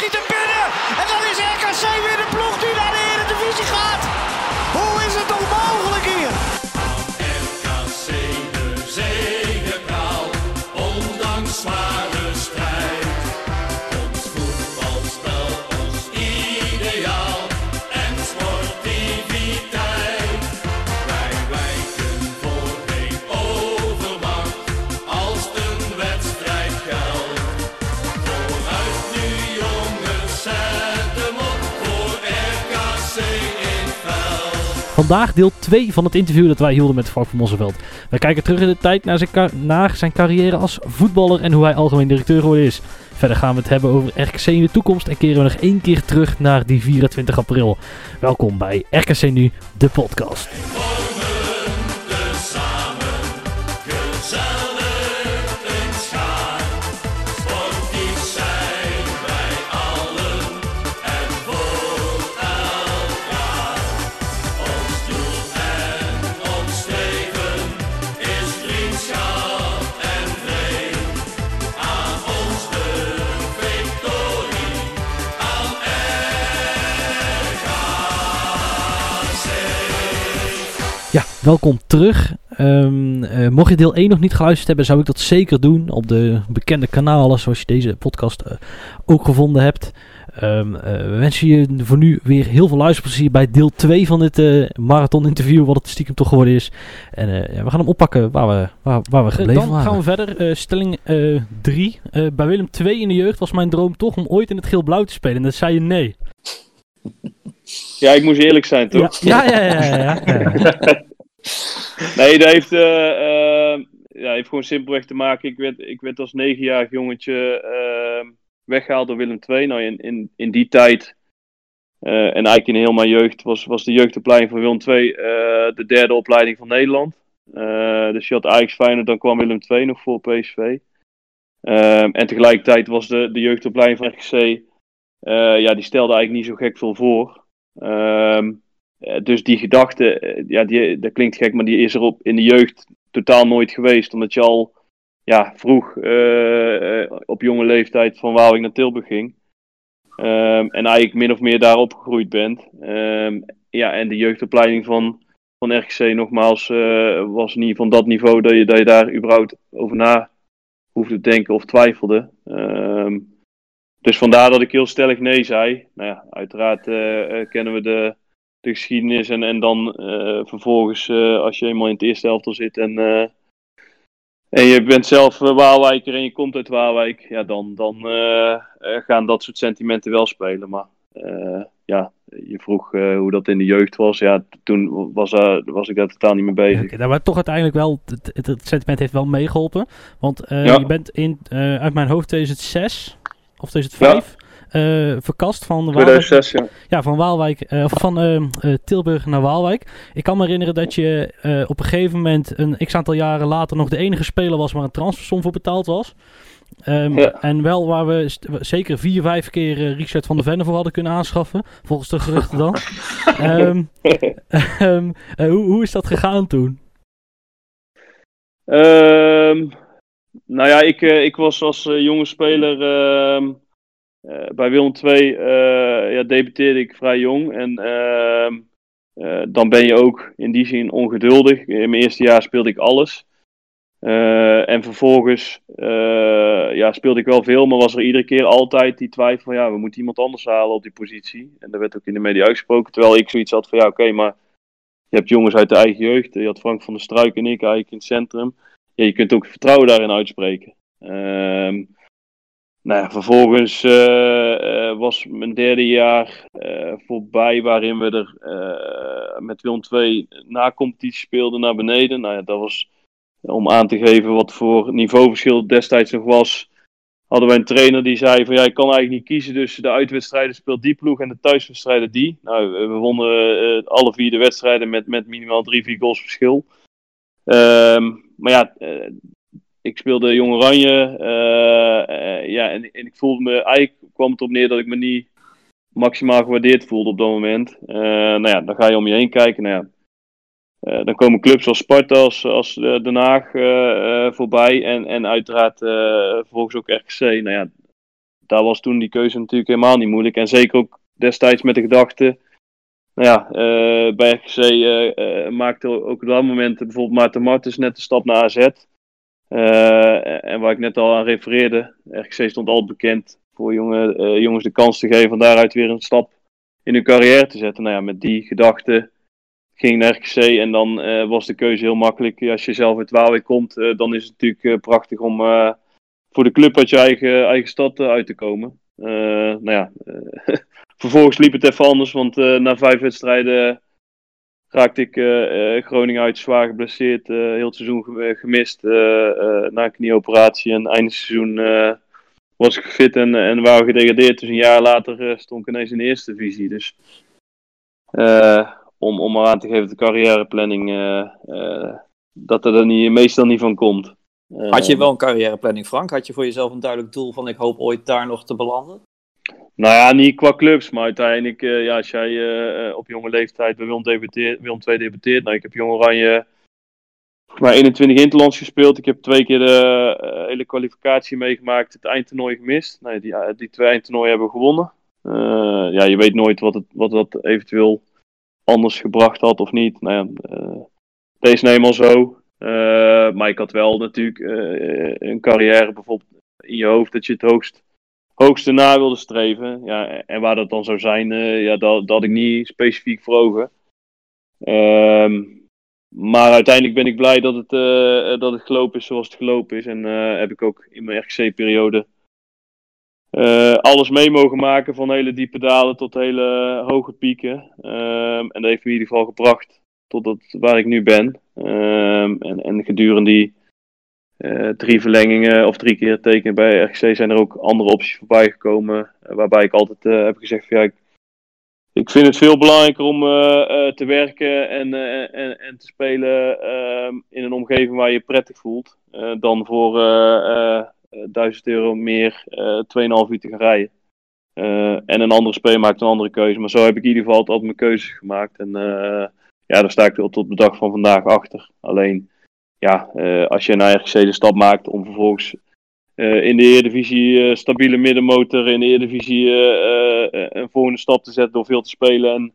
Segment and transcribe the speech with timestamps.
[0.00, 0.66] schiet hem binnen.
[1.00, 1.29] En dan
[35.10, 37.74] Vandaag deel 2 van het interview dat wij hielden met Frank van Mosselveld.
[38.10, 39.04] Wij kijken terug in de tijd
[39.54, 42.80] naar zijn, carrière als voetballer en hoe hij algemeen directeur geworden is.
[43.12, 45.80] Verder gaan we het hebben over RKC in de toekomst en keren we nog één
[45.80, 47.78] keer terug naar die 24 april.
[48.20, 50.48] Welkom bij RKC Nu, de podcast.
[81.42, 82.34] Welkom terug.
[82.56, 85.90] Ehm, eh, mocht je deel 1 nog niet geluisterd hebben, zou ik dat zeker doen
[85.90, 88.52] op de bekende kanalen zoals je deze podcast eh,
[89.06, 89.92] ook gevonden hebt.
[90.34, 94.20] Ehm, eh, we wensen je voor nu weer heel veel luisterplezier bij deel 2 van
[94.20, 96.70] dit eh, marathon interview, wat het stiekem toch geworden is.
[97.10, 99.86] En eh, ja, we gaan hem oppakken waar we, waar, waar we gebleven Dan waren.
[99.86, 100.36] gaan we verder.
[100.36, 100.98] Eh, stelling
[101.62, 102.00] 3.
[102.32, 105.04] bij Willem 2 in de jeugd was mijn droom toch om ooit in het geel-blauw
[105.04, 105.36] te spelen.
[105.36, 106.16] En dat zei je nee.
[107.98, 109.18] Ja, ik moest eerlijk zijn, toch?
[109.20, 111.02] Ja, ja, ja, ja, ja, ja, ja.
[112.16, 115.48] Nee, dat heeft, eh, eh, ja, heeft gewoon simpelweg te maken.
[115.48, 118.28] Ik werd, ik werd als negenjarig jongetje eh,
[118.64, 119.66] weggehaald door Willem II.
[119.66, 121.16] Nou, in, in, in die tijd,
[121.98, 125.12] eh, en eigenlijk in heel mijn jeugd, was, was de jeugdopleiding van Willem II
[125.74, 127.18] de derde opleiding van Nederland.
[128.12, 130.78] Dus je had Ajax Feyenoord, dan kwam Willem II nog voor PSV.
[131.60, 134.60] Ehm, en tegelijkertijd was de, de jeugdopleiding van RGC,
[135.60, 137.44] ja, die stelde eigenlijk niet zo gek veel voor.
[137.78, 138.52] Ehm, eh,
[139.22, 142.36] dus die gedachte, eh, ja, die, dat klinkt gek, maar die is er op, in
[142.36, 144.14] de jeugd totaal nooit geweest.
[144.14, 144.72] Omdat je al
[145.24, 149.34] ja, vroeg eh, eh, op jonge leeftijd van Waalwijk naar Tilburg ging.
[150.16, 152.68] Ehm, en eigenlijk min of meer daar opgegroeid bent.
[152.80, 153.40] Ehm,
[153.70, 155.22] ja, en de jeugdopleiding van,
[155.58, 159.56] van RGC nogmaals eh, was niet van dat niveau dat je, dat je daar überhaupt
[159.70, 160.30] over na
[160.92, 162.30] hoefde te denken of twijfelde.
[162.44, 163.18] Ehm,
[164.00, 165.86] dus vandaar dat ik heel stellig nee zei.
[165.94, 168.14] Nou ja, uiteraard eh, eh, kennen we de,
[168.60, 169.28] de geschiedenis.
[169.28, 172.98] En, en dan eh, vervolgens, eh, als je eenmaal in het eerste elftal zit en,
[172.98, 173.26] eh,
[174.48, 177.96] en je bent zelf Waalwijker en je komt uit Waalwijk, ja, dan, dan
[178.78, 180.68] gaan dat soort sentimenten wel spelen.
[180.68, 180.86] Maar
[181.84, 184.18] ja, je vroeg hoe dat in de jeugd was.
[184.18, 186.82] Ja, toen was, eh, was ik daar totaal niet mee bezig.
[186.82, 189.86] Oké, nou, maar toch uiteindelijk wel, het, het, het sentiment heeft wel meegeholpen.
[190.18, 190.62] Want Ja.
[190.78, 191.38] je bent in,
[191.80, 193.18] uit mijn hoofd 2006
[193.58, 194.36] of 2005
[194.70, 196.66] eh, verkast van Waalwijk, 2006, ja.
[196.88, 200.10] ja, van, Waalwijk, eh, of van eh, Tilburg naar Waalwijk.
[200.14, 201.32] Ik kan me herinneren dat je
[201.66, 204.82] op een gegeven moment, een x aantal jaren later, nog de enige speler was waar
[204.82, 206.14] een transfersom voor betaald was.
[206.80, 207.32] Ehm, Ja.
[207.40, 211.12] En wel waar we zeker vier, vijf keer Richard van der Venne voor hadden kunnen
[211.12, 211.62] aanschaffen.
[211.82, 212.76] Volgens de geruchten dan.
[213.38, 213.82] Ehm,
[214.78, 216.78] ehm, eh, hoe, hoe is dat gegaan toen?
[220.46, 222.78] Nou ja, ik, ik was als jonge speler
[224.20, 227.52] eh, bij Willem II, eh, ja, debuteerde ik vrij jong.
[227.52, 228.60] En ehm,
[229.14, 231.66] eh, dan ben je ook in die zin ongeduldig.
[231.66, 233.28] In mijn eerste jaar speelde ik alles.
[234.00, 235.62] En vervolgens
[236.72, 239.70] ja, speelde ik wel veel, maar was er iedere keer altijd die twijfel van ja,
[239.70, 241.56] we moeten iemand anders halen op die positie.
[241.58, 244.12] En dat werd ook in de media uitgesproken, terwijl ik zoiets had van ja, oké,
[244.12, 244.34] maar
[245.08, 246.34] je hebt jongens uit de eigen jeugd.
[246.34, 248.54] Je had Frank van der Struik en ik eigenlijk in het centrum.
[248.94, 250.74] Ja, je kunt ook vertrouwen daarin uitspreken.
[250.98, 251.84] Ehm,
[252.82, 258.38] nou vervolgens eh, eh, was mijn derde jaar eh, voorbij, waarin we er
[259.42, 262.20] met Willem II na competitie speelden naar beneden.
[262.20, 262.90] Nou ja, dat was
[263.40, 266.70] om aan te geven wat voor niveauverschil destijds nog was.
[267.26, 269.90] Hadden wij een trainer die zei van ja, ik kan eigenlijk niet kiezen tussen de
[269.90, 272.38] uitwedstrijden speelt die ploeg en de thuiswedstrijden die.
[272.42, 276.64] Nou, we wonnen alle vier de wedstrijden met, met minimaal drie, vier goals verschil.
[277.44, 278.74] Ehm, maar ja,
[279.82, 281.16] ik speelde Jong Oranje.
[281.18, 284.86] eh, eh, ja, en, en ik voelde me, eigenlijk kwam het op neer dat ik
[284.86, 285.28] me niet
[285.88, 287.78] maximaal gewaardeerd voelde op dat moment.
[287.86, 289.62] Eh, nou ja, dan ga je om je heen kijken.
[289.62, 289.74] Nou
[290.80, 293.50] ja, dan komen clubs als Sparta, als, als Den Haag
[294.34, 294.84] voorbij.
[294.84, 297.20] En, en uiteraard vervolgens ook RKC.
[297.20, 297.70] Nou ja,
[298.46, 300.36] daar was toen die keuze natuurlijk helemaal niet moeilijk.
[300.36, 302.38] En zeker ook destijds met de gedachte.
[303.14, 303.46] Nou ja,
[304.12, 308.68] bij RKC maakte ook op dat moment bijvoorbeeld Maarten Martens net de stap naar AZ.
[309.50, 314.64] Eh, en waar ik net al aan refereerde, RKC stond altijd bekend voor eh, jongens
[314.64, 316.32] de kans te geven van daaruit weer een stap
[316.82, 317.82] in hun carrière te zetten.
[317.82, 319.10] Nou ja, met die gedachte
[319.74, 322.42] ging naar en dan eh, was de keuze heel makkelijk.
[322.42, 325.36] Als je zelf uit Waalwijk komt, dan is het natuurlijk prachtig om
[326.30, 328.80] voor de club uit je eigen, eigen stad uit te komen.
[328.94, 329.92] Nou ja,
[331.02, 333.80] vervolgens liep het even anders, want na vijf wedstrijden
[334.70, 338.82] raakte ik eh, eh, Groningen uit, zwaar geblesseerd, eh, heel het seizoen ge- gemist
[339.72, 340.72] na een knieoperatie.
[340.72, 341.54] En einde seizoen
[342.56, 344.38] was ik fit en, en waren we gedegradeerd.
[344.40, 346.68] Dus een jaar later stond ik ineens in de eerste divisie.
[346.68, 346.96] Dus
[348.98, 350.88] om, om maar aan te geven de carrièreplanning,
[352.32, 354.14] dat er, er niet, meestal niet van komt.
[354.70, 356.10] Had je wel een carrièreplanning, Frank?
[356.10, 359.00] Had je voor jezelf een duidelijk doel van ik hoop ooit daar nog te belanden?
[359.80, 363.30] Nou ja, niet qua clubs, maar uiteindelijk, eh, ja, als jij eh, eh, op jonge
[363.30, 365.44] leeftijd bij Willem, debuteert, II debuteert.
[365.44, 366.46] Nou, ik heb Jong Oranje
[367.58, 368.98] mij 21 interlands gespeeld.
[368.98, 373.00] Ik heb twee keer de hele kwalificatie meegemaakt, het eindtoernooi gemist.
[373.00, 374.92] Nee, die, die twee eindtoernooien hebben we gewonnen.
[375.92, 378.02] Ja, je weet nooit wat, het, wat dat eventueel
[378.64, 380.00] anders gebracht had of niet.
[380.00, 380.26] Nou ja,
[381.38, 382.36] deze is nou eenmaal zo.
[383.32, 384.38] Maar ik had wel natuurlijk
[385.22, 386.30] een carrière bijvoorbeeld
[386.60, 387.82] in je hoofd dat je het hoogst
[388.34, 389.84] hoogste na wilde streven.
[389.84, 393.34] Ja, en waar dat dan zou zijn, eh, ja, dat, dat ik niet specifiek voor
[393.34, 393.70] ogen.
[394.58, 395.44] Ehm,
[396.08, 399.76] maar uiteindelijk ben ik blij dat het, eh, dat het gelopen is zoals het gelopen
[399.76, 399.86] is.
[399.86, 402.06] En eh, heb ik ook in mijn RGC-periode
[403.80, 404.94] alles mee mogen maken.
[404.94, 407.72] Van hele diepe dalen tot hele hoge pieken.
[407.80, 411.40] Ehm, en dat heeft me in ieder geval gebracht tot dat, waar ik nu ben.
[411.54, 413.54] Ehm, en, en gedurende die
[414.76, 419.10] drie verlengingen of drie keer tekenen bij RGC zijn er ook andere opties voorbij gekomen.
[419.22, 420.92] eh, waarbij ik altijd eh, heb gezegd ja, ik,
[421.92, 425.86] ik vind het veel belangrijker om eh, eh, te werken en, eh, en, en te
[425.86, 428.98] spelen ehm, in een omgeving waar je je prettig voelt.
[429.10, 430.86] eh, dan voor eh, eh,
[431.26, 433.90] 1000 euro meer eh 2,5 uur te gaan rijden.
[434.52, 436.58] Eh, en een andere speler maakt een andere keuze.
[436.58, 438.58] Maar zo heb ik in ieder geval altijd mijn keuzes gemaakt.
[438.58, 439.26] En eh,
[439.66, 441.70] ja, daar sta ik tot de dag van vandaag achter.
[441.80, 442.30] Alleen
[442.80, 445.56] ja, eh, als je RGC de stap maakt om vervolgens
[446.14, 449.50] eh, in de Eredivisie eh, stabiele middenmotor in de Eredivisie
[450.50, 452.52] een volgende stap te zetten door veel te spelen en,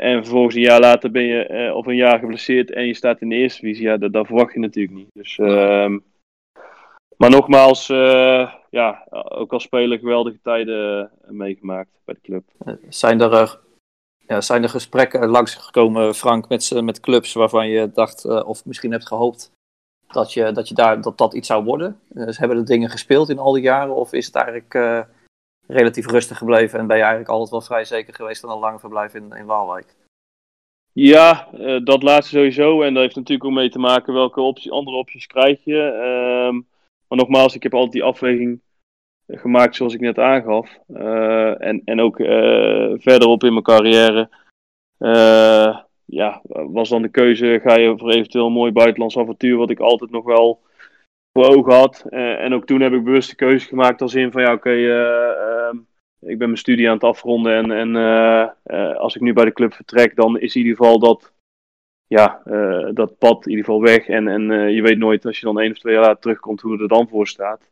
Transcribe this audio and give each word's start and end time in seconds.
en 0.00 0.22
vervolgens 0.22 0.54
een 0.54 0.60
jaar 0.60 0.80
later 0.80 1.10
ben 1.10 1.22
je 1.22 1.70
of 1.74 1.86
een 1.86 1.96
jaar 1.96 2.18
geblesseerd 2.18 2.70
en 2.70 2.86
je 2.86 2.94
staat 2.94 3.20
in 3.20 3.28
de 3.28 3.34
Eerste 3.34 3.60
Divisie, 3.60 3.86
ja, 3.86 3.96
dat, 3.96 4.26
verwacht 4.26 4.52
je 4.52 4.58
natuurlijk 4.58 4.96
niet. 4.96 5.10
Dus, 5.12 5.38
ehm, 5.38 5.98
maar 7.16 7.30
nogmaals, 7.30 7.86
ja, 8.70 9.06
ook 9.10 9.52
als 9.52 9.62
speler 9.62 9.98
geweldige 9.98 10.38
tijden 10.42 11.10
meegemaakt 11.26 12.00
bij 12.04 12.14
de 12.14 12.20
club. 12.20 12.78
Zijn 12.88 13.20
er, 13.20 13.58
ja, 14.26 14.40
zijn 14.40 14.62
er 14.62 14.68
gesprekken 14.68 15.28
langsgekomen, 15.28 16.14
Frank, 16.14 16.48
met, 16.48 16.80
met 16.82 17.00
clubs 17.00 17.32
waarvan 17.32 17.68
je 17.68 17.90
dacht, 17.92 18.24
eh, 18.24 18.48
of 18.48 18.64
misschien 18.64 18.92
hebt 18.92 19.06
gehoopt, 19.06 19.50
dat, 20.06 20.32
je, 20.32 20.52
dat, 20.52 20.68
je 20.68 20.74
daar, 20.74 21.00
dat 21.00 21.18
dat 21.18 21.34
iets 21.34 21.46
zou 21.46 21.64
worden? 21.64 22.00
Dus 22.08 22.38
hebben 22.38 22.56
er 22.56 22.64
dingen 22.64 22.90
gespeeld 22.90 23.28
in 23.28 23.38
al 23.38 23.52
die 23.52 23.62
jaren, 23.62 23.94
of 23.94 24.12
is 24.12 24.26
het 24.26 24.34
eigenlijk 24.34 24.74
eh, 24.74 25.00
relatief 25.66 26.06
rustig 26.06 26.38
gebleven 26.38 26.78
en 26.78 26.86
ben 26.86 26.96
je 26.96 27.02
eigenlijk 27.02 27.32
altijd 27.32 27.50
wel 27.50 27.60
vrij 27.60 27.84
zeker 27.84 28.14
geweest 28.14 28.40
van 28.40 28.50
een 28.50 28.58
lang 28.58 28.80
verblijf 28.80 29.14
in, 29.14 29.32
in 29.32 29.46
Waalwijk? 29.46 29.94
Ja, 30.94 31.48
dat 31.84 32.02
laatste 32.02 32.36
sowieso. 32.36 32.82
En 32.82 32.94
dat 32.94 33.02
heeft 33.02 33.16
natuurlijk 33.16 33.48
ook 33.48 33.54
mee 33.54 33.70
te 33.70 33.78
maken 33.78 34.14
welke 34.14 34.40
optie, 34.40 34.72
andere 34.72 34.96
opties 34.96 35.26
krijg 35.26 35.64
je. 35.64 35.82
Ehm, 35.82 36.54
maar 37.08 37.18
nogmaals, 37.18 37.54
ik 37.54 37.62
heb 37.62 37.74
altijd 37.74 37.92
die 37.92 38.02
afweging 38.02 38.60
gemaakt 39.38 39.76
zoals 39.76 39.94
ik 39.94 40.00
net 40.00 40.18
aangaf. 40.18 40.78
Eh, 40.94 41.62
en, 41.62 41.82
en 41.84 42.00
ook 42.00 42.20
eh, 42.20 42.92
verderop 42.98 43.44
in 43.44 43.52
mijn 43.52 43.64
carrière. 43.64 44.28
eh, 44.98 45.78
ja, 46.04 46.40
was 46.48 46.88
dan 46.88 47.02
de 47.02 47.08
keuze, 47.08 47.60
ga 47.62 47.74
je 47.74 47.98
voor 47.98 48.10
eventueel 48.10 48.46
een 48.46 48.52
mooi 48.52 48.72
buitenlands 48.72 49.18
avontuur, 49.18 49.56
wat 49.56 49.70
ik 49.70 49.80
altijd 49.80 50.10
nog 50.10 50.24
wel 50.24 50.60
voor 51.32 51.56
ogen 51.56 51.74
had. 51.74 52.04
En 52.10 52.54
ook 52.54 52.66
toen 52.66 52.80
heb 52.80 52.92
ik 52.92 53.04
bewust 53.04 53.30
de 53.30 53.36
keuze 53.36 53.66
gemaakt 53.66 54.02
als 54.02 54.14
in 54.14 54.32
van 54.32 54.42
ja, 54.42 54.52
oké, 54.52 54.70
eh, 54.70 55.30
ehm, 55.30 55.76
ik 56.20 56.38
ben 56.38 56.46
mijn 56.46 56.56
studie 56.56 56.88
aan 56.88 56.94
het 56.94 57.04
afronden 57.04 57.72
en, 57.72 57.96
en 57.96 58.96
als 58.96 59.14
ik 59.14 59.20
nu 59.20 59.32
bij 59.32 59.44
de 59.44 59.52
club 59.52 59.74
vertrek, 59.74 60.16
dan 60.16 60.38
is 60.38 60.54
in 60.54 60.60
ieder 60.60 60.76
geval 60.76 60.98
dat, 60.98 61.32
ja, 62.06 62.42
dat 62.94 63.18
pad 63.18 63.44
in 63.44 63.50
ieder 63.50 63.64
geval 63.64 63.80
weg. 63.80 64.08
En, 64.08 64.28
en 64.28 64.72
je 64.72 64.82
weet 64.82 64.98
nooit 64.98 65.26
als 65.26 65.38
je 65.38 65.46
dan 65.46 65.60
één 65.60 65.70
of 65.70 65.78
twee 65.78 65.94
jaar 65.94 66.02
later 66.02 66.20
terugkomt 66.20 66.60
hoe 66.60 66.72
het 66.72 66.80
er 66.80 66.88
dan 66.88 67.08
voor 67.08 67.26
staat. 67.26 67.71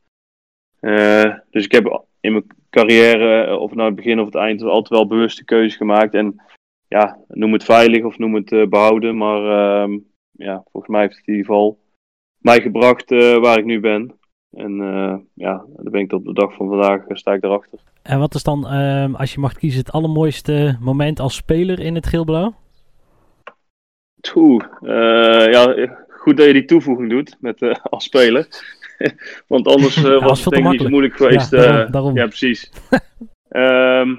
Eh, 0.80 1.34
dus 1.50 1.64
ik 1.64 1.72
heb 1.72 2.04
in 2.20 2.32
mijn 2.32 2.46
carrière, 2.70 3.44
eh, 3.44 3.60
of 3.60 3.75
nou 3.75 3.87
het 3.87 3.96
begin 3.96 4.20
of 4.20 4.26
het 4.26 4.34
eind, 4.34 4.62
altijd 4.62 4.88
wel 4.88 5.06
bewuste 5.06 5.44
keuzes 5.44 5.76
gemaakt. 5.76 6.14
En 6.14 6.42
ja, 6.88 7.18
noem 7.28 7.52
het 7.52 7.64
veilig 7.64 8.04
of 8.04 8.18
noem 8.18 8.34
het 8.34 8.52
eh, 8.52 8.66
behouden. 8.66 9.16
Maar 9.16 9.44
ehm, 9.44 9.99
ja, 10.30 10.64
volgens 10.70 10.92
mij 10.92 11.00
heeft 11.00 11.16
het 11.16 11.26
in 11.26 11.34
ieder 11.34 11.46
geval 11.46 11.78
mij 12.38 12.60
gebracht 12.60 13.10
waar 13.40 13.58
ik 13.58 13.64
nu 13.64 13.80
ben. 13.80 14.18
En 14.50 14.80
eh, 14.80 15.16
ja, 15.34 15.64
dan 15.76 15.92
ben 15.92 16.00
ik 16.00 16.08
tot 16.08 16.25
de 16.25 16.32
dag 16.32 16.54
van 16.54 16.68
vandaag, 16.68 17.02
sta 17.08 17.32
ik 17.32 17.40
daarachter. 17.40 17.78
En 18.02 18.18
wat 18.18 18.34
is 18.34 18.42
dan, 18.42 18.66
ehm, 18.66 19.14
als 19.14 19.34
je 19.34 19.40
mag 19.40 19.52
kiezen, 19.52 19.80
het 19.80 19.92
allermooiste 19.92 20.76
moment 20.80 21.20
als 21.20 21.34
speler 21.34 21.80
in 21.80 21.94
het 21.94 22.06
geel-blauw? 22.06 22.54
Oeh, 24.34 24.64
ja, 25.50 25.75
goed 26.08 26.37
dat 26.37 26.46
je 26.46 26.52
die 26.52 26.64
toevoeging 26.64 27.10
doet 27.10 27.37
met, 27.40 27.82
als 27.90 28.04
speler. 28.04 28.49
Want 29.52 29.66
anders 29.66 29.97
eh, 29.97 30.23
was 30.23 30.45
het 30.45 30.54
denk 30.54 30.64
ik 30.64 30.71
niet 30.71 30.80
zo 30.80 30.88
moeilijk 30.88 31.16
geweest. 31.16 31.50
Ja, 31.50 31.59
eh, 31.59 31.64
daarom- 31.64 31.92
daarom. 31.92 32.16
ja 32.16 32.26
precies. 32.26 32.71
Ehm, 33.50 34.16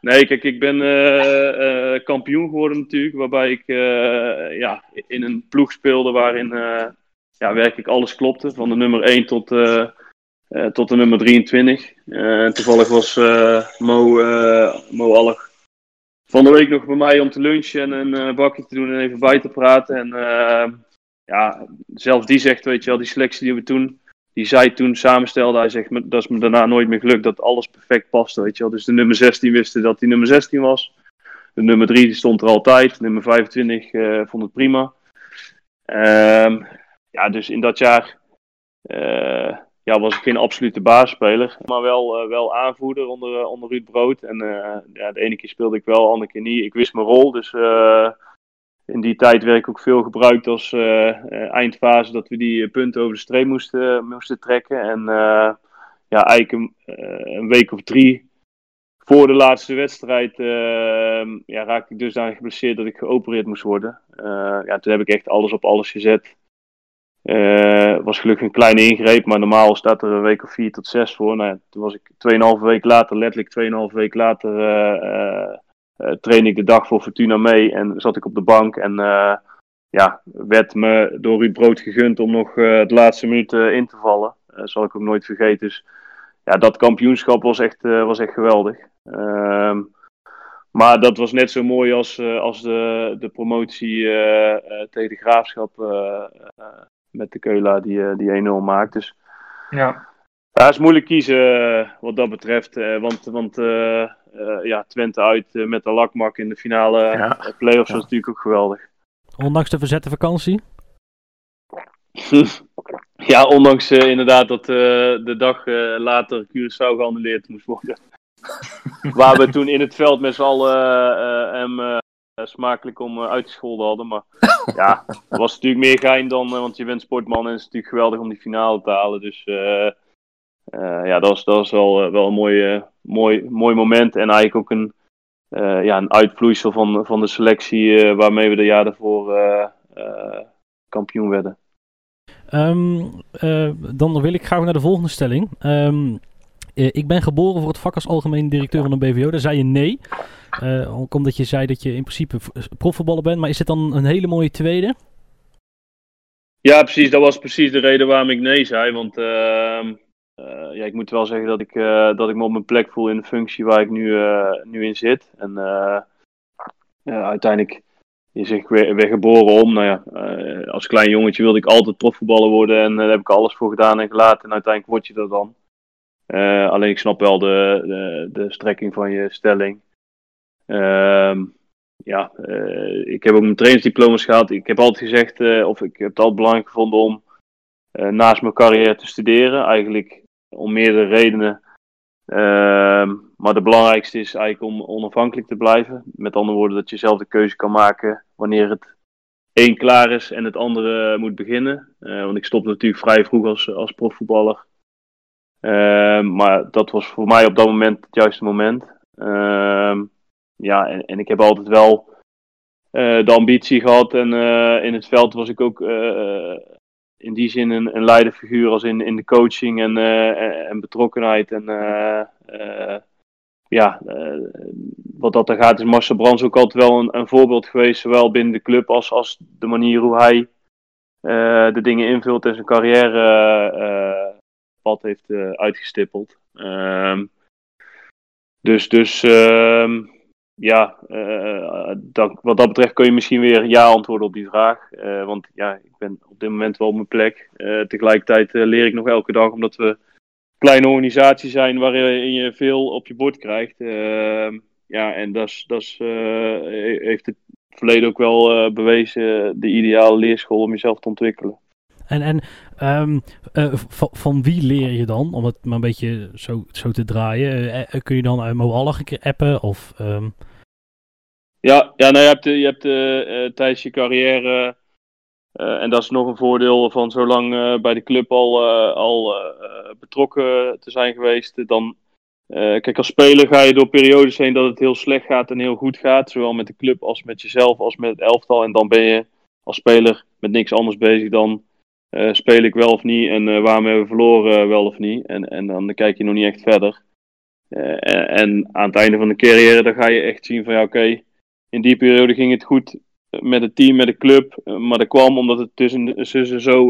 nee, 0.00 0.26
kijk, 0.26 0.42
ik 0.42 0.60
ben 0.60 0.80
eh, 0.82 2.04
kampioen 2.04 2.48
geworden 2.48 2.78
natuurlijk. 2.78 3.16
Waarbij 3.16 3.50
ik 3.50 3.62
ja, 4.58 4.84
in 5.06 5.22
een 5.22 5.44
ploeg 5.48 5.72
speelde 5.72 6.10
waarin 6.10 6.48
ja, 7.38 7.52
werkelijk 7.52 7.88
alles 7.88 8.14
klopte. 8.14 8.50
Van 8.50 8.68
de 8.68 8.76
nummer 8.76 9.02
1 9.02 9.26
tot, 9.26 9.46
tot 10.72 10.88
de 10.88 10.96
nummer 10.96 11.18
23. 11.18 11.92
Eh, 12.06 12.48
toevallig 12.48 12.88
was 12.88 13.16
Mo, 13.78 14.04
Mo 14.90 15.14
Allig 15.14 15.50
van 16.26 16.44
de 16.44 16.50
week 16.50 16.68
nog 16.68 16.84
bij 16.86 16.96
mij 16.96 17.20
om 17.20 17.30
te 17.30 17.40
lunchen 17.40 17.92
en 17.92 18.12
een 18.12 18.34
bakje 18.34 18.66
te 18.66 18.74
doen 18.74 18.92
en 18.94 19.00
even 19.00 19.18
bij 19.18 19.40
te 19.40 19.48
praten. 19.48 19.96
En 19.96 20.85
ja, 21.26 21.66
zelfs 21.94 22.26
die 22.26 22.38
zegt, 22.38 22.64
weet 22.64 22.84
je 22.84 22.90
wel, 22.90 22.98
die 22.98 23.08
selectie 23.08 23.46
die 23.46 23.54
we 23.54 23.62
toen, 23.62 24.00
die 24.32 24.44
zij 24.44 24.70
toen 24.70 24.94
samenstelden, 24.94 25.60
hij 25.60 25.68
zegt, 25.68 25.90
"Me- 25.90 26.08
dat 26.08 26.22
is 26.22 26.28
me 26.28 26.38
daarna 26.38 26.66
nooit 26.66 26.88
meer 26.88 27.00
gelukt, 27.00 27.22
dat 27.22 27.40
alles 27.40 27.66
perfect 27.66 28.10
paste, 28.10 28.42
weet 28.42 28.56
je 28.56 28.62
wel. 28.62 28.72
Dus 28.72 28.84
de 28.84 28.92
nummer 28.92 29.16
16 29.16 29.52
wisten 29.52 29.82
dat 29.82 30.00
hij 30.00 30.08
nummer 30.08 30.26
16 30.26 30.60
was. 30.60 30.94
De 31.54 31.62
nummer 31.62 31.86
3 31.86 32.04
die 32.04 32.14
stond 32.14 32.42
er 32.42 32.48
altijd. 32.48 33.00
Nummer 33.00 33.22
25 33.22 33.92
eh, 33.92 34.20
vond 34.26 34.42
het 34.42 34.52
prima. 34.52 34.92
Ehm, 35.84 36.62
ja, 37.10 37.28
dus 37.28 37.50
in 37.50 37.60
dat 37.60 37.78
jaar 37.78 38.18
eh, 38.82 39.56
ja, 39.82 40.00
was 40.00 40.16
ik 40.16 40.22
geen 40.22 40.36
absolute 40.36 40.80
baasspeler. 40.80 41.56
Maar 41.64 41.80
wel, 41.82 42.18
eh, 42.22 42.28
wel 42.28 42.56
aanvoerder 42.56 43.06
onder, 43.06 43.46
onder 43.46 43.68
Ruud 43.68 43.84
Brood. 43.84 44.22
En 44.22 44.36
ja, 44.92 45.12
de 45.12 45.20
ene 45.20 45.36
keer 45.36 45.48
speelde 45.48 45.76
ik 45.76 45.84
wel, 45.84 46.02
de 46.06 46.12
andere 46.12 46.30
keer 46.30 46.42
niet. 46.42 46.64
Ik 46.64 46.74
wist 46.74 46.92
mijn 46.92 47.06
rol, 47.06 47.30
dus 47.30 47.50
in 48.86 49.00
die 49.00 49.16
tijd 49.16 49.44
werd 49.44 49.58
ik 49.58 49.68
ook 49.68 49.80
veel 49.80 50.02
gebruikt 50.02 50.46
als 50.46 50.72
eh, 50.72 51.08
eh, 51.08 51.54
eindfase 51.54 52.12
dat 52.12 52.28
we 52.28 52.36
die 52.36 52.62
eh, 52.62 52.70
punten 52.70 53.00
over 53.02 53.14
de 53.14 53.20
streep 53.20 53.46
moesten, 53.46 54.38
trekken. 54.40 54.80
En 54.80 55.04
ja, 56.08 56.24
eigenlijk 56.24 56.52
een, 56.52 56.74
een 57.36 57.48
week 57.48 57.72
of 57.72 57.82
drie 57.82 58.26
voor 59.06 59.26
de 59.26 59.32
laatste 59.32 59.74
wedstrijd 59.74 60.38
eh, 60.38 61.26
ja, 61.46 61.64
raakte 61.64 61.92
ik 61.92 61.98
dusdanig 61.98 62.36
geblesseerd 62.36 62.76
dat 62.76 62.86
ik 62.86 62.96
geopereerd 62.96 63.46
moest 63.46 63.62
worden. 63.62 63.98
Ja, 64.66 64.78
toen 64.78 64.92
heb 64.92 65.00
ik 65.00 65.08
echt 65.08 65.28
alles 65.28 65.52
op 65.52 65.64
alles 65.64 65.90
gezet. 65.90 66.36
Eh 67.22 67.98
was 68.04 68.20
gelukkig 68.20 68.46
een 68.46 68.52
kleine 68.52 68.86
ingreep, 68.86 69.24
maar 69.24 69.38
normaal 69.38 69.76
staat 69.76 70.02
er 70.02 70.10
een 70.10 70.22
week 70.22 70.42
of 70.42 70.52
vier 70.52 70.72
tot 70.72 70.86
zes 70.86 71.14
voor. 71.14 71.36
Nou 71.36 71.48
ja, 71.50 71.58
toen 71.70 71.82
was 71.82 71.94
ik 71.94 72.10
2,5 72.58 72.60
week 72.60 72.84
later, 72.84 73.16
letterlijk 73.16 73.90
2,5 73.90 73.94
week 73.94 74.14
later, 74.14 74.52
eh 75.96 76.12
trainde 76.12 76.48
ik 76.48 76.56
de 76.56 76.64
dag 76.64 76.86
voor 76.86 77.00
Fortuna 77.00 77.36
mee 77.36 77.72
en 77.72 77.94
zat 77.96 78.16
ik 78.16 78.24
op 78.24 78.34
de 78.34 78.40
bank. 78.40 78.76
En 78.76 78.98
eh, 78.98 79.36
ja, 79.90 80.20
werd 80.24 80.74
me 80.74 81.18
door 81.20 81.40
Ruud 81.40 81.52
Brood 81.52 81.80
gegund 81.80 82.20
om 82.20 82.30
nog 82.30 82.48
eh, 82.48 82.86
de 82.86 82.94
laatste 82.94 83.26
minuut 83.26 83.52
in 83.52 83.86
te 83.86 83.96
vallen. 83.96 84.34
Dat 84.46 84.70
zal 84.70 84.84
ik 84.84 84.96
ook 84.96 85.02
nooit 85.02 85.24
vergeten. 85.24 85.66
Dus 85.66 85.84
ja, 86.44 86.52
dat 86.52 86.76
kampioenschap 86.76 87.42
was 87.42 87.58
echt, 87.58 87.82
was 87.82 88.18
echt 88.18 88.32
geweldig. 88.32 88.78
Ehm, 89.04 89.82
maar 90.70 91.00
dat 91.00 91.16
was 91.16 91.32
net 91.32 91.50
zo 91.50 91.62
mooi 91.62 91.92
als, 91.92 92.20
als 92.20 92.62
de, 92.62 93.16
de 93.18 93.28
promotie 93.28 94.02
tegen 94.90 95.08
de 95.08 95.16
graafschap 95.16 95.70
met 97.10 97.32
de 97.32 97.38
Keula 97.38 97.80
die, 97.80 98.16
die 98.16 98.42
1-0 98.42 98.62
maakt. 98.62 98.92
Dus 98.92 99.14
Ja. 99.70 100.08
Ja, 100.56 100.64
het 100.64 100.74
is 100.74 100.78
moeilijk 100.78 101.04
kiezen 101.04 101.78
eh, 101.80 101.88
wat 102.00 102.16
dat 102.16 102.30
betreft. 102.30 102.76
eh, 102.76 102.98
want 103.00 103.24
want 103.24 103.58
eh, 103.58 104.02
eh, 104.02 104.08
ja, 104.62 104.84
Twente 104.88 105.20
uit 105.22 105.46
met 105.52 105.84
de 105.84 105.90
lakmak 105.90 106.38
in 106.38 106.48
de 106.48 106.56
finale 106.56 107.00
Ja. 107.00 107.38
play-offs 107.58 107.88
Ja. 107.88 107.94
was 107.94 108.02
natuurlijk 108.02 108.28
ook 108.28 108.38
geweldig. 108.40 108.80
Ondanks 109.36 109.70
de 109.70 109.78
verzette 109.78 110.08
vakantie. 110.10 110.60
ja, 113.32 113.44
ondanks 113.44 113.90
inderdaad 113.90 114.48
dat 114.48 114.60
eh, 114.68 114.76
de 115.24 115.34
dag 115.38 115.66
eh, 115.66 115.94
later 115.98 116.46
Curaçao 116.46 116.96
geannuleerd 116.96 117.48
moest 117.48 117.66
worden. 117.66 117.98
Waar 119.20 119.36
we 119.36 119.48
toen 119.48 119.68
in 119.68 119.80
het 119.80 119.94
veld 119.94 120.20
met 120.20 120.34
z'n 120.34 120.42
allen 120.42 120.74
eh, 120.76 121.46
eh, 121.48 121.52
hem 121.52 121.80
eh, 121.80 121.98
smakelijk 122.44 122.98
om 122.98 123.20
uitgescholden 123.22 123.86
hadden. 123.86 124.06
Maar 124.06 124.22
ja, 124.76 125.04
het 125.06 125.38
was 125.38 125.54
natuurlijk 125.54 125.84
meer 125.84 125.98
gein 125.98 126.28
dan, 126.28 126.48
want 126.48 126.76
je 126.76 126.84
bent 126.84 127.00
sportman 127.00 127.44
en 127.46 127.50
het 127.50 127.58
is 127.58 127.64
natuurlijk 127.64 127.92
geweldig 127.92 128.18
om 128.20 128.28
die 128.28 128.40
finale 128.40 128.80
te 128.82 128.90
halen. 128.90 129.20
Dus 129.20 129.42
ja, 131.04 131.18
dat 131.18 131.28
was, 131.28 131.44
dat 131.44 131.56
was 131.56 131.70
wel, 131.70 132.02
eh, 132.02 132.10
wel 132.10 132.26
een 132.26 132.32
mooi, 132.32 132.74
eh, 132.74 132.82
mooi, 133.00 133.50
mooi 133.50 133.74
moment. 133.74 134.16
En 134.16 134.30
eigenlijk 134.30 134.56
ook 134.56 134.70
een, 134.70 134.92
eh, 135.48 135.84
ja, 135.84 135.96
een 135.96 136.12
uitvloeisel 136.12 136.72
van, 136.72 137.06
van 137.06 137.20
de 137.20 137.26
selectie 137.26 138.02
eh, 138.02 138.16
waarmee 138.16 138.48
we 138.48 138.56
de 138.56 138.64
jaar 138.64 138.84
daarvoor 138.84 139.36
eh, 139.36 139.66
eh, 139.94 140.40
kampioen 140.88 141.28
werden. 141.28 141.58
Ehm, 142.48 143.00
eh, 143.32 143.70
dan 143.94 144.20
wil 144.20 144.32
ik 144.32 144.44
graag 144.44 144.64
naar 144.64 144.72
de 144.72 144.80
volgende 144.80 145.08
stelling. 145.08 145.50
Ehm, 145.58 146.16
eh, 146.74 146.88
ik 146.90 147.06
ben 147.06 147.22
geboren 147.22 147.60
voor 147.60 147.68
het 147.68 147.78
vak 147.78 147.94
als 147.94 148.08
algemeen 148.08 148.48
directeur 148.48 148.82
van 148.82 148.92
een 148.92 148.98
BVO. 148.98 149.30
Daar 149.30 149.40
zei 149.40 149.56
je 149.56 149.64
nee. 149.64 149.98
Eh, 150.60 151.00
ook 151.00 151.14
omdat 151.14 151.36
je 151.36 151.44
zei 151.44 151.66
dat 151.66 151.82
je 151.82 151.94
in 151.94 152.02
principe 152.02 152.38
profvoetballer 152.78 153.22
bent. 153.22 153.38
Maar 153.38 153.48
is 153.48 153.58
dit 153.58 153.66
dan 153.66 153.96
een 153.96 154.04
hele 154.04 154.26
mooie 154.26 154.50
tweede? 154.50 154.94
Ja, 156.60 156.82
precies. 156.82 157.10
Dat 157.10 157.20
was 157.20 157.38
precies 157.38 157.72
de 157.72 157.78
reden 157.78 158.06
waarom 158.06 158.30
ik 158.30 158.40
nee 158.40 158.64
zei. 158.64 158.92
Want 158.92 159.18
ehm, 159.18 159.88
eh, 159.88 159.94
ja, 160.72 160.84
ik 160.84 160.94
moet 160.94 161.10
wel 161.10 161.26
zeggen 161.26 161.46
dat 161.46 161.60
ik, 161.60 161.74
eh, 161.74 162.16
dat 162.16 162.28
ik 162.28 162.36
me 162.36 162.44
op 162.44 162.50
mijn 162.50 162.64
plek 162.64 162.92
voel 162.92 163.08
in 163.08 163.16
de 163.16 163.22
functie 163.22 163.64
waar 163.64 163.80
ik 163.80 163.90
nu, 163.90 164.20
eh, 164.20 164.62
nu 164.62 164.86
in 164.86 164.96
zit. 164.96 165.32
En 165.36 165.58
eh, 165.58 166.00
uiteindelijk 167.04 167.82
is 168.36 168.50
ik 168.50 168.68
weer, 168.68 168.94
weer 168.94 169.08
geboren 169.08 169.62
om. 169.62 169.72
Nou 169.72 169.86
ja, 169.86 170.02
eh, 170.12 170.68
als 170.68 170.86
klein 170.86 171.10
jongetje 171.10 171.42
wilde 171.42 171.58
ik 171.58 171.66
altijd 171.66 171.96
profvoetballer 171.96 172.48
worden. 172.48 172.82
En 172.82 172.90
eh, 172.90 172.96
daar 172.96 173.10
heb 173.10 173.20
ik 173.20 173.30
alles 173.30 173.54
voor 173.54 173.70
gedaan 173.70 174.00
en 174.00 174.08
gelaten. 174.08 174.44
En 174.44 174.52
uiteindelijk 174.52 174.92
word 174.92 175.06
je 175.06 175.14
dat 175.14 175.30
dan. 175.30 175.54
Eh, 176.26 176.68
alleen 176.70 176.90
ik 176.90 176.98
snap 176.98 177.20
wel 177.20 177.38
de, 177.38 177.82
de, 177.86 178.28
de 178.32 178.52
strekking 178.52 178.94
van 178.94 179.10
je 179.10 179.32
stelling. 179.32 179.80
Ehm, 180.66 181.44
ja, 182.04 182.30
eh, 182.36 183.06
ik 183.06 183.22
heb 183.22 183.34
ook 183.34 183.40
mijn 183.40 183.56
trainersdiploma's 183.56 184.24
gehad. 184.24 184.50
Ik 184.50 184.66
heb 184.66 184.78
altijd 184.78 185.10
gezegd, 185.10 185.40
eh, 185.40 185.68
of 185.68 185.80
ik 185.80 185.96
heb 185.96 186.08
het 186.08 186.18
altijd 186.18 186.36
belangrijk 186.36 186.66
gevonden 186.66 186.98
om 186.98 187.22
eh, 187.90 188.08
naast 188.08 188.42
mijn 188.42 188.54
carrière 188.54 188.94
te 188.94 189.06
studeren. 189.06 189.64
Eigenlijk 189.64 190.22
om 190.56 190.72
meerdere 190.72 191.06
redenen. 191.06 191.60
Ehm, 192.26 193.14
maar 193.36 193.54
de 193.54 193.62
belangrijkste 193.62 194.18
is 194.18 194.34
eigenlijk 194.34 194.72
om 194.72 194.82
onafhankelijk 194.82 195.46
te 195.46 195.56
blijven. 195.56 196.02
Met 196.04 196.36
andere 196.36 196.56
woorden, 196.56 196.76
dat 196.76 196.90
je 196.90 196.96
zelf 196.96 197.18
de 197.18 197.26
keuze 197.26 197.56
kan 197.56 197.70
maken 197.70 198.24
wanneer 198.34 198.70
het 198.70 198.94
één 199.52 199.76
klaar 199.76 200.10
is 200.10 200.30
en 200.30 200.44
het 200.44 200.56
andere 200.56 201.18
moet 201.18 201.34
beginnen. 201.34 201.94
Eh, 202.00 202.24
want 202.24 202.36
ik 202.36 202.44
stopte 202.44 202.68
natuurlijk 202.68 203.02
vrij 203.02 203.24
vroeg 203.24 203.46
als, 203.46 203.74
als 203.74 203.92
profvoetballer. 203.92 204.64
Ehm, 205.60 206.34
maar 206.34 206.70
dat 206.70 206.90
was 206.90 207.06
voor 207.06 207.26
mij 207.26 207.46
op 207.46 207.56
dat 207.56 207.66
moment 207.66 208.04
het 208.04 208.14
juiste 208.14 208.44
moment. 208.44 208.84
Ehm, 209.14 210.04
ja, 210.56 210.88
en, 210.88 211.04
en 211.04 211.18
ik 211.18 211.28
heb 211.28 211.40
altijd 211.40 211.68
wel 211.68 212.14
eh, 212.90 213.24
de 213.24 213.32
ambitie 213.32 213.80
gehad. 213.80 214.14
En 214.14 214.32
eh, 214.32 214.84
in 214.84 214.94
het 214.94 215.06
veld 215.06 215.34
was 215.34 215.48
ik 215.48 215.60
ook 215.60 215.80
in 217.16 217.34
die 217.34 217.48
zin 217.48 217.70
een, 217.70 217.96
een 217.96 218.04
leiderfiguur 218.04 218.70
als 218.70 218.82
in, 218.82 219.00
in 219.00 219.16
de 219.16 219.24
coaching 219.24 219.80
en, 219.80 219.96
eh, 219.96 220.28
en, 220.28 220.68
en 220.68 220.80
betrokkenheid. 220.80 221.52
En 221.52 221.68
eh, 221.68 222.20
eh, 222.46 223.00
ja, 223.68 224.00
eh, 224.06 224.38
wat 225.18 225.32
dat 225.32 225.48
er 225.48 225.56
gaat 225.56 225.78
is 225.78 225.84
Marcel 225.84 226.16
Brands 226.16 226.42
ook 226.42 226.56
altijd 226.56 226.84
wel 226.84 226.98
een, 226.98 227.16
een 227.16 227.28
voorbeeld 227.28 227.66
geweest. 227.66 228.00
Zowel 228.00 228.30
binnen 228.30 228.52
de 228.52 228.62
club 228.62 228.90
als, 228.90 229.12
als 229.12 229.38
de 229.58 229.66
manier 229.66 230.00
hoe 230.00 230.16
hij 230.16 230.48
eh, 231.20 231.72
de 231.74 231.80
dingen 231.80 232.08
invult 232.08 232.44
en 232.44 232.54
zijn 232.54 232.66
carrière 232.66 233.70
eh, 233.70 234.38
pad 234.82 235.02
heeft 235.02 235.30
eh, 235.30 235.50
uitgestippeld. 235.50 236.38
Ehm, 236.54 237.24
dus 238.60 238.88
dus 238.88 239.22
ehm, 239.22 240.04
ja, 240.56 240.96
eh, 241.08 241.96
wat 242.42 242.56
dat 242.56 242.66
betreft 242.68 242.92
kun 242.92 243.04
je 243.04 243.12
misschien 243.12 243.40
weer 243.40 243.64
ja 243.64 243.84
antwoorden 243.84 244.26
op 244.26 244.32
die 244.32 244.48
vraag. 244.48 244.92
Eh, 244.92 245.24
want 245.24 245.46
ja, 245.54 245.74
ik 245.74 245.92
ben 245.98 246.18
op 246.28 246.40
dit 246.40 246.48
moment 246.48 246.76
wel 246.76 246.88
op 246.88 246.94
mijn 246.94 247.06
plek. 247.06 247.50
Eh, 247.56 247.80
tegelijkertijd 247.80 248.52
leer 248.52 248.86
ik 248.86 248.94
nog 248.94 249.08
elke 249.08 249.32
dag, 249.32 249.50
omdat 249.50 249.76
we 249.76 249.84
een 249.84 249.96
kleine 250.58 250.88
organisatie 250.88 251.50
zijn 251.50 251.78
waarin 251.78 252.32
je 252.32 252.52
veel 252.52 252.86
op 252.86 253.06
je 253.06 253.14
bord 253.14 253.38
krijgt. 253.38 253.74
Ja, 254.88 255.14
en 255.14 255.32
dat 255.32 255.64
dat 255.66 255.96
heeft 256.70 257.26
het 257.26 257.36
verleden 257.68 258.08
ook 258.08 258.18
wel 258.18 258.72
bewezen 258.72 259.60
de 259.60 259.68
ideale 259.68 260.16
leerschool 260.16 260.62
om 260.62 260.70
jezelf 260.70 260.98
te 260.98 261.08
ontwikkelen. 261.08 261.58
En, 262.06 262.22
en 262.22 262.40
ehm, 262.78 263.18
eh, 263.52 263.72
van, 264.12 264.42
wie 264.42 264.62
leer 264.62 264.90
je 264.90 265.06
dan? 265.06 265.34
Om 265.34 265.44
het 265.44 265.64
maar 265.64 265.74
een 265.74 265.80
beetje 265.80 266.30
zo, 266.34 266.64
zo 266.70 266.90
te 266.90 267.04
draaien. 267.04 267.72
Eh, 267.72 267.94
eh, 267.94 268.00
kun 268.02 268.16
je 268.16 268.22
dan 268.22 268.60
uh, 268.60 269.18
appen? 269.20 269.62
Of, 269.62 269.92
ehm, 269.98 270.28
Ja, 271.60 271.92
ja 271.96 272.10
nou, 272.10 272.24
je 272.24 272.30
hebt, 272.30 272.44
je 272.44 272.64
hebt 272.64 273.56
tijdens 273.56 273.82
je 273.82 273.90
carrière, 273.90 274.76
en 275.52 275.90
dat 275.90 276.02
is 276.02 276.10
nog 276.10 276.26
een 276.26 276.36
voordeel 276.36 276.90
van 276.90 277.10
zo 277.10 277.26
lang 277.26 277.54
eh, 277.54 277.80
bij 277.80 277.94
de 277.94 278.02
club 278.02 278.30
al, 278.30 278.68
al 278.94 279.34
betrokken 280.00 280.76
te 280.80 280.90
zijn 280.90 281.14
geweest, 281.14 281.68
dan, 281.68 281.96
kijk 282.46 282.98
als 282.98 283.06
speler 283.06 283.46
ga 283.48 283.60
je 283.60 283.74
door 283.74 283.88
periodes 283.88 284.38
heen 284.38 284.52
dat 284.52 284.68
het 284.68 284.78
heel 284.78 284.94
slecht 284.94 285.26
gaat 285.26 285.50
en 285.50 285.58
heel 285.58 285.76
goed 285.76 285.96
gaat, 285.96 286.30
zowel 286.30 286.52
met 286.52 286.66
de 286.66 286.76
club 286.76 287.02
als 287.02 287.22
met 287.22 287.42
jezelf 287.42 287.78
als 287.78 287.96
met 287.96 288.10
het 288.10 288.20
elftal. 288.20 288.64
En 288.64 288.72
dan 288.72 288.88
ben 288.88 289.02
je 289.02 289.26
als 289.62 289.76
speler 289.76 290.24
met 290.38 290.50
niks 290.50 290.72
anders 290.72 290.98
bezig 290.98 291.30
dan 291.30 291.62
eh, 292.16 292.32
speel 292.32 292.62
ik 292.62 292.74
wel 292.74 292.92
of 292.92 293.02
niet 293.02 293.28
en 293.28 293.48
eh, 293.48 293.62
waarom 293.62 293.84
hebben 293.84 294.02
we 294.02 294.08
verloren 294.08 294.60
eh, 294.60 294.68
wel 294.68 294.84
of 294.84 294.98
niet. 294.98 295.26
En, 295.26 295.48
en 295.48 295.66
dan 295.66 295.94
kijk 295.94 296.16
je 296.16 296.24
nog 296.24 296.34
niet 296.34 296.44
echt 296.44 296.60
verder. 296.60 297.04
En, 297.68 298.28
en 298.28 298.68
aan 298.72 298.86
het 298.86 298.96
einde 298.96 299.16
van 299.16 299.28
de 299.28 299.36
carrière 299.36 299.82
dan 299.82 299.94
ga 299.94 300.08
je 300.08 300.20
echt 300.20 300.46
zien 300.46 300.64
van 300.64 300.74
ja 300.74 300.82
oké, 300.82 301.22
in 301.68 301.80
die 301.80 301.96
periode 301.96 302.34
ging 302.34 302.52
het 302.52 302.64
goed 302.64 302.98
met 303.40 303.62
het 303.62 303.76
team, 303.76 303.96
met 303.96 304.06
de 304.06 304.16
club. 304.16 304.60
Maar 304.64 304.98
dat 304.98 305.08
kwam 305.08 305.38
omdat 305.38 305.58
het 305.58 305.70
tussen, 305.74 306.14
tussen 306.14 306.60
zo 306.60 306.86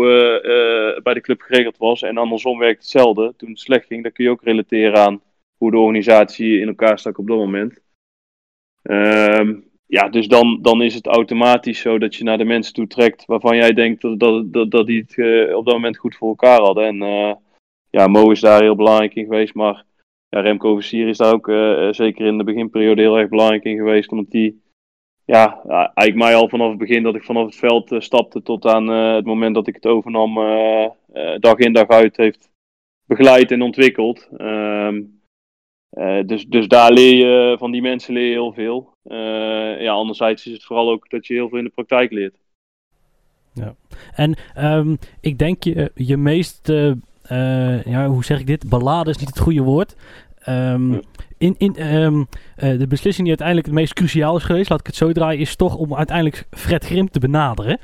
bij 1.02 1.14
de 1.14 1.20
club 1.20 1.40
geregeld 1.40 1.76
was. 1.76 2.02
En 2.02 2.16
andersom 2.16 2.58
werkt 2.58 2.80
hetzelfde. 2.80 3.34
Toen 3.36 3.48
het 3.48 3.58
slecht 3.58 3.86
ging, 3.86 4.02
dan 4.02 4.12
kun 4.12 4.24
je 4.24 4.30
ook 4.30 4.42
relateren 4.42 4.96
aan 4.96 5.20
hoe 5.56 5.70
de 5.70 5.78
organisatie 5.78 6.60
in 6.60 6.68
elkaar 6.68 6.98
stak 6.98 7.18
op 7.18 7.26
dat 7.26 7.36
moment. 7.36 7.80
Ehm, 8.82 9.54
ja, 9.86 10.08
dus 10.08 10.28
dan, 10.28 10.58
dan 10.62 10.82
is 10.82 10.94
het 10.94 11.06
automatisch 11.06 11.80
zo 11.80 11.98
dat 11.98 12.14
je 12.14 12.24
naar 12.24 12.38
de 12.38 12.44
mensen 12.44 12.74
toe 12.74 12.86
trekt 12.86 13.24
waarvan 13.24 13.56
jij 13.56 13.72
denkt 13.72 14.02
dat, 14.02 14.20
dat, 14.20 14.52
dat, 14.52 14.70
dat 14.70 14.86
die 14.86 15.00
het 15.00 15.18
eh, 15.18 15.56
op 15.56 15.64
dat 15.64 15.74
moment 15.74 15.98
goed 15.98 16.16
voor 16.16 16.28
elkaar 16.28 16.60
hadden. 16.60 16.84
En 16.86 17.02
eh, 17.02 17.34
ja, 17.90 18.06
Mo 18.06 18.30
is 18.30 18.40
daar 18.40 18.62
heel 18.62 18.76
belangrijk 18.76 19.14
in 19.14 19.24
geweest, 19.24 19.54
maar 19.54 19.84
ja, 20.28 20.40
Remco 20.40 20.74
Versier 20.74 21.08
is 21.08 21.16
daar 21.16 21.32
ook 21.32 21.48
eh, 21.48 21.88
zeker 21.90 22.26
in 22.26 22.38
de 22.38 22.44
beginperiode 22.44 23.00
heel 23.00 23.18
erg 23.18 23.28
belangrijk 23.28 23.64
in 23.64 23.76
geweest, 23.76 24.10
omdat 24.10 24.30
die 24.30 24.64
ja, 25.24 25.62
eigenlijk 25.68 26.14
mij 26.14 26.34
al 26.34 26.48
vanaf 26.48 26.68
het 26.68 26.78
begin 26.78 27.02
dat 27.02 27.14
ik 27.14 27.24
vanaf 27.24 27.44
het 27.44 27.56
veld 27.56 27.94
stapte 27.98 28.42
tot 28.42 28.66
aan 28.66 28.86
het 28.88 29.24
moment 29.24 29.54
dat 29.54 29.66
ik 29.66 29.74
het 29.74 29.86
overnam, 29.86 30.34
dag 31.38 31.56
in 31.56 31.72
dag 31.72 31.88
uit 31.88 32.16
heeft 32.16 32.50
begeleid 33.06 33.50
en 33.50 33.62
ontwikkeld. 33.62 34.28
Ehm, 34.36 35.02
eh, 35.90 36.20
dus, 36.26 36.46
dus 36.46 36.68
daar 36.68 36.92
leer 36.92 37.14
je, 37.14 37.56
van 37.58 37.70
die 37.70 37.82
mensen 37.82 38.14
leer 38.14 38.26
je 38.26 38.32
heel 38.32 38.52
veel. 38.52 38.94
Eh, 39.02 39.80
ja, 39.80 39.92
anderzijds 39.92 40.46
is 40.46 40.52
het 40.52 40.64
vooral 40.64 40.90
ook 40.90 41.10
dat 41.10 41.26
je 41.26 41.34
heel 41.34 41.48
veel 41.48 41.58
in 41.58 41.64
de 41.64 41.70
praktijk 41.74 42.12
leert. 42.12 42.34
En 44.14 44.36
ehm, 44.54 44.96
ik 45.20 45.38
denk 45.38 45.64
je, 45.64 45.90
je 45.94 46.16
meest, 46.16 46.68
eh, 46.68 47.84
ja, 47.84 48.06
hoe 48.06 48.24
zeg 48.24 48.40
ik 48.40 48.46
dit? 48.46 48.68
Beladen 48.68 49.14
is 49.14 49.18
niet 49.18 49.28
het 49.28 49.38
goede 49.38 49.62
woord. 49.62 49.96
Ehm, 50.38 50.92
Ja. 50.92 51.00
in, 51.38 51.54
in, 51.58 51.76
ehm, 51.76 52.24
eh, 52.56 52.78
de 52.78 52.86
beslissing 52.86 53.28
die 53.28 53.28
uiteindelijk 53.28 53.66
het 53.66 53.76
meest 53.76 53.92
cruciaal 53.92 54.36
is 54.36 54.42
geweest, 54.44 54.70
laat 54.70 54.80
ik 54.80 54.86
het 54.86 54.96
zo 54.96 55.12
draaien, 55.12 55.40
is 55.40 55.56
toch 55.56 55.76
om 55.76 55.94
uiteindelijk 55.94 56.46
Fred 56.50 56.84
Grim 56.84 57.10
te 57.10 57.18
benaderen. 57.18 57.78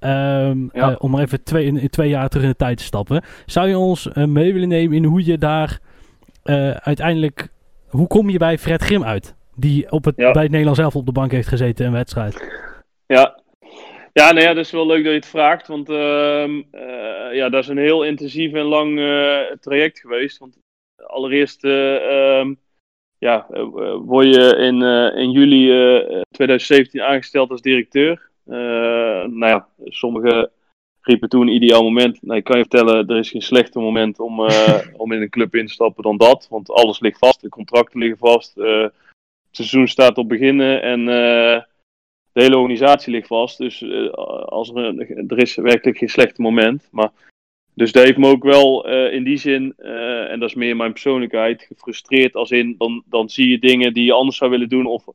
Ja. 0.00 0.96
om 0.98 1.10
maar 1.10 1.22
even 1.22 1.42
twee, 1.42 1.64
in, 1.66 1.76
in 1.76 1.88
twee 1.88 2.08
jaar 2.08 2.28
terug 2.28 2.44
in 2.44 2.50
de 2.50 2.56
tijd 2.56 2.78
te 2.78 2.84
stappen. 2.84 3.22
Zou 3.46 3.68
je 3.68 3.78
ons 3.78 4.08
mee 4.14 4.52
willen 4.52 4.68
nemen 4.68 4.96
in 4.96 5.04
hoe 5.04 5.24
je 5.24 5.38
daar 5.38 5.80
eh, 6.46 6.70
uiteindelijk, 6.70 7.48
hoe 7.88 8.06
kom 8.06 8.30
je 8.30 8.38
bij 8.38 8.58
Fred 8.58 8.82
Grim 8.82 9.04
uit? 9.04 9.34
Die 9.54 9.90
op 9.90 10.04
het, 10.04 10.16
Ja. 10.16 10.30
bij 10.32 10.42
het 10.42 10.50
Nederlands 10.50 10.80
zelf 10.80 10.96
op 10.96 11.06
de 11.06 11.12
bank 11.12 11.30
heeft 11.30 11.48
gezeten 11.48 11.84
in 11.84 11.90
een 11.90 11.96
wedstrijd. 11.96 12.34
Ja. 13.06 13.40
Ja, 14.12 14.32
nou 14.32 14.46
ja, 14.46 14.54
dat 14.54 14.64
is 14.64 14.70
wel 14.70 14.86
leuk 14.86 15.02
dat 15.02 15.12
je 15.12 15.18
het 15.18 15.26
vraagt. 15.26 15.66
Want 15.66 15.88
ehm, 15.88 16.62
eh, 16.70 17.34
ja, 17.34 17.48
dat 17.48 17.62
is 17.62 17.68
een 17.68 17.78
heel 17.78 18.02
intensief 18.04 18.52
en 18.52 18.64
lang 18.64 18.98
eh, 18.98 19.56
traject 19.60 20.00
geweest. 20.00 20.38
Want 20.38 20.58
allereerst 21.06 21.64
eh, 21.64 22.38
ehm, 22.38 22.54
ja, 23.18 23.46
word 24.04 24.34
je 24.34 24.56
in, 24.56 24.82
in 25.22 25.30
juli 25.30 25.70
eh, 25.70 26.20
2017 26.30 27.02
aangesteld 27.02 27.50
als 27.50 27.60
directeur. 27.62 28.30
Eh, 28.46 28.56
nou 29.24 29.46
ja, 29.46 29.68
sommigen 29.84 30.50
riepen 31.06 31.28
toen 31.28 31.48
ideaal 31.48 31.82
moment. 31.82 32.22
Nou, 32.22 32.38
ik 32.38 32.44
kan 32.44 32.58
je 32.58 32.66
vertellen, 32.68 33.08
er 33.08 33.18
is 33.18 33.30
geen 33.30 33.42
slechter 33.42 33.80
moment 33.80 34.18
om, 34.20 34.46
eh, 34.46 34.78
om 35.02 35.12
in 35.12 35.22
een 35.22 35.30
club 35.30 35.54
in 35.54 35.66
te 35.66 35.72
stappen 35.72 36.02
dan 36.02 36.16
dat. 36.16 36.46
Want 36.50 36.70
alles 36.70 37.00
ligt 37.00 37.18
vast, 37.18 37.40
de 37.40 37.48
contracten 37.48 38.00
liggen 38.00 38.18
vast. 38.18 38.56
eh, 38.56 38.82
het 39.46 39.66
seizoen 39.66 39.88
staat 39.88 40.18
op 40.18 40.28
beginnen 40.28 40.82
en 40.82 41.00
eh, 41.00 41.62
de 42.32 42.42
hele 42.42 42.56
organisatie 42.56 43.12
ligt 43.12 43.26
vast. 43.26 43.58
Dus 43.58 43.82
als 44.44 44.70
er, 44.74 44.98
er 45.28 45.38
is 45.38 45.54
werkelijk 45.54 45.98
geen 45.98 46.08
slechte 46.08 46.42
moment. 46.42 46.88
Maar, 46.90 47.10
dus 47.74 47.92
dat 47.92 48.04
heeft 48.04 48.18
me 48.18 48.28
ook 48.28 48.42
wel 48.42 48.88
in 48.88 49.24
die 49.24 49.36
zin, 49.36 49.74
en 49.76 50.40
dat 50.40 50.48
is 50.48 50.54
meer 50.54 50.76
mijn 50.76 50.92
persoonlijkheid, 50.92 51.62
gefrustreerd. 51.62 52.34
Als 52.34 52.50
in, 52.50 52.74
dan, 52.78 53.02
dan 53.06 53.28
zie 53.28 53.48
je 53.48 53.58
dingen 53.58 53.92
die 53.92 54.04
je 54.04 54.12
anders 54.12 54.36
zou 54.36 54.50
willen 54.50 54.68
doen 54.68 54.86
of 54.86 55.06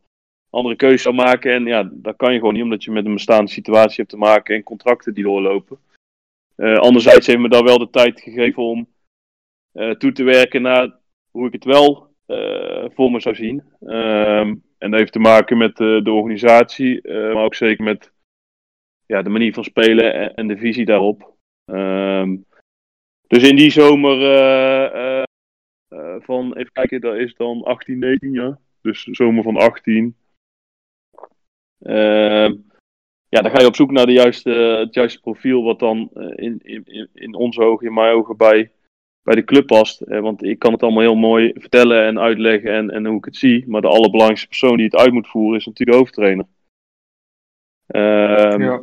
andere 0.52 0.76
keuzes 0.76 1.02
zou 1.02 1.16
maken. 1.16 1.54
En 1.54 1.66
ja, 1.66 1.90
dat 1.92 2.16
kan 2.16 2.34
je 2.34 2.40
gewoon 2.40 2.54
niet, 2.54 2.64
omdat 2.64 2.84
je 2.84 2.92
met 2.92 3.06
een 3.06 3.14
bestaande 3.14 3.52
situatie 3.52 3.96
hebt 3.96 4.10
te 4.10 4.18
maken 4.18 4.56
en 4.56 4.64
contracten 4.64 5.14
die 5.14 5.24
doorlopen. 5.24 5.80
Eh, 6.56 6.78
anderzijds 6.78 7.28
heeft 7.28 7.40
me 7.40 7.50
daar 7.50 7.64
wel 7.64 7.78
de 7.78 7.90
tijd 7.90 8.22
gegeven 8.22 8.64
om 8.64 8.88
eh, 9.72 9.90
toe 9.90 10.12
te 10.12 10.24
werken 10.24 10.62
naar 10.62 10.96
hoe 11.32 11.48
ik 11.48 11.54
het 11.54 11.64
wel 11.64 12.08
eh, 12.26 12.86
voor 12.90 13.12
me 13.12 13.20
zou 13.20 13.36
zien. 13.36 13.64
Ehm, 13.86 14.56
en 14.78 14.92
dat 14.92 15.00
heeft 15.00 15.12
te 15.12 15.20
maken 15.20 15.58
met 15.58 15.78
de 15.78 16.12
organisatie, 16.12 17.08
maar 17.08 17.44
ook 17.44 17.56
zeker 17.56 17.84
met 17.84 18.12
ja, 19.06 19.22
de 19.22 19.30
manier 19.30 19.54
van 19.54 19.64
spelen 19.64 20.36
en, 20.36 20.48
de 20.48 20.58
visie 20.58 20.86
daarop. 20.86 21.34
Ehm, 21.66 22.38
dus 23.28 23.50
in 23.50 23.56
die 23.56 23.72
zomer 23.72 24.18
van, 26.20 26.56
even 26.56 26.72
kijken, 26.72 27.02
dat 27.02 27.16
is 27.16 27.36
dan 27.36 27.64
18, 27.64 28.00
19 28.00 28.32
jaar. 28.32 28.58
Dus 28.82 29.04
zomer 29.04 29.44
van 29.44 29.58
18. 29.58 30.16
Ehm, 31.84 32.54
ja, 33.30 33.42
dan 33.42 33.52
ga 33.52 33.60
je 33.60 33.68
op 33.68 33.76
zoek 33.76 33.92
naar 33.92 34.06
de 34.06 34.12
juiste, 34.12 34.50
het 34.52 34.94
juiste 34.94 35.20
profiel, 35.22 35.64
wat 35.64 35.80
dan 35.80 36.10
eh, 36.14 36.24
in, 36.46 36.60
in, 36.64 37.10
in- 37.14 37.36
onze 37.36 37.62
ogen, 37.62 37.88
in 37.88 37.94
mijn 37.94 38.14
ogen, 38.16 38.38
bij, 38.38 38.72
bij 39.24 39.36
de 39.36 39.44
club 39.44 39.66
past. 39.68 40.02
Eh, 40.02 40.20
want 40.20 40.44
ik 40.44 40.60
kan 40.60 40.72
het 40.74 40.84
allemaal 40.84 41.02
heel 41.02 41.16
mooi 41.16 41.52
vertellen 41.56 42.06
en 42.06 42.20
uitleggen 42.20 42.72
en, 42.72 42.90
en 42.90 43.06
hoe 43.06 43.18
ik 43.18 43.26
het 43.26 43.36
zie. 43.38 43.64
Maar 43.68 43.82
de 43.82 43.88
allerbelangrijkste 43.88 44.48
persoon 44.48 44.76
die 44.78 44.86
het 44.86 44.96
uit 44.96 45.14
moet 45.14 45.28
voeren 45.28 45.60
is 45.60 45.66
natuurlijk 45.66 45.98
de 45.98 46.04
hoofdtrainer. 46.04 46.46
Ehm, 47.88 48.62
Ja. 48.62 48.82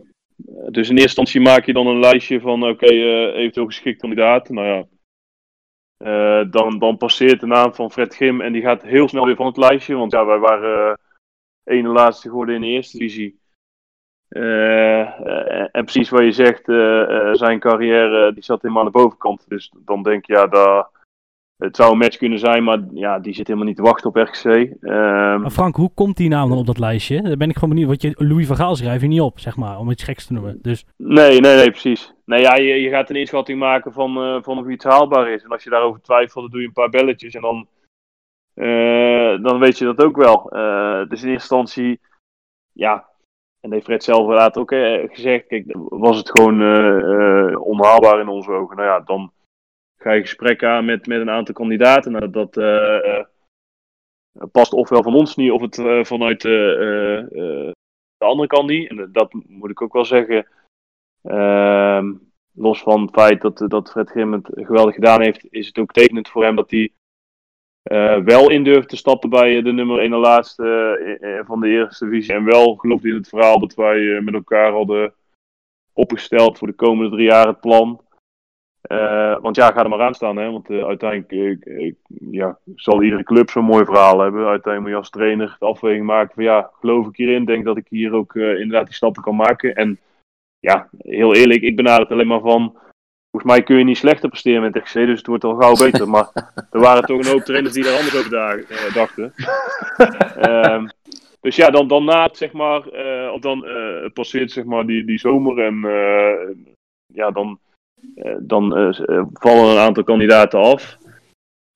Dus 0.71 0.89
in 0.89 0.95
eerste 0.97 1.03
instantie 1.03 1.41
maak 1.41 1.65
je 1.67 1.73
dan 1.73 1.87
een 1.87 1.99
lijstje 2.01 2.41
van, 2.41 2.69
oké, 2.69 2.87
eh, 2.87 3.37
eventueel 3.37 3.67
geschikte 3.67 4.01
kandidaten. 4.01 4.55
Nou 4.55 4.67
ja, 4.67 4.85
dan, 6.45 6.79
dan 6.79 6.97
passeert 6.97 7.41
de 7.41 7.47
naam 7.47 7.75
van 7.75 7.91
Fred 7.91 8.15
Grim 8.15 8.41
en 8.41 8.53
die 8.53 8.63
gaat 8.63 8.83
heel 8.83 9.09
snel 9.09 9.25
weer 9.27 9.37
van 9.37 9.47
het 9.47 9.57
lijstje. 9.57 9.95
Want 9.95 10.13
ja, 10.13 10.27
wij 10.27 10.39
waren 10.39 10.99
ene 11.69 11.89
laatste 11.89 12.29
geworden 12.29 12.55
in 12.55 12.61
de 12.61 12.67
eerste 12.67 12.99
divisie. 12.99 13.41
Eh, 14.29 15.01
eh, 15.01 15.69
en 15.73 15.85
precies 15.85 16.09
wat 16.09 16.23
je 16.23 16.33
zegt, 16.33 16.69
eh, 16.69 17.33
zijn 17.33 17.59
carrière 17.59 18.33
die 18.33 18.45
zat 18.45 18.63
helemaal 18.63 18.85
aan 18.85 18.93
de 18.93 18.99
bovenkant. 18.99 19.45
Dus 19.49 19.73
dan 19.85 20.03
denk 20.03 20.27
je, 20.27 20.33
ja, 20.33 20.47
dat, 20.47 20.91
het 21.59 21.77
zou 21.77 21.93
een 21.93 21.99
match 21.99 22.17
kunnen 22.17 22.39
zijn, 22.39 22.65
maar 22.65 22.79
ja, 22.93 23.19
die 23.19 23.35
zit 23.35 23.47
helemaal 23.47 23.69
niet 23.69 23.77
te 23.77 23.83
wachten 23.83 24.09
op 24.09 24.17
RKC. 24.17 24.45
Ehm, 24.45 25.41
Maar 25.41 25.51
Frank, 25.51 25.77
hoe 25.77 25.91
komt 25.95 26.17
die 26.17 26.29
naam 26.29 26.49
dan 26.49 26.59
op 26.59 26.67
dat 26.67 26.79
lijstje? 26.79 27.23
Daar 27.23 27.37
ben 27.37 27.49
ik 27.49 27.55
gewoon 27.55 27.69
benieuwd. 27.69 27.89
Want 27.89 28.03
je, 28.03 28.25
Louis 28.27 28.47
van 28.47 28.57
Gaal 28.57 28.77
schrijf 28.77 29.01
je 29.01 29.07
niet 29.07 29.21
op, 29.21 29.39
zeg 29.39 29.57
maar, 29.57 29.79
om 29.79 29.91
iets 29.91 30.03
geks 30.03 30.27
te 30.27 30.33
noemen. 30.33 30.59
Dus 30.63 30.87
Nee, 30.97 31.41
nee, 31.41 31.57
nee, 31.57 31.71
precies. 31.71 32.13
Nee, 32.25 32.41
ja, 32.41 32.57
je, 32.57 32.75
je 32.75 32.89
gaat 32.89 33.11
een 33.11 33.17
inschatting 33.17 33.59
maken 33.59 33.93
van, 33.93 34.17
eh, 34.17 34.43
van 34.43 34.59
of 34.59 34.69
iets 34.69 34.85
haalbaar 34.85 35.31
is. 35.31 35.43
En 35.43 35.51
als 35.51 35.65
je 35.65 35.71
daarover 35.71 36.01
twijfelt, 36.01 36.43
dan 36.45 36.51
doe 36.51 36.61
je 36.61 36.67
een 36.67 36.73
paar 36.73 36.91
belletjes 36.91 37.35
en 37.35 37.41
dan, 37.41 37.67
dan 39.43 39.59
weet 39.59 39.79
je 39.79 39.85
dat 39.85 40.03
ook 40.03 40.17
wel. 40.17 40.51
Eh, 40.51 41.09
dus 41.09 41.23
in 41.23 41.29
eerste 41.29 41.31
instantie, 41.31 42.01
ja, 42.73 43.09
en 43.61 43.73
heeft 43.73 43.85
Fred 43.85 44.05
zelf 44.05 44.21
inderdaad 44.21 44.57
ook 44.57 44.73
eh, 44.73 45.09
gezegd, 45.11 45.47
kijk, 45.47 45.65
was 45.89 46.17
het 46.17 46.31
gewoon 46.31 46.61
eh, 46.61 47.51
eh, 47.51 47.61
onhaalbaar 47.61 48.21
in 48.21 48.29
onze 48.29 48.51
ogen. 48.51 48.77
Nou 48.77 48.89
ja, 48.89 49.01
dan 49.01 49.33
ga 49.99 50.13
je 50.13 50.21
gesprek 50.21 50.65
aan 50.65 50.85
met, 50.85 51.07
met 51.07 51.21
een 51.21 51.31
aantal 51.31 51.55
kandidaten. 51.55 52.13
Nou, 52.13 52.31
dat 52.31 52.57
eh, 52.57 53.19
eh, 53.19 53.25
past 54.53 54.73
ofwel 54.73 55.03
van 55.03 55.15
ons 55.15 55.37
niet, 55.37 55.51
of 55.51 55.61
het 55.61 55.79
eh, 55.79 56.05
vanuit 56.05 56.45
eh, 56.45 56.73
eh, 56.73 57.19
eh, 57.19 57.73
de 58.17 58.25
andere 58.25 58.49
kant 58.49 58.69
niet. 58.69 58.91
En 58.91 59.09
dat 59.13 59.33
moet 59.33 59.71
ik 59.71 59.83
ook 59.83 59.93
wel 59.93 60.05
zeggen. 60.05 60.47
Ehm, 61.23 62.15
los 62.53 62.83
van 62.83 63.03
het 63.03 63.11
feit 63.11 63.41
dat, 63.41 63.65
dat 63.69 63.91
Fred 63.91 64.15
het 64.15 64.51
geweldig 64.53 64.95
gedaan 64.95 65.21
heeft, 65.21 65.47
is 65.51 65.67
het 65.67 65.79
ook 65.79 65.93
tekenend 65.93 66.29
voor 66.29 66.45
hem 66.45 66.57
dat 66.57 66.71
hij 66.71 66.93
eh, 67.83 68.17
wel 68.17 68.51
in 68.51 68.65
durft 68.65 68.89
te 68.89 68.97
stappen 68.97 69.31
bij 69.31 69.63
de 69.63 69.73
nummer 69.73 69.99
1 69.99 70.11
laatste 70.11 70.65
eh, 71.21 71.39
eh, 71.39 71.47
van 71.47 71.61
de 71.61 71.69
eerste 71.69 72.05
divisie. 72.05 72.35
En 72.35 72.45
wel 72.45 72.75
gelooft 72.75 73.05
in 73.05 73.15
het 73.15 73.29
verhaal 73.29 73.59
dat 73.61 73.75
wij 73.75 74.17
eh, 74.17 74.23
met 74.23 74.35
elkaar 74.35 74.73
hadden 74.73 75.15
opgesteld 75.93 76.59
voor 76.59 76.69
de 76.69 76.75
komende 76.75 77.11
drie 77.11 77.27
jaar 77.27 77.47
het 77.47 77.61
plan. 77.61 78.01
Eh, 78.81 79.41
want 79.41 79.57
ja, 79.57 79.71
ga 79.71 79.83
er 79.83 79.89
maar 79.89 80.01
aan 80.01 80.15
staan, 80.15 80.37
hè? 80.37 80.51
want 80.51 80.71
eh, 80.71 80.85
uiteindelijk 80.85 81.33
eh, 81.65 81.87
eh, 81.87 81.95
ja, 82.31 82.59
zal 82.75 83.03
iedere 83.03 83.23
club 83.23 83.51
zo'n 83.51 83.65
mooi 83.65 83.85
verhaal 83.85 84.21
hebben. 84.21 84.47
Uiteindelijk 84.47 84.81
moet 84.81 84.91
je 84.91 84.97
als 84.97 85.11
trainer 85.11 85.57
de 85.59 85.67
afweging 85.67 86.07
maken 86.07 86.35
van 86.35 86.45
ja, 86.45 86.71
geloof 86.81 87.07
ik 87.07 87.17
hierin, 87.17 87.45
denk 87.45 87.65
dat 87.65 87.77
ik 87.77 87.87
hier 87.89 88.13
ook 88.13 88.35
eh, 88.35 88.51
inderdaad 88.51 88.87
die 88.87 88.95
stappen 88.95 89.23
kan 89.23 89.37
maken. 89.37 89.75
En 89.75 89.99
ja, 90.59 90.89
heel 90.99 91.35
eerlijk, 91.35 91.63
ik 91.63 91.77
benader 91.77 92.03
het 92.03 92.11
alleen 92.13 92.27
maar 92.27 92.41
van. 92.41 92.77
Volgens 93.39 93.59
mij 93.59 93.67
kun 93.67 93.79
je 93.79 93.85
niet 93.85 93.97
slechter 93.97 94.29
presteren 94.29 94.63
met 94.63 94.77
RKC, 94.77 94.93
dus 94.93 95.19
het 95.19 95.27
wordt 95.27 95.45
al 95.45 95.55
gauw 95.55 95.75
beter. 95.75 96.09
Maar 96.09 96.29
er 96.71 96.81
waren 96.81 97.05
toch 97.05 97.19
een 97.19 97.33
hoop 97.33 97.43
trainers 97.45 97.75
die 97.75 97.85
daar 97.85 97.97
anders 97.97 98.17
over 98.17 98.65
eh, 98.69 98.95
dachten. 98.95 99.33
Ehm, 100.49 100.89
dus 101.41 101.57
ja, 101.57 101.71
dan, 101.71 101.89
dan 101.89 102.05
na 102.05 102.23
het, 102.23 102.37
zeg 102.37 102.53
maar, 102.53 102.89
eh, 102.89 103.33
of 103.33 103.41
dan 103.41 103.67
eh, 103.67 104.11
passeert 104.13 104.51
zeg 104.51 104.65
maar 104.65 104.87
die, 104.87 105.05
die 105.05 105.19
zomer 105.19 105.59
en 105.59 105.81
ja, 107.15 107.31
dan, 107.31 107.59
dan 108.39 108.95
vallen 109.33 109.71
een 109.71 109.79
aantal 109.79 110.05
kandidaten 110.05 110.61
af. 110.61 110.99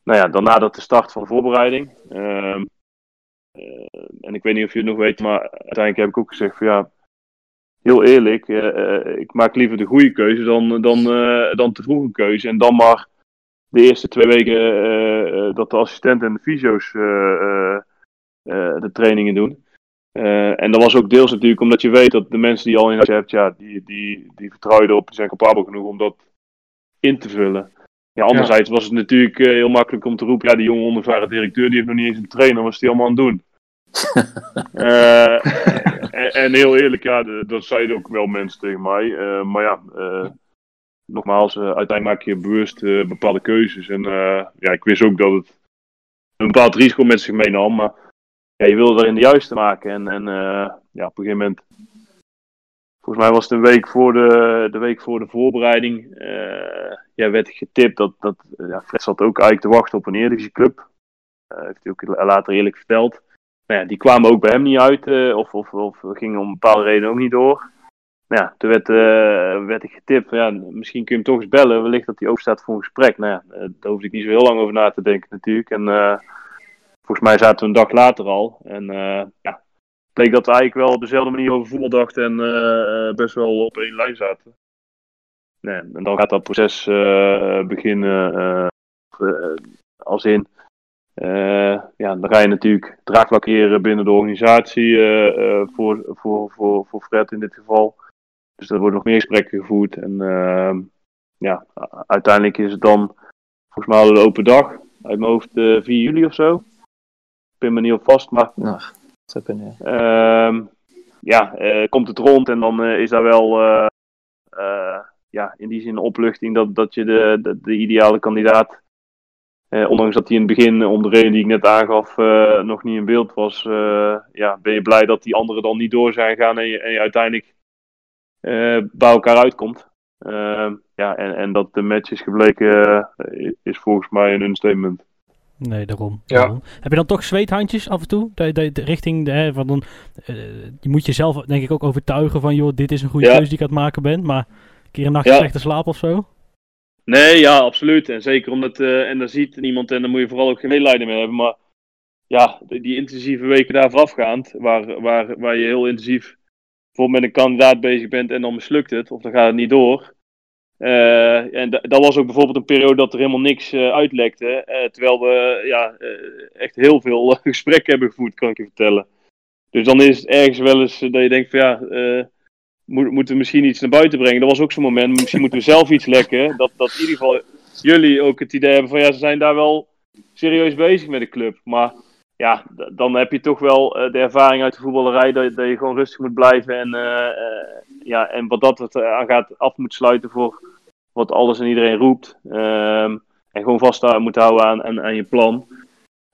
Nou 0.04 0.18
ja, 0.18 0.28
dan 0.28 0.42
nadat 0.42 0.74
de 0.74 0.80
start 0.80 1.12
van 1.12 1.22
de 1.22 1.28
voorbereiding. 1.28 1.94
Ehm, 2.10 2.64
eh, 3.58 4.04
en 4.20 4.34
ik 4.34 4.42
weet 4.42 4.54
niet 4.54 4.64
of 4.64 4.72
je 4.72 4.78
het 4.78 4.88
nog 4.88 4.96
weet, 4.96 5.20
maar 5.20 5.40
uiteindelijk 5.40 5.96
heb 5.96 6.08
ik 6.08 6.18
ook 6.18 6.28
gezegd 6.28 6.56
van 6.56 6.66
ja, 6.66 6.90
heel 7.82 8.04
eerlijk, 8.04 8.48
eh, 8.48 8.68
eh, 8.68 9.18
ik 9.18 9.32
maak 9.32 9.54
liever 9.54 9.76
de 9.76 9.84
goede 9.84 10.12
keuze 10.12 10.42
dan, 10.42 10.80
dan, 10.80 10.98
eh, 10.98 11.54
dan 11.54 11.72
te 11.72 11.82
vroeg 11.82 12.02
een 12.02 12.12
keuze. 12.12 12.48
En 12.48 12.58
dan 12.58 12.74
maar 12.74 13.06
de 13.68 13.82
eerste 13.82 14.08
twee 14.08 14.26
weken 14.26 15.54
dat 15.54 15.70
de 15.70 15.76
assistenten 15.76 16.26
en 16.26 16.34
de 16.34 16.40
fysio's 16.40 16.92
de 18.42 18.90
trainingen 18.92 19.34
doen. 19.34 19.64
En 20.56 20.70
dat 20.70 20.82
was 20.82 20.96
ook 20.96 21.10
deels 21.10 21.30
natuurlijk 21.30 21.60
omdat 21.60 21.82
je 21.82 21.90
weet 21.90 22.10
dat 22.10 22.30
de 22.30 22.38
mensen 22.38 22.64
die 22.64 22.74
je 22.74 22.82
al 22.82 22.90
in 22.90 22.96
huis 22.96 23.08
hebt, 23.08 23.30
ja, 23.30 23.54
die, 23.58 23.82
die, 23.84 24.26
die 24.34 24.50
vertrouw 24.50 24.82
je 24.82 24.88
erop, 24.88 25.06
die 25.06 25.14
zijn 25.14 25.28
capabel 25.28 25.64
genoeg 25.64 25.86
om 25.86 25.98
dat 25.98 26.16
in 27.00 27.18
te 27.18 27.28
vullen. 27.28 27.72
Ja, 28.12 28.24
anderzijds 28.24 28.70
was 28.70 28.84
het 28.84 28.92
natuurlijk 28.92 29.38
heel 29.38 29.68
makkelijk 29.68 30.04
om 30.04 30.16
te 30.16 30.24
roepen, 30.24 30.48
ja, 30.48 30.56
die 30.56 30.64
jonge 30.64 30.82
onervaren 30.82 31.28
directeur, 31.28 31.66
die 31.66 31.74
heeft 31.74 31.86
nog 31.86 31.96
niet 31.96 32.06
eens 32.06 32.16
een 32.16 32.28
trainer, 32.28 32.62
wat 32.62 32.72
is 32.72 32.78
die 32.78 32.88
allemaal 32.88 33.06
aan 33.06 33.16
het 33.16 33.22
doen? 33.22 33.42
Eh, 34.72 36.44
en, 36.44 36.54
heel 36.54 36.76
eerlijk, 36.76 37.02
ja, 37.02 37.22
dat 37.42 37.64
zeiden 37.64 37.96
ook 37.96 38.08
wel 38.08 38.26
mensen 38.26 38.60
tegen 38.60 38.82
mij. 38.82 39.16
Eh, 39.16 39.42
maar 39.44 39.62
ja, 39.62 39.80
eh, 39.96 40.30
nogmaals, 41.04 41.58
uiteindelijk 41.58 42.02
maak 42.02 42.22
je 42.22 42.36
bewust 42.36 42.80
bepaalde 43.08 43.40
keuzes. 43.40 43.88
En 43.88 44.02
ja, 44.58 44.72
ik 44.72 44.84
wist 44.84 45.02
ook 45.02 45.18
dat 45.18 45.32
het 45.32 45.60
een 46.36 46.46
bepaald 46.46 46.74
risico 46.74 47.04
met 47.04 47.20
zich 47.20 47.34
meenam. 47.34 47.74
Maar 47.74 47.92
ja, 48.56 48.66
je 48.66 48.74
wilde 48.74 49.02
erin 49.02 49.14
de 49.14 49.20
juiste 49.20 49.54
maken. 49.54 49.90
En, 49.90 50.08
en 50.08 50.24
ja, 50.90 51.06
op 51.06 51.18
een 51.18 51.24
gegeven 51.24 51.38
moment, 51.38 51.60
volgens 53.00 53.24
mij 53.24 53.34
was 53.34 53.48
het 53.48 53.52
een 53.52 53.66
week 53.66 53.88
voor 53.88 54.12
de, 54.12 54.68
de 54.70 54.78
week 54.78 55.00
voor 55.00 55.18
de 55.18 55.26
voorbereiding. 55.26 56.14
ja, 57.14 57.30
werd 57.30 57.50
getipt 57.50 57.96
dat, 57.96 58.12
dat 58.20 58.36
ja, 58.56 58.82
Fred 58.82 59.02
zat 59.02 59.20
ook 59.20 59.38
eigenlijk 59.38 59.60
te 59.60 59.80
wachten 59.80 59.98
op 59.98 60.06
een 60.06 60.14
Eredivisieclub. 60.14 60.90
Uh, 61.56 61.64
heeft 61.64 61.78
hij 61.82 61.92
ook 61.92 62.24
later 62.24 62.54
eerlijk 62.54 62.76
verteld. 62.76 63.22
Ja, 63.72 63.84
die 63.84 63.96
kwamen 63.96 64.30
ook 64.30 64.40
bij 64.40 64.50
hem 64.50 64.62
niet 64.62 64.78
uit, 64.78 65.06
uh, 65.06 65.36
of, 65.36 65.54
of, 65.54 65.74
of 65.74 65.98
gingen 66.00 66.40
om 66.40 66.50
bepaalde 66.50 66.82
redenen 66.82 67.10
ook 67.10 67.18
niet 67.18 67.30
door. 67.30 67.70
Nou 68.26 68.42
ja, 68.42 68.54
toen 68.58 68.70
werd, 68.70 68.88
uh, 68.88 69.66
werd 69.66 69.82
ik 69.82 69.92
getipt 69.92 70.30
ja, 70.30 70.50
misschien 70.50 71.04
kun 71.04 71.16
je 71.16 71.22
hem 71.22 71.32
toch 71.32 71.40
eens 71.40 71.50
bellen, 71.50 71.82
wellicht 71.82 72.06
dat 72.06 72.18
hij 72.18 72.28
open 72.28 72.40
staat 72.40 72.62
voor 72.62 72.74
een 72.74 72.80
gesprek. 72.80 73.18
Nou 73.18 73.32
ja, 73.32 73.68
daar 73.80 73.90
hoefde 73.90 74.06
ik 74.06 74.12
niet 74.12 74.24
zo 74.24 74.28
heel 74.28 74.42
lang 74.42 74.60
over 74.60 74.72
na 74.72 74.90
te 74.90 75.02
denken 75.02 75.28
natuurlijk. 75.30 75.70
En 75.70 75.84
volgens 77.02 77.28
mij 77.28 77.38
zaten 77.38 77.58
we 77.58 77.66
een 77.66 77.82
dag 77.84 77.90
later 77.92 78.24
al. 78.24 78.58
En 78.64 78.84
ja, 79.40 79.62
bleek 80.12 80.32
dat 80.32 80.46
we 80.46 80.52
eigenlijk 80.52 80.86
wel 80.86 80.94
op 80.94 81.00
dezelfde 81.00 81.30
manier 81.30 81.52
over 81.52 81.68
voetbal 81.68 81.88
dachten 81.88 82.24
en 82.24 83.16
best 83.16 83.34
wel 83.34 83.64
op 83.64 83.76
één 83.76 83.94
lijn 83.94 84.16
zaten. 84.16 84.54
Nee, 85.60 85.80
en 85.94 86.02
dan 86.02 86.18
gaat 86.18 86.30
dat 86.30 86.42
proces 86.42 86.84
beginnen 87.66 88.68
als 89.96 90.24
in. 90.24 90.46
Ja, 91.96 92.14
dan 92.14 92.28
ga 92.28 92.38
je 92.38 92.46
natuurlijk 92.46 92.98
draagvlak 93.04 93.42
creëren 93.42 93.82
binnen 93.82 94.04
de 94.04 94.10
organisatie 94.10 94.96
voor, 95.74 96.04
voor, 96.06 96.50
voor, 96.50 96.86
voor 96.86 97.00
Fred 97.00 97.32
in 97.32 97.40
dit 97.40 97.54
geval. 97.54 97.96
Dus 98.54 98.70
er 98.70 98.78
worden 98.78 98.94
nog 98.94 99.04
meer 99.04 99.14
gesprekken 99.14 99.60
gevoerd. 99.60 99.96
En 99.96 100.20
ehm, 100.20 100.80
ja, 101.38 101.66
uiteindelijk 102.06 102.58
is 102.58 102.72
het 102.72 102.80
dan 102.80 103.14
volgens 103.68 103.96
mij 103.96 104.06
een 104.06 104.26
open 104.26 104.44
dag. 104.44 104.70
Uit 105.02 105.18
mijn 105.18 105.30
hoofd 105.30 105.50
4 105.52 105.82
juli 105.84 106.24
of 106.24 106.34
zo. 106.34 106.54
Ik 107.52 107.58
ben 107.58 107.72
me 107.72 107.80
niet 107.80 107.92
op 107.92 108.04
vast, 108.04 108.30
maar... 108.30 108.50
Nou, 108.54 108.80
ja, 109.78 110.48
ehm, 110.48 110.62
ja 111.20 111.54
komt 111.88 112.08
het 112.08 112.18
rond 112.18 112.48
en 112.48 112.60
dan 112.60 112.84
is 112.84 113.10
daar 113.10 113.22
wel 113.22 113.60
ja, 115.32 115.54
in 115.56 115.68
die 115.68 115.80
zin 115.80 115.90
een 115.90 115.98
opluchting 115.98 116.54
dat, 116.54 116.74
dat 116.74 116.94
je 116.94 117.04
de, 117.04 117.38
de, 117.42 117.60
de 117.60 117.72
ideale 117.72 118.18
kandidaat, 118.18 118.81
eh, 119.72 119.90
ondanks 119.90 120.14
dat 120.14 120.28
hij 120.28 120.36
in 120.36 120.42
het 120.48 120.56
begin, 120.56 120.84
om 120.86 121.02
de 121.02 121.08
reden 121.08 121.32
die 121.32 121.40
ik 121.40 121.46
net 121.46 121.66
aangaf, 121.66 122.18
eh, 122.18 122.60
nog 122.62 122.82
niet 122.82 122.96
in 122.96 123.04
beeld 123.04 123.34
was, 123.34 123.64
eh, 123.66 124.16
ja, 124.32 124.58
ben 124.62 124.72
je 124.72 124.82
blij 124.82 125.04
dat 125.06 125.22
die 125.22 125.34
anderen 125.34 125.62
dan 125.62 125.76
niet 125.76 125.90
door 125.90 126.12
zijn 126.12 126.36
gegaan 126.36 126.58
en 126.58 126.66
je, 126.66 126.80
en 126.80 126.92
je 126.92 127.00
uiteindelijk 127.00 127.54
eh, 128.40 128.78
bij 128.92 129.10
elkaar 129.10 129.36
uitkomt. 129.36 129.88
Ehm, 130.18 130.74
ja, 130.94 131.16
en, 131.16 131.36
en 131.36 131.52
dat 131.52 131.74
de 131.74 131.82
match 131.82 132.10
is 132.10 132.20
gebleken, 132.20 133.08
is 133.62 133.78
volgens 133.78 134.08
mij 134.10 134.34
een 134.34 134.40
understatement. 134.42 135.04
Nee, 135.56 135.86
daarom. 135.86 136.22
Ja. 136.26 136.36
daarom. 136.36 136.62
Heb 136.80 136.90
je 136.90 136.96
dan 136.96 137.06
toch 137.06 137.22
zweethandjes 137.22 137.88
af 137.88 138.00
en 138.00 138.08
toe? 138.08 138.30
De, 138.34 138.52
de, 138.52 138.72
de 138.72 138.82
richting, 138.84 139.24
de, 139.24 139.30
hè, 139.30 139.52
van 139.52 139.66
dan, 139.66 139.82
uh, 140.26 140.36
je 140.80 140.88
moet 140.88 141.06
jezelf 141.06 141.44
denk 141.44 141.62
ik 141.62 141.70
ook 141.70 141.82
overtuigen 141.82 142.40
van, 142.40 142.54
joh, 142.54 142.72
dit 142.74 142.92
is 142.92 143.02
een 143.02 143.08
goede 143.08 143.26
Ja. 143.26 143.32
keuze 143.32 143.48
die 143.48 143.58
ik 143.58 143.64
aan 143.64 143.70
het 143.70 143.78
maken 143.78 144.02
ben. 144.02 144.22
Maar 144.24 144.46
een 144.48 144.90
keer 144.90 145.06
een 145.06 145.12
nachtje 145.12 145.32
Ja. 145.32 145.38
slechte 145.38 145.58
slaap 145.58 145.86
of 145.86 145.96
zo? 145.96 146.26
Nee, 147.04 147.38
ja, 147.38 147.58
absoluut. 147.58 148.08
En 148.08 148.22
zeker 148.22 148.52
omdat, 148.52 148.80
eh, 148.80 149.08
en 149.08 149.18
daar 149.18 149.28
ziet 149.28 149.56
niemand 149.56 149.90
en 149.90 150.00
daar 150.00 150.10
moet 150.10 150.20
je 150.20 150.28
vooral 150.28 150.48
ook 150.48 150.60
geen 150.60 150.70
medelijden 150.70 151.06
mee 151.06 151.18
hebben. 151.18 151.36
Maar 151.36 151.54
ja, 152.26 152.60
die, 152.68 152.96
intensieve 152.96 153.46
weken 153.46 153.74
daar 153.74 153.90
voorafgaand, 153.90 154.54
waar, 154.58 155.00
waar, 155.00 155.38
waar 155.38 155.56
je 155.56 155.64
heel 155.64 155.86
intensief 155.86 156.36
voor 156.92 157.10
met 157.10 157.22
een 157.22 157.32
kandidaat 157.32 157.80
bezig 157.80 158.08
bent 158.08 158.30
en 158.30 158.40
dan 158.42 158.54
mislukt 158.54 158.90
het, 158.90 159.10
of 159.10 159.22
dan 159.22 159.32
gaat 159.32 159.46
het 159.46 159.54
niet 159.54 159.70
door. 159.70 160.14
Eh, 160.76 161.54
en 161.54 161.70
da- 161.70 161.80
dat 161.80 162.04
was 162.04 162.16
ook 162.16 162.26
bijvoorbeeld 162.26 162.56
een 162.56 162.64
periode 162.64 162.94
dat 162.94 163.12
er 163.12 163.18
helemaal 163.18 163.40
niks 163.40 163.72
eh, 163.72 163.90
uitlekte. 163.92 164.64
terwijl 164.92 165.20
we 165.20 165.62
ja, 165.66 165.96
echt 166.52 166.76
heel 166.76 167.00
veel 167.00 167.28
gesprekken 167.42 167.90
hebben 167.92 168.08
gevoerd, 168.08 168.34
kan 168.34 168.48
ik 168.48 168.56
je 168.56 168.64
vertellen. 168.64 169.06
Dus 169.70 169.84
dan 169.84 170.00
is 170.02 170.16
het 170.18 170.26
ergens 170.26 170.58
wel 170.58 170.80
eens 170.80 170.98
dat 170.98 171.22
je 171.22 171.28
denkt 171.28 171.50
van 171.50 171.60
ja, 171.60 171.80
moet, 172.84 173.10
moeten 173.10 173.32
we 173.32 173.38
misschien 173.38 173.64
iets 173.64 173.80
naar 173.80 173.90
buiten 173.90 174.18
brengen. 174.18 174.40
Dat 174.40 174.50
was 174.50 174.60
ook 174.60 174.72
zo'n 174.72 174.82
moment. 174.82 175.20
Misschien 175.20 175.40
moeten 175.40 175.58
we 175.58 175.64
zelf 175.64 175.90
iets 175.90 176.06
lekken. 176.06 176.56
Dat, 176.56 176.70
dat 176.76 176.92
in 176.94 177.00
ieder 177.00 177.16
geval 177.16 177.40
jullie 177.80 178.22
ook 178.22 178.38
het 178.38 178.52
idee 178.52 178.72
hebben 178.72 178.90
van 178.90 179.00
ja, 179.00 179.12
ze 179.12 179.18
zijn 179.18 179.38
daar 179.38 179.54
wel 179.54 179.88
serieus 180.32 180.74
bezig 180.74 181.08
met 181.08 181.20
de 181.20 181.28
club. 181.28 181.60
Maar 181.64 181.92
ja, 182.36 182.64
dan 182.92 183.14
heb 183.14 183.32
je 183.32 183.40
toch 183.40 183.58
wel 183.58 183.96
eh, 183.96 184.12
de 184.12 184.18
ervaring 184.18 184.62
uit 184.62 184.74
de 184.74 184.80
voetballerij 184.80 185.32
dat, 185.32 185.54
dat 185.54 185.66
je 185.66 185.76
gewoon 185.76 185.96
rustig 185.96 186.18
moet 186.18 186.34
blijven. 186.34 186.78
En, 186.78 186.94
eh, 186.94 187.28
eh, 187.28 187.66
ja, 188.04 188.28
en 188.28 188.46
wat 188.46 188.60
dat 188.60 188.78
het 188.78 188.96
aan 188.96 189.26
gaat 189.26 189.58
af 189.58 189.76
moet 189.76 189.94
sluiten 189.94 190.30
voor 190.30 190.60
wat 191.12 191.32
alles 191.32 191.58
en 191.60 191.66
iedereen 191.66 191.96
roept. 191.96 192.38
Ehm, 192.50 193.16
en 193.52 193.62
gewoon 193.62 193.78
vast 193.78 194.18
moet 194.18 194.36
houden 194.36 194.66
aan, 194.66 194.84
aan, 194.84 195.02
aan 195.02 195.14
je 195.14 195.22
plan. 195.22 195.66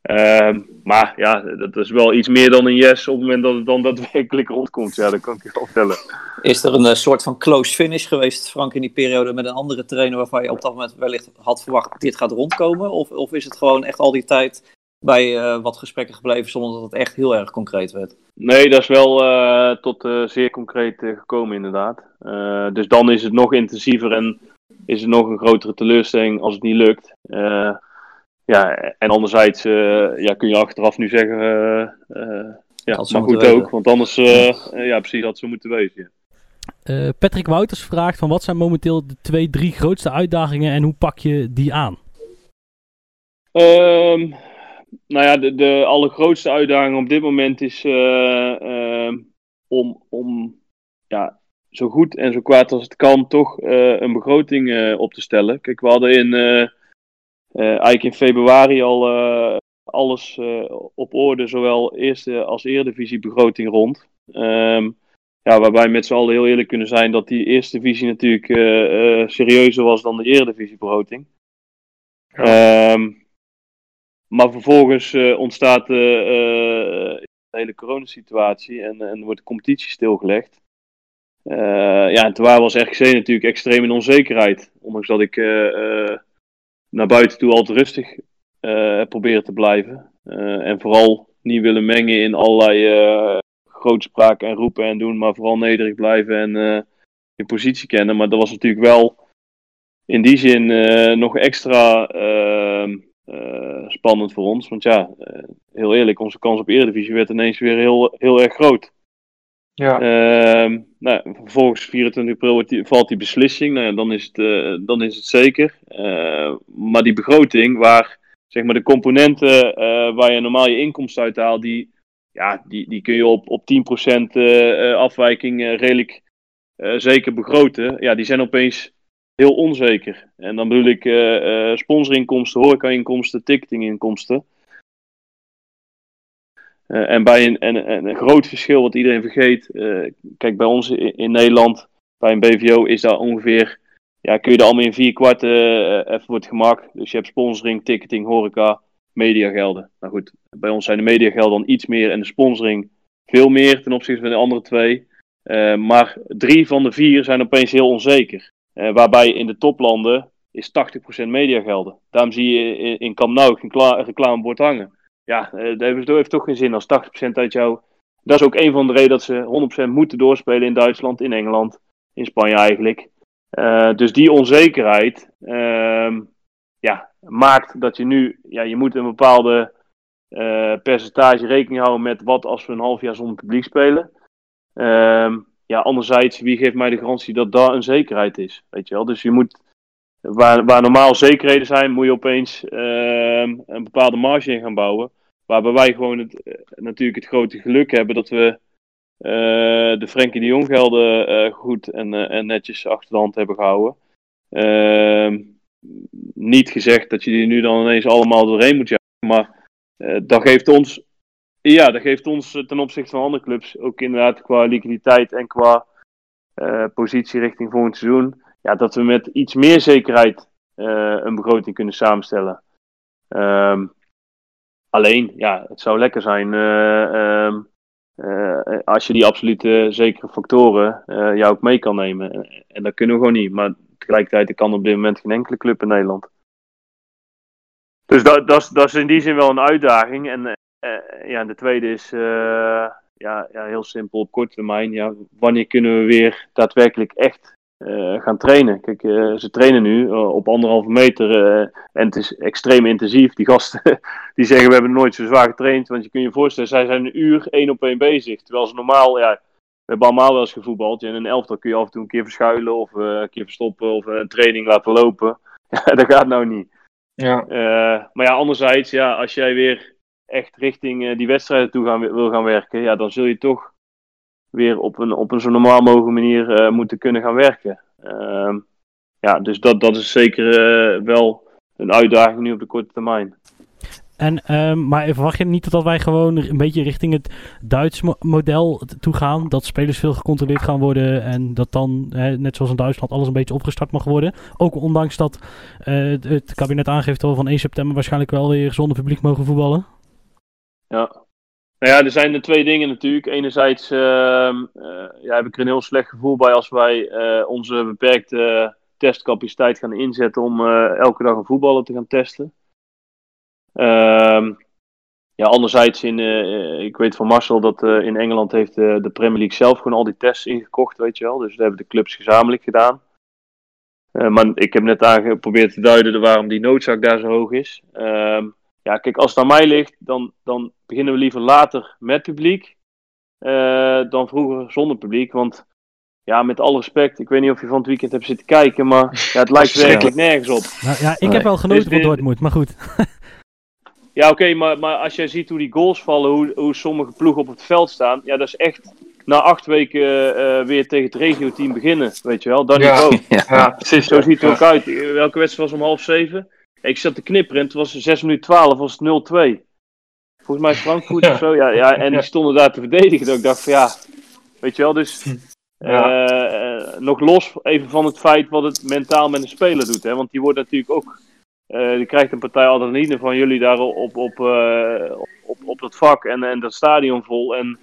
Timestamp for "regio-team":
351.14-351.72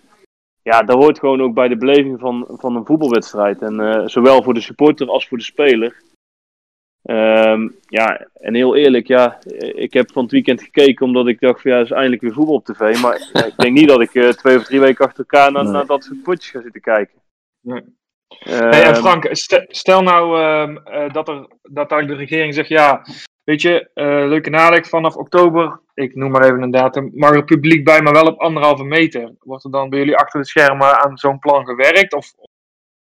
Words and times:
ja, 0.62 0.81
dat 0.84 0.95
hoort 0.97 1.19
gewoon 1.19 1.41
ook 1.41 1.53
bij 1.53 1.67
de 1.67 1.77
beleving 1.77 2.19
van, 2.19 2.45
van 2.49 2.75
een 2.75 2.86
voetbalwedstrijd. 2.86 3.62
En 3.62 4.03
zowel 4.10 4.43
voor 4.43 4.53
de 4.53 4.62
supporter 4.62 5.08
als 5.08 5.27
voor 5.27 5.38
de 5.38 5.43
speler. 5.43 6.01
Ehm, 7.06 7.70
ja, 7.88 8.28
en 8.34 8.54
heel 8.56 8.76
eerlijk, 8.76 9.08
ja, 9.08 9.38
ik 9.58 9.94
heb 9.94 10.12
van 10.12 10.24
het 10.24 10.32
weekend 10.32 10.62
gekeken 10.62 11.06
omdat 11.06 11.28
ik 11.28 11.39
dacht 11.39 11.62
van 11.62 11.72
ja, 11.72 11.80
is 11.80 11.91
eindelijk 11.91 12.22
weer 12.22 12.34
voetbal 12.34 12.56
op 12.56 12.65
tv. 12.65 13.02
Maar 13.02 13.30
ja, 13.34 13.46
ik 13.52 13.58
denk 13.58 13.78
niet 13.78 13.88
dat 13.88 14.02
ik 14.02 14.13
eh, 14.15 14.30
twee 14.30 14.58
of 14.58 14.63
drie 14.63 14.80
weken 14.80 15.06
achter 15.06 15.20
elkaar 15.20 15.52
naar, 15.52 15.63
Nee. 15.63 15.72
naar 15.72 15.86
dat 15.86 16.04
soort 16.04 16.24
potjes 16.24 16.52
ga 16.52 16.62
zitten 16.62 16.82
kijken. 16.82 17.20
Nee. 17.62 17.82
Ehm, 18.39 18.70
Hey, 18.70 18.84
en 18.84 18.96
Frank, 18.96 19.28
st- 19.32 19.65
stel 19.68 20.02
nou 20.04 20.39
ehm, 20.41 20.78
eh, 20.78 21.13
dat, 21.13 21.28
er, 21.28 21.48
dat 21.62 21.89
de 21.89 22.15
regering 22.15 22.54
zegt, 22.54 22.70
ja, 22.70 23.06
weet 23.44 23.62
je, 23.62 23.89
eh, 23.94 24.06
leuke 24.06 24.50
nadenk, 24.50 24.86
vanaf 24.86 25.15
oktober, 25.15 25.80
ik 25.94 26.15
noem 26.15 26.32
maar 26.32 26.44
even 26.44 26.62
een 26.62 26.72
datum, 26.72 27.12
mag 27.13 27.32
er 27.34 27.44
publiek 27.44 27.84
bij, 27.84 28.02
maar 28.02 28.13
wel 28.13 28.28
op 28.28 28.39
anderhalve 28.39 28.84
meter. 28.84 29.34
Wordt 29.39 29.63
er 29.63 29.72
dan 29.72 29.89
bij 29.89 30.00
jullie 30.00 30.15
achter 30.18 30.39
de 30.41 30.48
schermen 30.48 31.02
aan 31.04 31.18
zo'n 31.18 31.39
plan 31.39 31.65
gewerkt 31.65 32.13
of 32.13 32.32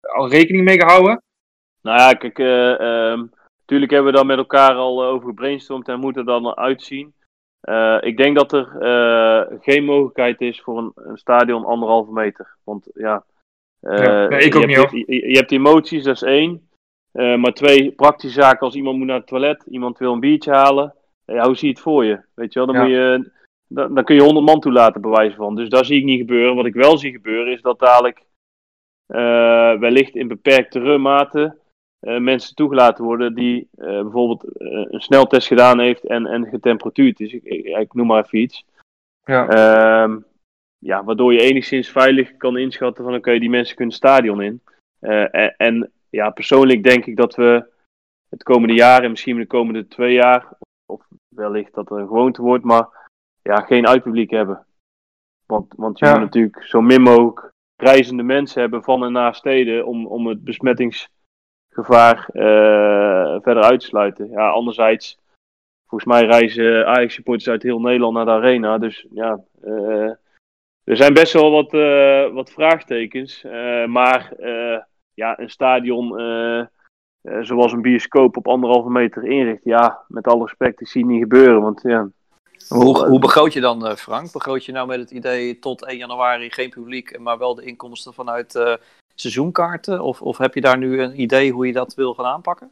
al 0.02 0.30
rekening 0.30 0.64
mee 0.64 0.80
gehouden? 0.80 1.22
Nou 1.82 2.00
ja, 2.00 2.14
kijk, 2.14 2.38
natuurlijk 3.68 3.92
hebben 3.92 4.12
we 4.12 4.18
daar 4.18 4.28
met 4.28 4.38
elkaar 4.38 4.76
al 4.76 5.04
eh, 5.04 5.10
over 5.10 5.28
gebrainstormd 5.28 5.88
en 5.88 5.94
hoe 5.94 6.04
moet 6.04 6.16
het 6.16 6.26
dan 6.26 6.58
uitzien. 6.58 7.14
Eh, 7.60 7.98
ik 8.00 8.18
denk 8.18 8.36
dat 8.36 8.54
er 8.54 8.82
eh, 8.82 9.58
geen 9.62 9.86
mogelijkheid 9.86 10.42
is 10.42 10.62
voor 10.62 10.78
een, 10.78 10.92
een 10.96 11.18
stadion 11.18 11.66
anderhalve 11.66 12.12
meter. 12.12 12.56
Want 12.64 12.90
ja, 12.94 13.24
Ja, 13.80 14.28
nee, 14.28 14.40
ik 14.40 14.56
ook 14.56 14.62
je, 14.62 14.68
niet, 14.68 14.78
hebt, 14.78 14.92
je, 14.92 15.30
je 15.30 15.38
hebt 15.38 15.52
emoties, 15.52 16.04
dat 16.04 16.16
is 16.16 16.22
één. 16.22 16.62
Maar 17.12 17.54
twee, 17.54 17.92
praktische 17.92 18.42
zaken 18.42 18.60
als 18.60 18.76
iemand 18.76 18.98
moet 18.98 19.08
naar 19.08 19.18
het 19.18 19.28
toilet, 19.28 19.64
iemand 19.70 19.98
wil 19.98 20.14
een 20.14 20.20
biertje 20.20 20.52
halen. 20.52 20.94
Ja, 21.26 21.46
hoe 21.46 21.56
zie 21.56 21.68
je 21.68 21.74
het 21.74 21.84
voor 21.84 22.06
je? 22.06 22.20
Weet 22.34 22.54
je 22.54 22.60
wel, 22.60 22.74
dan, 22.74 22.76
Ja. 22.76 22.82
moet 22.82 22.92
je, 22.92 23.32
dan, 23.68 23.94
dan 23.94 24.04
kun 24.04 24.16
je 24.16 24.22
honderd 24.22 24.46
man 24.46 24.60
toelaten, 24.60 25.02
bij 25.02 25.12
wijze 25.12 25.36
van. 25.36 25.56
Dus 25.56 25.70
dat 25.70 25.86
zie 25.86 25.98
ik 25.98 26.04
niet 26.04 26.20
gebeuren. 26.20 26.56
Wat 26.56 26.66
ik 26.66 26.74
wel 26.74 26.98
zie 26.98 27.12
gebeuren 27.12 27.54
is 27.54 27.62
dat 27.62 27.80
dadelijk 27.80 28.26
wellicht 29.80 30.16
in 30.16 30.28
beperktere 30.28 30.98
mate 30.98 31.58
eh, 32.00 32.20
mensen 32.20 32.56
toegelaten 32.56 33.04
worden 33.04 33.34
die 33.34 33.68
eh, 33.78 34.02
bijvoorbeeld 34.02 34.44
eh, 34.44 34.86
een 34.90 35.02
sneltest 35.02 35.48
gedaan 35.48 35.80
heeft 35.80 36.04
en, 36.04 36.26
en 36.26 36.48
getemperatuurd 36.48 37.20
is. 37.20 37.34
Ik, 37.34 37.44
ik, 37.44 37.66
ik 37.66 37.94
noem 37.94 38.08
maar 38.08 38.24
even 38.24 38.40
iets. 38.40 38.66
Ja. 39.24 39.48
Ehm, 39.48 40.20
ja, 40.78 41.04
waardoor 41.04 41.34
je 41.34 41.42
enigszins 41.42 41.90
veilig 41.90 42.38
kan 42.38 42.58
inschatten 42.58 43.04
van 43.04 43.16
oké, 43.16 43.40
die 43.40 43.50
mensen 43.50 43.76
kunnen 43.76 43.94
het 43.94 44.04
stadion 44.04 44.42
in. 44.42 44.62
En, 45.00 45.56
en 45.58 45.92
ja, 46.10 46.30
persoonlijk 46.30 46.84
denk 46.84 47.06
ik 47.06 47.16
dat 47.16 47.36
we 47.36 47.66
het 48.30 48.44
komende 48.44 48.74
jaar 48.74 49.04
en 49.04 49.10
misschien 49.10 49.38
de 49.38 49.48
komende 49.48 49.88
twee 49.88 50.14
jaar, 50.14 50.48
of 50.86 51.08
wellicht 51.36 51.74
dat 51.74 51.92
er 51.92 51.98
een 51.98 52.08
gewoonte 52.08 52.42
wordt, 52.42 52.64
maar 52.64 52.88
ja, 53.42 53.62
geen 53.62 53.88
uitpubliek 53.88 54.30
hebben. 54.30 54.66
Want, 55.46 55.74
want 55.76 56.00
je 56.00 56.06
Ja. 56.06 56.12
moet 56.12 56.22
natuurlijk 56.22 56.64
zo 56.64 56.82
min 56.82 57.02
mogelijk 57.02 57.52
reizende 57.76 58.24
mensen 58.24 58.62
hebben 58.62 58.84
van 58.84 59.04
en 59.04 59.12
naar 59.12 59.36
steden 59.36 59.86
om, 59.86 60.08
om 60.08 60.28
het 60.28 60.44
besmettingsgevaar 60.44 61.16
eh, 61.78 63.42
verder 63.42 63.64
uit 63.64 63.80
te 63.80 63.86
sluiten. 63.86 64.30
Ja, 64.30 64.50
anderzijds, 64.50 65.20
volgens 65.88 66.12
mij 66.12 66.26
reizen 66.26 66.88
Ajax-supporters 66.88 67.50
uit 67.50 67.64
heel 67.64 67.80
Nederland 67.80 68.14
naar 68.14 68.26
de 68.26 68.32
arena. 68.32 68.78
Dus 68.78 69.06
ja, 69.12 69.40
eh, 69.62 70.12
er 70.84 70.98
zijn 70.98 71.14
best 71.14 71.34
wel 71.34 71.52
wat, 71.52 71.74
eh, 71.74 72.34
wat 72.34 72.52
vraagtekens. 72.52 73.44
maar 73.88 74.34
ja, 75.14 75.40
een 75.40 75.50
stadion 75.50 76.08
zoals 77.42 77.72
een 77.72 77.82
bioscoop 77.82 78.38
op 78.38 78.48
anderhalve 78.48 78.90
meter 78.90 79.26
inrichten. 79.26 79.72
Ja, 79.72 80.04
met 80.08 80.28
alle 80.28 80.44
respect, 80.44 80.82
ik 80.82 80.88
zie 80.88 81.02
het 81.02 81.10
niet 81.12 81.22
gebeuren. 81.22 81.62
Want 81.62 81.82
ja, 81.84 82.10
Hoe, 82.68 83.08
hoe 83.08 83.20
begroot 83.20 83.54
je 83.54 83.62
dan, 83.62 83.98
Frank? 83.98 84.32
Begroot 84.32 84.66
je 84.66 84.72
nou 84.72 84.88
met 84.88 85.00
het 85.00 85.12
idee 85.12 85.60
tot 85.60 85.86
1 85.86 85.98
januari 85.98 86.50
geen 86.50 86.70
publiek, 86.70 87.20
maar 87.20 87.38
wel 87.38 87.56
de 87.56 87.66
inkomsten 87.66 88.14
vanuit 88.14 88.80
seizoenkaarten? 89.20 90.02
Of, 90.02 90.22
of 90.22 90.38
heb 90.38 90.54
je 90.54 90.62
daar 90.62 90.78
nu 90.78 91.02
een 91.02 91.22
idee 91.22 91.52
hoe 91.52 91.68
je 91.68 91.74
dat 91.74 91.94
wil 91.94 92.14
gaan 92.14 92.26
aanpakken? 92.26 92.72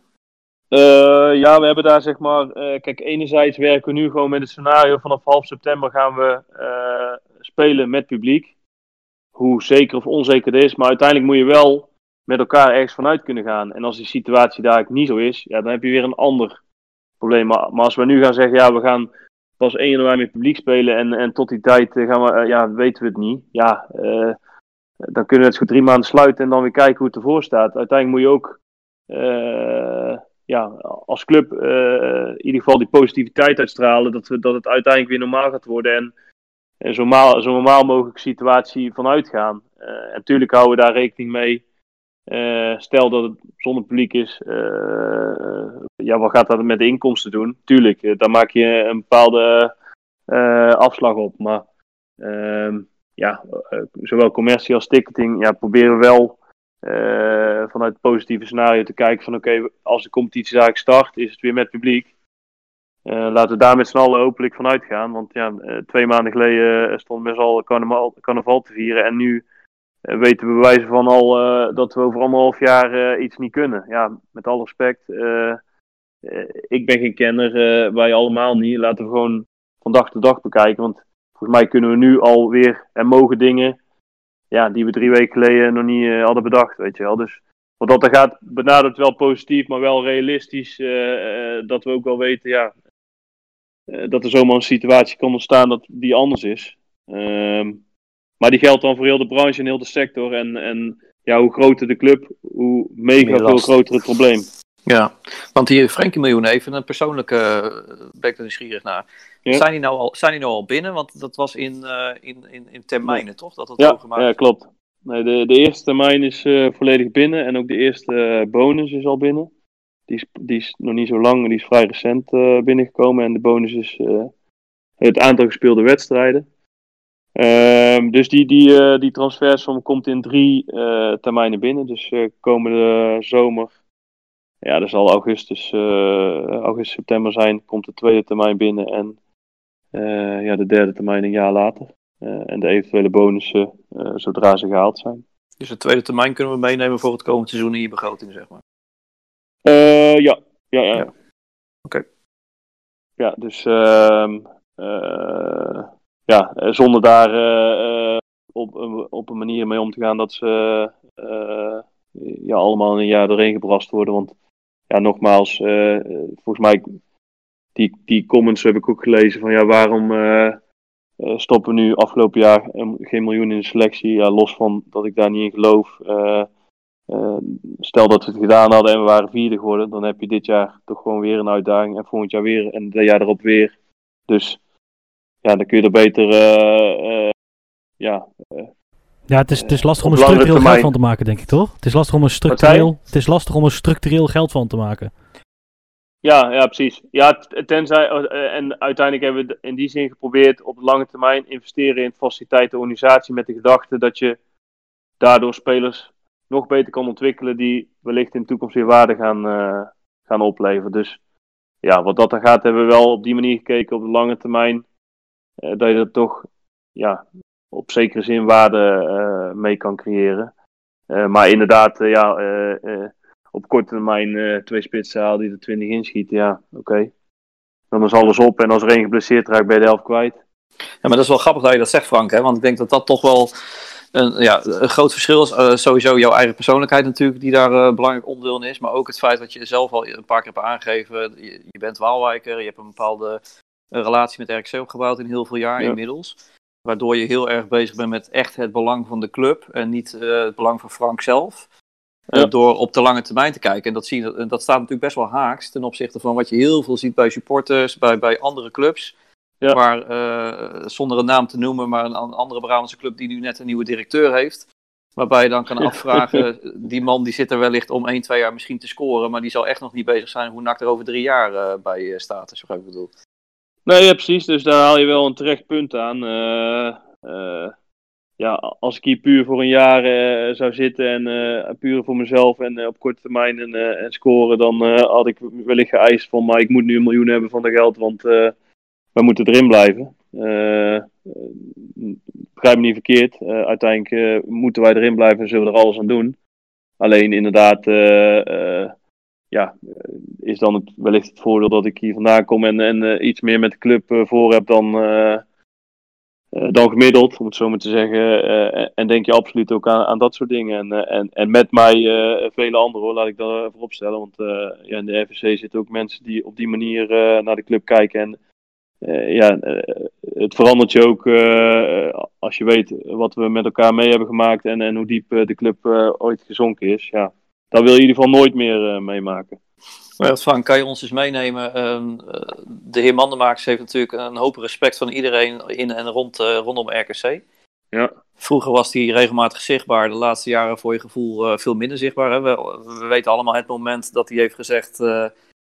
Eh, 0.68 1.36
ja, 1.36 1.60
we 1.60 1.66
hebben 1.66 1.84
daar 1.84 2.02
zeg 2.02 2.18
maar. 2.20 2.50
eh, 2.50 2.82
kijk, 2.82 3.00
enerzijds 3.00 3.58
werken 3.58 3.94
we 3.94 4.00
nu 4.00 4.10
gewoon 4.10 4.30
met 4.30 4.42
het 4.42 4.50
scenario. 4.50 4.98
Vanaf 4.98 5.24
half 5.24 5.46
september 5.46 5.92
gaan 5.92 6.16
we 6.16 6.42
eh, 6.50 7.36
spelen 7.40 7.90
met 7.90 8.06
publiek. 8.06 8.56
Hoe 9.32 9.64
zeker 9.64 9.98
of 9.98 10.08
onzeker 10.08 10.52
dat 10.52 10.64
is. 10.64 10.76
Maar 10.76 10.88
uiteindelijk 10.88 11.28
moet 11.28 11.38
je 11.38 11.44
wel 11.44 11.90
met 12.24 12.40
elkaar 12.40 12.74
ergens 12.74 12.94
vanuit 12.94 13.24
kunnen 13.24 13.44
gaan. 13.44 13.74
En 13.74 13.84
als 13.84 13.98
die 13.98 14.06
situatie 14.06 14.64
daar 14.64 14.86
niet 14.90 15.08
zo 15.08 15.18
is, 15.18 15.44
ja, 15.44 15.62
dan 15.62 15.72
heb 15.72 15.84
je 15.84 15.90
weer 15.90 16.04
een 16.04 16.14
ander 16.14 16.62
probleem. 17.18 17.48
Maar, 17.48 17.74
maar 17.74 17.86
als 17.86 17.96
we 17.96 18.06
nu 18.06 18.24
gaan 18.24 18.34
zeggen, 18.34 18.58
ja, 18.58 18.74
we 18.74 18.82
gaan 18.82 19.12
pas 19.58 19.76
1 19.76 19.90
januari 19.90 20.18
met 20.18 20.32
publiek 20.32 20.56
spelen. 20.56 20.98
En, 20.98 21.14
en 21.14 21.34
tot 21.34 21.50
die 21.50 21.60
tijd 21.60 21.92
gaan 21.94 22.24
we, 22.24 22.46
ja, 22.48 22.72
weten 22.72 23.04
we 23.04 23.10
het 23.10 23.18
niet. 23.18 23.44
Ja, 23.52 23.88
dan 24.98 25.26
kunnen 25.26 25.46
we 25.46 25.52
het 25.52 25.58
goed 25.58 25.68
drie 25.68 25.82
maanden 25.82 26.08
sluiten 26.08 26.44
en 26.44 26.50
dan 26.50 26.62
weer 26.62 26.72
kijken 26.72 26.98
hoe 26.98 27.08
het 27.08 27.16
ervoor 27.16 27.44
staat. 27.44 27.76
Uiteindelijk 27.76 28.10
moet 28.10 28.30
je 28.30 28.36
ook. 28.36 28.60
eh, 29.06 30.18
ja, 30.46 30.64
als 31.06 31.26
club 31.26 31.52
eh, 31.52 32.28
in 32.28 32.46
ieder 32.46 32.62
geval 32.62 32.78
die 32.78 32.88
positiviteit 32.88 33.60
uitstralen. 33.60 34.12
Dat, 34.12 34.28
we, 34.28 34.40
dat 34.40 34.54
het 34.54 34.68
uiteindelijk 34.68 35.12
weer 35.12 35.20
normaal 35.30 35.52
gaat 35.52 35.66
worden. 35.66 35.96
En, 35.96 36.14
en 36.78 36.94
zo, 36.94 37.02
normaal, 37.02 37.42
zo 37.42 37.52
normaal 37.52 37.84
mogelijk 37.84 38.18
situatie 38.18 38.94
vanuit 38.94 39.30
gaan. 39.30 39.62
Eh, 39.78 39.90
en 39.90 40.14
natuurlijk 40.14 40.52
houden 40.52 40.76
we 40.76 40.82
daar 40.82 40.94
rekening 40.94 41.32
mee. 41.32 41.66
Stel 42.78 43.10
dat 43.10 43.24
het 43.24 43.40
zonder 43.58 43.84
publiek 43.84 44.14
is. 44.14 44.42
ja, 45.96 46.18
wat 46.18 46.32
gaat 46.32 46.48
dat 46.48 46.64
met 46.64 46.80
de 46.80 46.86
inkomsten 46.88 47.32
doen? 47.32 47.58
Tuurlijk, 47.64 48.20
daar 48.20 48.30
maak 48.30 48.50
je 48.50 48.66
een 48.66 48.98
bepaalde 48.98 49.76
afslag 50.78 51.16
op. 51.16 51.38
Maar 51.38 51.64
ehm, 52.18 52.80
ja, 53.16 53.44
eh, 53.70 53.82
zowel 53.92 54.32
commercie 54.32 54.76
als 54.76 54.88
ticketing 54.88 55.44
ja, 55.44 55.52
proberen 55.52 56.00
we 56.00 56.06
wel 56.06 56.40
eh, 56.80 57.64
vanuit 57.68 57.94
het 57.94 58.02
positieve 58.02 58.46
scenario 58.46 58.84
te 58.84 58.94
kijken 58.94 59.24
van 59.24 59.36
oké, 59.36 59.70
als 59.82 60.04
de 60.04 60.10
competitie 60.10 60.60
eigenlijk 60.60 60.78
start, 60.78 61.18
is 61.18 61.32
het 61.32 61.42
weer 61.42 61.54
met 61.54 61.70
publiek. 61.70 62.14
Eh, 63.02 63.30
laten 63.32 63.50
we 63.50 63.58
daar 63.58 63.78
met 63.78 63.88
z'n 63.88 63.98
allen 63.98 64.20
hopelijk 64.20 64.56
van 64.56 64.68
uitgaan. 64.68 65.12
Want 65.12 65.34
ja, 65.34 65.54
twee 65.86 66.08
maanden 66.08 66.32
geleden 66.32 66.90
met 66.90 67.36
z'n 67.36 67.42
allen 67.42 67.64
carnaval, 67.64 68.16
carnaval 68.22 68.62
te 68.62 68.74
vieren. 68.74 69.06
En 69.06 69.16
nu 69.16 69.46
weten 70.02 70.48
we 70.48 70.54
bij 70.54 70.62
wijze 70.62 70.88
van 70.88 71.08
al 71.08 71.30
dat 71.74 71.94
we 71.94 72.02
over 72.02 72.22
anderhalf 72.22 72.60
jaar 72.60 73.20
iets 73.20 73.38
niet 73.38 73.52
kunnen. 73.52 73.86
Ja, 73.88 74.20
met 74.32 74.48
alle 74.48 74.64
respect. 74.64 75.10
ik 76.68 76.86
ben 76.86 77.00
geen 77.00 77.16
kenner, 77.16 77.54
wij 77.94 78.14
allemaal 78.14 78.58
niet. 78.58 78.78
Laten 78.78 79.06
we 79.06 79.12
gewoon 79.12 79.46
van 79.80 79.92
dag 79.92 80.10
tot 80.10 80.22
dag 80.22 80.42
bekijken. 80.42 80.84
Want 80.84 81.05
volgens 81.38 81.60
mij 81.60 81.68
kunnen 81.68 81.90
we 81.90 81.96
nu 81.96 82.20
alweer 82.20 82.88
en 82.94 83.08
mogen 83.08 83.38
dingen 83.38 83.80
ja, 84.48 84.70
die 84.70 84.86
we 84.86 84.92
drie 84.92 85.10
weken 85.10 85.32
geleden 85.32 85.74
nog 85.74 85.84
niet 85.84 86.06
eh, 86.06 86.24
hadden 86.24 86.44
bedacht, 86.44 86.78
weet 86.78 86.98
je 86.98 87.04
wel. 87.04 87.16
Dus 87.16 87.42
wat 87.78 87.90
dat 87.90 88.04
er 88.04 88.16
gaat, 88.16 88.38
benadert 88.40 88.98
wel 88.98 89.16
positief, 89.16 89.68
maar 89.68 89.80
wel 89.80 90.04
realistisch. 90.04 90.80
eh, 90.80 91.58
eh, 91.58 91.68
dat 91.68 91.84
we 91.84 91.92
ook 91.92 92.04
wel 92.04 92.18
weten, 92.18 92.50
ja, 92.50 92.74
dat 94.10 94.24
er 94.24 94.30
zomaar 94.30 94.56
een 94.56 94.62
situatie 94.62 95.18
kan 95.18 95.32
ontstaan 95.32 95.70
dat 95.70 95.86
die 95.88 96.16
anders 96.16 96.44
is. 96.44 96.78
Ehm, 97.06 97.74
maar 98.38 98.50
die 98.50 98.60
geldt 98.60 98.82
dan 98.82 98.96
voor 98.96 99.06
heel 99.06 99.18
de 99.18 99.28
branche 99.28 99.60
en 99.60 99.66
heel 99.66 99.78
de 99.78 99.86
sector. 99.86 100.34
En, 100.34 100.56
en 100.56 101.04
ja, 101.24 101.40
hoe 101.40 101.54
groter 101.54 101.88
de 101.88 101.96
club, 101.96 102.32
hoe 102.42 102.88
mega 102.96 103.38
veel 103.38 103.58
groter 103.58 103.94
het 103.96 104.04
probleem. 104.04 104.40
Ja, 104.88 105.14
want 105.54 105.68
die 105.68 105.90
Frenkie 105.90 106.22
Miljoen 106.22 106.46
even 106.46 106.74
een 106.74 106.84
persoonlijke, 106.84 107.36
uh, 107.36 108.10
ben 108.20 108.30
ik 108.30 108.36
er 108.36 108.42
nieuwsgierig 108.42 108.84
naar. 108.84 109.06
Ja. 109.42 109.54
Zijn, 109.54 109.72
die 109.72 109.80
nou 109.80 109.98
al, 109.98 110.16
zijn 110.16 110.32
die 110.32 110.42
nou 110.42 110.54
al 110.54 110.66
binnen? 110.66 110.94
Want 110.94 111.20
dat 111.20 111.36
was 111.36 111.56
in, 111.56 111.76
uh, 111.84 112.10
in, 112.20 112.46
in, 112.52 112.68
in 112.72 112.86
termijnen, 112.86 113.36
toch? 113.36 113.54
Dat 113.54 113.68
het 113.68 113.80
Ja, 113.80 113.98
gemaakt 113.98 114.22
ja 114.22 114.34
klopt. 114.34 114.68
Nee, 115.04 115.24
de, 115.24 115.46
de 115.46 115.54
eerste 115.54 115.84
termijn 115.84 116.24
is 116.24 116.46
uh, 116.46 116.72
volledig 116.72 117.12
binnen 117.12 117.46
en 117.46 117.58
ook 117.58 117.68
de 117.68 117.76
eerste 117.76 118.46
bonus 118.52 118.92
is 118.92 119.06
al 119.06 119.18
binnen. 119.18 119.52
Die 120.06 120.16
is, 120.16 120.26
die 120.42 120.58
is 120.58 120.76
nog 120.78 120.94
niet 120.94 121.08
zo 121.08 121.20
lang, 121.20 121.48
die 121.48 121.58
is 121.58 121.66
vrij 121.66 121.86
recent 121.86 122.34
uh, 122.34 122.62
binnengekomen 122.62 123.26
en 123.26 123.34
de 123.34 123.40
bonus 123.40 123.74
is 123.74 124.00
het 124.96 125.20
aantal 125.20 125.46
gespeelde 125.46 125.82
wedstrijden. 125.82 126.50
Um, 127.32 128.12
dus 128.12 128.30
die, 128.30 128.46
die, 128.46 128.98
die 129.00 129.12
transfersom 129.12 129.82
komt 129.82 130.08
in 130.08 130.22
drie 130.22 130.64
uh, 130.68 131.14
termijnen 131.14 131.60
binnen. 131.60 131.86
Dus 131.86 132.12
komende 132.40 133.18
zomer, 133.20 133.84
ja, 134.66 134.80
dat 134.80 134.90
zal 134.90 135.10
augustus, 135.10 135.72
uh, 135.72 136.46
augustus, 136.46 136.96
september 136.96 137.32
zijn, 137.32 137.66
komt 137.66 137.86
de 137.86 137.94
tweede 137.94 138.24
termijn 138.24 138.58
binnen 138.58 138.86
en 138.86 139.20
uh, 139.92 140.46
ja, 140.46 140.56
de 140.56 140.66
derde 140.66 140.94
termijn 140.94 141.24
een 141.24 141.32
jaar 141.32 141.52
later. 141.52 141.88
Uh, 142.20 142.50
en 142.52 142.60
de 142.60 142.68
eventuele 142.68 143.10
bonussen 143.10 143.72
zodra 144.16 144.58
ze 144.58 144.68
gehaald 144.68 145.00
zijn. 145.00 145.26
Dus 145.58 145.70
de 145.70 145.78
tweede 145.78 146.02
termijn 146.02 146.34
kunnen 146.34 146.54
we 146.54 146.60
meenemen 146.60 147.00
voor 147.00 147.12
het 147.12 147.24
komende 147.24 147.50
seizoen 147.50 147.76
in 147.76 147.82
je 147.82 147.90
begroting, 147.90 148.32
zeg 148.34 148.50
maar? 148.50 148.62
Ja. 150.22 150.40
Ja, 150.70 150.82
ja. 150.82 150.96
ja. 150.96 151.02
Oké. 151.02 151.16
Okay. 151.82 152.08
Ja, 153.16 153.34
dus 153.38 153.66
uh, 153.66 154.38
ja, 156.26 156.54
zonder 156.72 157.02
daar 157.02 157.34
uh, 157.34 158.18
op, 158.52 158.76
op 159.10 159.30
een 159.30 159.38
manier 159.38 159.68
mee 159.68 159.80
om 159.82 159.92
te 159.92 160.00
gaan 160.00 160.18
dat 160.18 160.34
ze 160.34 160.92
uh, 161.16 161.80
ja, 162.46 162.56
allemaal 162.56 162.94
in 162.94 163.00
een 163.00 163.08
jaar 163.08 163.28
doorheen 163.28 163.54
gebrast 163.54 163.90
worden. 163.90 164.14
Want 164.14 164.34
ja, 164.88 165.00
nogmaals, 165.00 165.60
uh, 165.60 166.00
volgens 166.36 166.60
mij, 166.60 166.84
die, 167.74 167.98
die 168.06 168.26
comments 168.26 168.64
heb 168.64 168.76
ik 168.76 168.90
ook 168.90 169.04
gelezen 169.04 169.42
van 169.42 169.52
ja, 169.52 169.66
waarom 169.66 170.12
uh, 170.12 170.56
stoppen 171.36 171.76
we 171.76 171.82
nu 171.82 171.96
afgelopen 171.96 172.42
jaar 172.42 172.70
geen 173.00 173.24
miljoen 173.24 173.52
in 173.52 173.60
de 173.60 173.66
selectie? 173.66 174.12
Ja, 174.12 174.30
los 174.30 174.56
van 174.56 174.84
dat 174.86 175.06
ik 175.06 175.16
daar 175.16 175.30
niet 175.30 175.44
in 175.44 175.52
geloof. 175.52 176.00
Stel 177.80 178.08
dat 178.08 178.26
we 178.26 178.32
het 178.32 178.40
gedaan 178.40 178.72
hadden 178.72 178.94
en 178.94 179.00
we 179.00 179.06
waren 179.06 179.30
vierde 179.30 179.58
geworden, 179.58 179.90
dan 179.90 180.04
heb 180.04 180.20
je 180.20 180.28
dit 180.28 180.46
jaar 180.46 180.80
toch 180.86 181.02
gewoon 181.02 181.20
weer 181.20 181.40
een 181.40 181.50
uitdaging 181.50 181.98
en 181.98 182.06
volgend 182.06 182.32
jaar 182.32 182.42
weer 182.42 182.74
en 182.74 182.84
het 182.84 182.94
jaar 182.94 183.22
erop 183.22 183.42
weer. 183.42 183.78
Dus 184.26 184.60
ja, 185.42 185.56
dan 185.56 185.66
kun 185.66 185.78
je 185.78 185.84
er 185.84 185.92
beter 185.92 186.28
ja, 187.98 188.28
ja, 189.26 189.38
het 189.38 189.52
is, 189.52 189.62
het 189.62 189.72
is 189.72 189.84
lastig 189.84 190.06
om 190.06 190.12
er 190.12 190.18
structureel 190.18 190.54
termijn. 190.54 190.72
geld 190.72 190.82
van 190.82 190.92
te 190.92 191.00
maken, 191.00 191.26
denk 191.26 191.40
ik, 191.40 191.46
toch? 191.46 191.74
Het 191.74 191.86
is 191.86 191.94
lastig 191.94 192.16
om 192.16 192.24
er 192.24 192.30
structureel, 192.30 193.00
het 193.04 193.16
is 193.16 193.28
lastig 193.28 193.56
om 193.56 193.64
er 193.64 193.72
structureel 193.72 194.28
geld 194.28 194.52
van 194.52 194.68
te 194.68 194.78
maken. 194.78 195.14
Ja, 196.20 196.52
ja, 196.52 196.66
precies. 196.66 197.02
Ja, 197.12 197.32
tenzij, 197.66 198.12
uh, 198.12 198.56
en 198.56 198.82
uiteindelijk 198.82 199.26
hebben 199.26 199.48
we 199.48 199.58
in 199.62 199.76
die 199.76 199.90
zin 199.90 200.10
geprobeerd 200.10 200.62
op 200.62 200.76
de 200.76 200.84
lange 200.84 201.06
termijn 201.06 201.50
investeren 201.50 202.04
in 202.04 202.12
faciliteiten, 202.12 202.80
organisatie 202.80 203.34
met 203.34 203.46
de 203.46 203.54
gedachte 203.54 203.98
dat 203.98 204.18
je 204.18 204.38
daardoor 205.18 205.54
spelers 205.54 206.12
nog 206.48 206.68
beter 206.68 206.92
kan 206.92 207.08
ontwikkelen 207.08 207.58
die 207.58 207.90
wellicht 208.00 208.36
in 208.36 208.42
de 208.42 208.48
toekomst 208.48 208.76
weer 208.76 208.86
waarde 208.86 209.16
gaan, 209.16 209.46
uh, 209.46 209.82
gaan 210.24 210.42
opleveren. 210.42 210.92
Dus 210.92 211.20
ja, 211.80 212.04
wat 212.04 212.16
dat 212.16 212.34
er 212.34 212.42
gaat, 212.42 212.64
hebben 212.64 212.82
we 212.82 212.92
wel 212.92 213.12
op 213.12 213.24
die 213.24 213.36
manier 213.36 213.58
gekeken 213.58 213.96
op 213.96 214.02
de 214.02 214.10
lange 214.10 214.38
termijn. 214.38 214.86
Uh, 215.56 215.78
dat 215.78 215.90
je 215.90 215.96
er 215.96 216.12
toch 216.12 216.46
ja, 216.92 217.26
op 217.76 217.92
zekere 217.92 218.24
zin 218.24 218.46
waarde 218.46 219.08
uh, 219.10 219.56
mee 219.62 219.78
kan 219.78 219.96
creëren. 219.96 220.54
maar 221.28 221.50
inderdaad, 221.50 221.98
ja, 221.98 222.32
op 223.52 223.68
korte 223.68 223.90
termijn 223.90 224.62
twee 224.66 224.82
spitsen 224.82 225.22
halen 225.22 225.40
die 225.40 225.52
er 225.52 225.60
20 225.60 225.88
inschieten, 225.88 226.38
ja, 226.38 226.62
oké. 226.72 226.80
Okay. 226.80 227.12
Dan 227.90 228.04
is 228.04 228.14
alles 228.14 228.40
op 228.40 228.60
en 228.60 228.72
als 228.72 228.84
er 228.84 228.90
één 228.90 229.04
geblesseerd 229.04 229.48
raakt, 229.48 229.66
ben 229.66 229.76
je 229.76 229.82
de 229.82 229.88
helft 229.88 230.04
kwijt. 230.04 230.46
Ja, 230.78 230.86
maar 231.02 231.12
dat 231.12 231.20
is 231.20 231.28
wel 231.28 231.38
grappig 231.38 231.64
dat 231.64 231.72
je 231.72 231.78
dat 231.78 231.90
zegt, 231.90 232.06
Frank. 232.06 232.32
Hè? 232.32 232.42
Want 232.42 232.58
ik 232.58 232.64
denk 232.64 232.78
dat 232.78 232.90
dat 232.90 233.06
toch 233.06 233.22
wel 233.22 233.50
een, 234.12 234.42
ja, 234.44 234.66
een 234.66 234.90
groot 234.90 235.12
verschil 235.12 235.44
is. 235.44 235.52
Uh, 235.52 235.76
sowieso 235.76 236.20
jouw 236.20 236.32
eigen 236.32 236.56
persoonlijkheid 236.56 237.06
natuurlijk, 237.06 237.40
die 237.40 237.52
daar 237.52 237.72
uh, 237.72 237.94
belangrijk 237.94 238.28
onderdeel 238.28 238.64
in 238.64 238.70
is. 238.70 238.80
Maar 238.80 238.92
ook 238.92 239.08
het 239.08 239.18
feit 239.18 239.40
dat 239.40 239.54
je 239.54 239.66
zelf 239.66 239.92
al 239.92 240.08
een 240.08 240.26
paar 240.26 240.42
keer 240.42 240.54
hebt 240.54 240.66
aangegeven. 240.66 241.34
Je, 241.36 241.52
je 241.70 241.80
bent 241.80 241.98
Waalwijker, 241.98 242.60
je 242.60 242.66
hebt 242.66 242.78
een 242.78 242.86
bepaalde 242.86 243.42
uh, 243.90 244.04
relatie 244.04 244.46
met 244.46 244.58
RKC 244.58 244.82
opgebouwd 244.82 245.20
in 245.20 245.26
heel 245.26 245.46
veel 245.46 245.58
jaar 245.58 245.82
ja. 245.82 245.90
inmiddels. 245.90 246.38
Waardoor 246.86 247.18
je 247.18 247.26
heel 247.26 247.50
erg 247.50 247.68
bezig 247.68 247.96
bent 247.96 248.10
met 248.10 248.30
echt 248.30 248.56
het 248.56 248.72
belang 248.72 249.08
van 249.08 249.20
de 249.20 249.30
club 249.30 249.68
en 249.72 249.90
niet 249.90 250.18
uh, 250.20 250.44
het 250.44 250.56
belang 250.56 250.82
van 250.82 250.90
Frank 250.90 251.22
zelf. 251.22 251.68
Eh, 252.26 252.42
Ja. 252.42 252.46
Door 252.46 252.78
op 252.78 252.94
de 252.94 253.02
lange 253.02 253.22
termijn 253.22 253.54
te 253.54 253.60
kijken. 253.60 253.84
En 253.84 253.94
dat, 253.94 254.06
zie 254.06 254.22
je, 254.22 254.46
dat 254.48 254.62
staat 254.62 254.76
natuurlijk 254.76 255.02
best 255.02 255.16
wel 255.16 255.28
haaks 255.28 255.70
ten 255.70 255.84
opzichte 255.84 256.20
van 256.20 256.36
wat 256.36 256.50
je 256.50 256.56
heel 256.56 256.84
veel 256.84 256.98
ziet 256.98 257.16
bij 257.16 257.30
supporters, 257.30 257.98
bij, 257.98 258.20
bij 258.20 258.40
andere 258.40 258.72
clubs. 258.72 259.16
Ja. 259.58 259.74
Waar, 259.74 260.02
eh, 260.02 260.88
zonder 260.88 261.18
een 261.18 261.26
naam 261.26 261.48
te 261.48 261.58
noemen, 261.58 261.90
maar 261.90 262.06
een, 262.06 262.16
een 262.16 262.34
andere 262.34 262.60
Brabantse 262.60 262.98
club 262.98 263.18
die 263.18 263.28
nu 263.28 263.40
net 263.40 263.60
een 263.60 263.66
nieuwe 263.66 263.84
directeur 263.84 264.34
heeft. 264.34 264.68
Waarbij 265.14 265.44
je 265.44 265.50
dan 265.50 265.66
kan 265.66 265.78
afvragen, 265.92 266.60
die 266.76 267.02
man 267.02 267.24
die 267.24 267.34
zit 267.34 267.52
er 267.52 267.60
wellicht 267.60 267.90
om 267.90 268.08
1, 268.08 268.22
2 268.22 268.40
jaar 268.40 268.54
misschien 268.54 268.80
te 268.80 268.88
scoren. 268.88 269.32
Maar 269.32 269.42
die 269.42 269.50
zal 269.50 269.68
echt 269.68 269.82
nog 269.82 269.94
niet 269.94 270.06
bezig 270.06 270.30
zijn 270.30 270.52
hoe 270.52 270.62
NAC 270.62 270.82
er 270.82 270.88
over 270.88 271.06
drie 271.06 271.22
jaar 271.22 271.54
eh, 271.54 271.82
bij 271.82 272.14
eh, 272.14 272.20
staat. 272.20 272.50
Begrijpt 272.50 272.68
wat 272.68 272.78
ik 272.78 272.86
bedoel. 272.86 273.10
Nee, 273.86 274.04
ja, 274.04 274.14
precies. 274.14 274.46
Dus 274.46 274.64
daar 274.64 274.82
haal 274.82 275.00
je 275.00 275.06
wel 275.06 275.26
een 275.26 275.34
terecht 275.34 275.66
punt 275.66 275.96
aan. 275.96 276.24
Eh, 276.26 276.96
eh, 277.22 277.72
ja, 278.36 278.54
als 278.80 278.98
ik 278.98 279.04
hier 279.04 279.18
puur 279.18 279.46
voor 279.46 279.62
een 279.62 279.68
jaar 279.68 280.04
eh, 280.04 280.56
zou 280.56 280.74
zitten 280.74 281.28
en 281.28 281.78
puur 281.78 282.04
voor 282.04 282.16
mezelf 282.16 282.60
en 282.60 282.88
op 282.88 283.00
korte 283.00 283.22
termijn 283.22 283.60
en, 283.60 283.98
en 284.04 284.12
scoren, 284.12 284.58
dan 284.58 285.00
had 285.00 285.28
ik 285.28 285.40
wellicht 285.66 285.90
geëist 285.90 286.30
van, 286.30 286.46
maar 286.46 286.60
ik 286.60 286.70
moet 286.70 286.84
nu 286.84 286.96
een 286.96 287.04
miljoen 287.04 287.28
hebben 287.28 287.50
van 287.50 287.62
de 287.62 287.72
geld, 287.72 287.98
want 287.98 288.22
wij 288.22 289.24
moeten 289.24 289.48
erin 289.48 289.68
blijven. 289.68 290.16
Begrijp 292.54 292.76
me 292.76 292.82
niet 292.82 292.94
verkeerd. 292.94 293.38
Uiteindelijk 293.42 294.46
moeten 294.46 294.82
wij 294.82 294.94
erin 294.94 295.16
blijven 295.16 295.40
en 295.40 295.48
zullen 295.48 295.66
we 295.66 295.72
er 295.72 295.84
alles 295.84 296.00
aan 296.00 296.08
doen. 296.08 296.36
Alleen 296.98 297.34
inderdaad, 297.34 297.84
ja, 299.50 299.76
eh, 299.88 300.14
is 300.40 300.60
dan 300.60 300.92
wellicht 300.96 301.30
het 301.30 301.40
voordeel 301.40 301.70
dat 301.70 301.86
ik 301.86 301.98
hier 301.98 302.14
vandaan 302.14 302.46
kom 302.46 302.64
en, 302.64 302.80
en 302.80 303.04
eh, 303.04 303.28
iets 303.28 303.42
meer 303.42 303.60
met 303.60 303.72
de 303.72 303.78
club 303.78 304.12
eh, 304.12 304.26
voor 304.26 304.54
heb 304.54 304.66
dan, 304.68 304.92
dan 306.50 306.90
gemiddeld, 306.90 307.38
om 307.38 307.46
het 307.46 307.56
zo 307.56 307.70
maar 307.70 307.80
te 307.80 307.90
zeggen. 307.90 308.44
En- 308.74 308.92
en 308.96 309.08
denk 309.08 309.26
je 309.26 309.32
absoluut 309.32 309.72
ook 309.72 309.88
aan, 309.88 310.06
aan 310.06 310.18
dat 310.18 310.36
soort 310.36 310.50
dingen. 310.50 310.80
En, 310.80 311.08
en, 311.08 311.30
en 311.34 311.52
met 311.52 311.72
mij 311.72 311.94
vele 312.54 312.78
anderen 312.78 313.08
hoor, 313.08 313.14
laat 313.14 313.28
ik 313.28 313.38
dat 313.38 313.72
voorop 313.72 313.94
stellen. 313.94 314.20
Want 314.20 314.36
ja, 314.84 314.98
in 314.98 315.06
de 315.06 315.20
RVC 315.20 315.58
zitten 315.58 315.80
ook 315.80 315.90
mensen 315.90 316.24
die 316.24 316.46
op 316.46 316.56
die 316.56 316.68
manier 316.68 317.08
naar 317.44 317.56
de 317.56 317.64
club 317.64 317.86
kijken. 317.86 318.22
En 318.22 318.40
ja, 319.34 319.58
het 320.34 320.56
verandert 320.56 320.92
je 320.92 321.08
ook 321.08 321.28
als 322.40 322.58
je 322.58 322.64
weet 322.64 322.94
wat 323.04 323.34
we 323.34 323.50
met 323.50 323.66
elkaar 323.66 323.94
mee 323.94 324.10
hebben 324.10 324.28
gemaakt 324.28 324.66
en, 324.66 324.82
en 324.82 324.96
hoe 324.96 325.06
diep 325.06 325.30
de 325.30 325.56
club 325.56 325.86
ooit 326.18 326.42
gezonken 326.42 326.88
is. 326.88 327.10
Ja, 327.10 327.34
dat 327.68 327.84
wil 327.84 327.92
je 327.92 328.02
in 328.02 328.08
ieder 328.08 328.16
geval 328.16 328.40
nooit 328.40 328.54
meer 328.54 328.96
eh, 328.96 329.02
meemaken. 329.02 329.60
Maar 330.18 330.38
Frank, 330.38 330.66
kan 330.66 330.78
je 330.78 330.86
ons 330.86 331.02
eens 331.02 331.12
meenemen? 331.12 331.74
Ehm, 331.74 332.20
eh, 332.20 332.58
de 332.68 333.00
heer 333.00 333.14
Mandenmakers 333.14 333.66
heeft 333.66 333.80
natuurlijk 333.80 334.12
een 334.12 334.38
hoop 334.38 334.56
respect 334.56 334.98
van 334.98 335.10
iedereen 335.10 335.68
in 335.68 335.92
en 335.92 336.08
rond, 336.08 336.40
eh, 336.40 336.58
rondom 336.58 336.90
RKC. 336.90 337.42
Ja. 337.90 338.12
Vroeger 338.36 338.72
was 338.72 338.94
hij 338.94 339.06
regelmatig 339.06 339.62
zichtbaar, 339.62 340.10
de 340.10 340.16
laatste 340.16 340.50
jaren 340.50 340.78
voor 340.78 340.94
je 340.94 341.00
gevoel 341.00 341.58
veel 341.58 341.74
minder 341.74 341.98
zichtbaar. 341.98 342.32
Hè? 342.32 342.40
We, 342.40 342.82
we 343.00 343.06
weten 343.06 343.32
allemaal 343.32 343.56
het 343.56 343.68
moment 343.68 344.14
dat 344.14 344.30
hij 344.30 344.38
heeft 344.38 344.56
gezegd: 344.56 345.00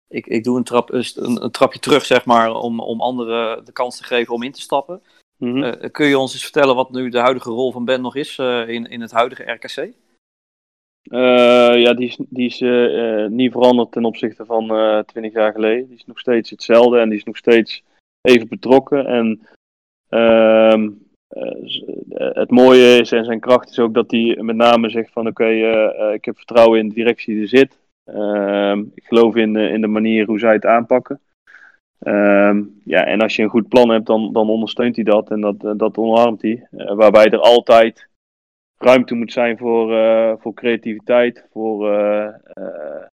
ik, 0.07 0.27
ik 0.27 0.43
doe 0.43 0.57
een, 0.57 0.63
trap, 0.63 0.91
een, 0.91 1.43
een 1.43 1.51
trapje 1.51 1.79
terug, 1.79 2.05
zeg 2.05 2.25
maar, 2.25 2.53
om, 2.53 2.79
om 2.79 3.01
anderen 3.01 3.65
de 3.65 3.71
kans 3.71 3.97
te 3.97 4.03
geven 4.03 4.33
om 4.33 4.43
in 4.43 4.51
te 4.51 4.61
stappen. 4.61 5.01
Mhm. 5.37 5.89
Kun 5.91 6.05
je 6.05 6.17
ons 6.17 6.33
eens 6.33 6.43
vertellen 6.43 6.75
wat 6.75 6.91
nu 6.91 7.09
de 7.09 7.19
huidige 7.19 7.49
rol 7.49 7.71
van 7.71 7.85
Ben 7.85 8.01
nog 8.01 8.15
is 8.15 8.37
in, 8.37 8.85
in 8.85 9.01
het 9.01 9.11
huidige 9.11 9.51
RKC? 9.51 9.93
Eh, 11.03 11.81
ja, 11.81 11.93
die 11.93 12.07
is, 12.07 12.17
die 12.29 12.45
is 12.45 12.61
eh, 12.61 13.23
eh, 13.23 13.31
niet 13.31 13.51
veranderd 13.51 13.91
ten 13.91 14.05
opzichte 14.05 14.45
van 14.45 14.67
twintig 15.05 15.33
jaar 15.33 15.51
geleden. 15.51 15.87
Die 15.87 15.97
is 15.97 16.05
nog 16.05 16.19
steeds 16.19 16.49
hetzelfde 16.49 16.99
en 16.99 17.09
die 17.09 17.17
is 17.17 17.23
nog 17.23 17.37
steeds 17.37 17.83
even 18.21 18.47
betrokken. 18.47 19.05
En 19.05 19.41
ehm, 20.09 20.89
eh, 21.31 21.51
eh, 22.09 22.35
het 22.35 22.49
mooie 22.49 22.97
is 22.97 23.11
en 23.11 23.25
zijn 23.25 23.39
kracht 23.39 23.69
is 23.69 23.79
ook 23.79 23.93
dat 23.93 24.11
hij 24.11 24.37
met 24.41 24.55
name 24.55 24.89
zegt 24.89 25.11
van 25.11 25.27
oké, 25.27 25.47
ik 26.13 26.25
heb 26.25 26.37
vertrouwen 26.37 26.79
in 26.79 26.87
de 26.87 26.93
directie 26.93 27.33
die 27.33 27.43
er 27.43 27.49
zit. 27.49 27.79
Ehm, 28.03 28.79
ik 28.93 29.03
geloof 29.03 29.35
in, 29.35 29.55
in 29.55 29.81
de 29.81 29.87
manier 29.87 30.25
hoe 30.25 30.39
zij 30.39 30.53
het 30.53 30.65
aanpakken. 30.65 31.19
Ehm, 31.99 32.63
ja, 32.83 33.05
en 33.05 33.21
als 33.21 33.35
je 33.35 33.43
een 33.43 33.49
goed 33.49 33.67
plan 33.67 33.89
hebt, 33.89 34.05
dan, 34.05 34.33
dan 34.33 34.49
ondersteunt 34.49 34.95
hij 34.95 35.05
dat 35.05 35.29
en 35.29 35.41
dat, 35.41 35.79
dat 35.79 35.97
omarmt 35.97 36.41
hij. 36.41 36.67
Waarbij 36.71 37.29
er 37.29 37.39
altijd 37.39 38.09
ruimte 38.81 39.15
moet 39.15 39.31
zijn 39.31 39.57
voor, 39.57 39.93
eh, 39.93 40.33
voor 40.37 40.53
creativiteit, 40.53 41.47
voor 41.51 41.93
eh, 41.93 42.27
eh, 42.43 43.05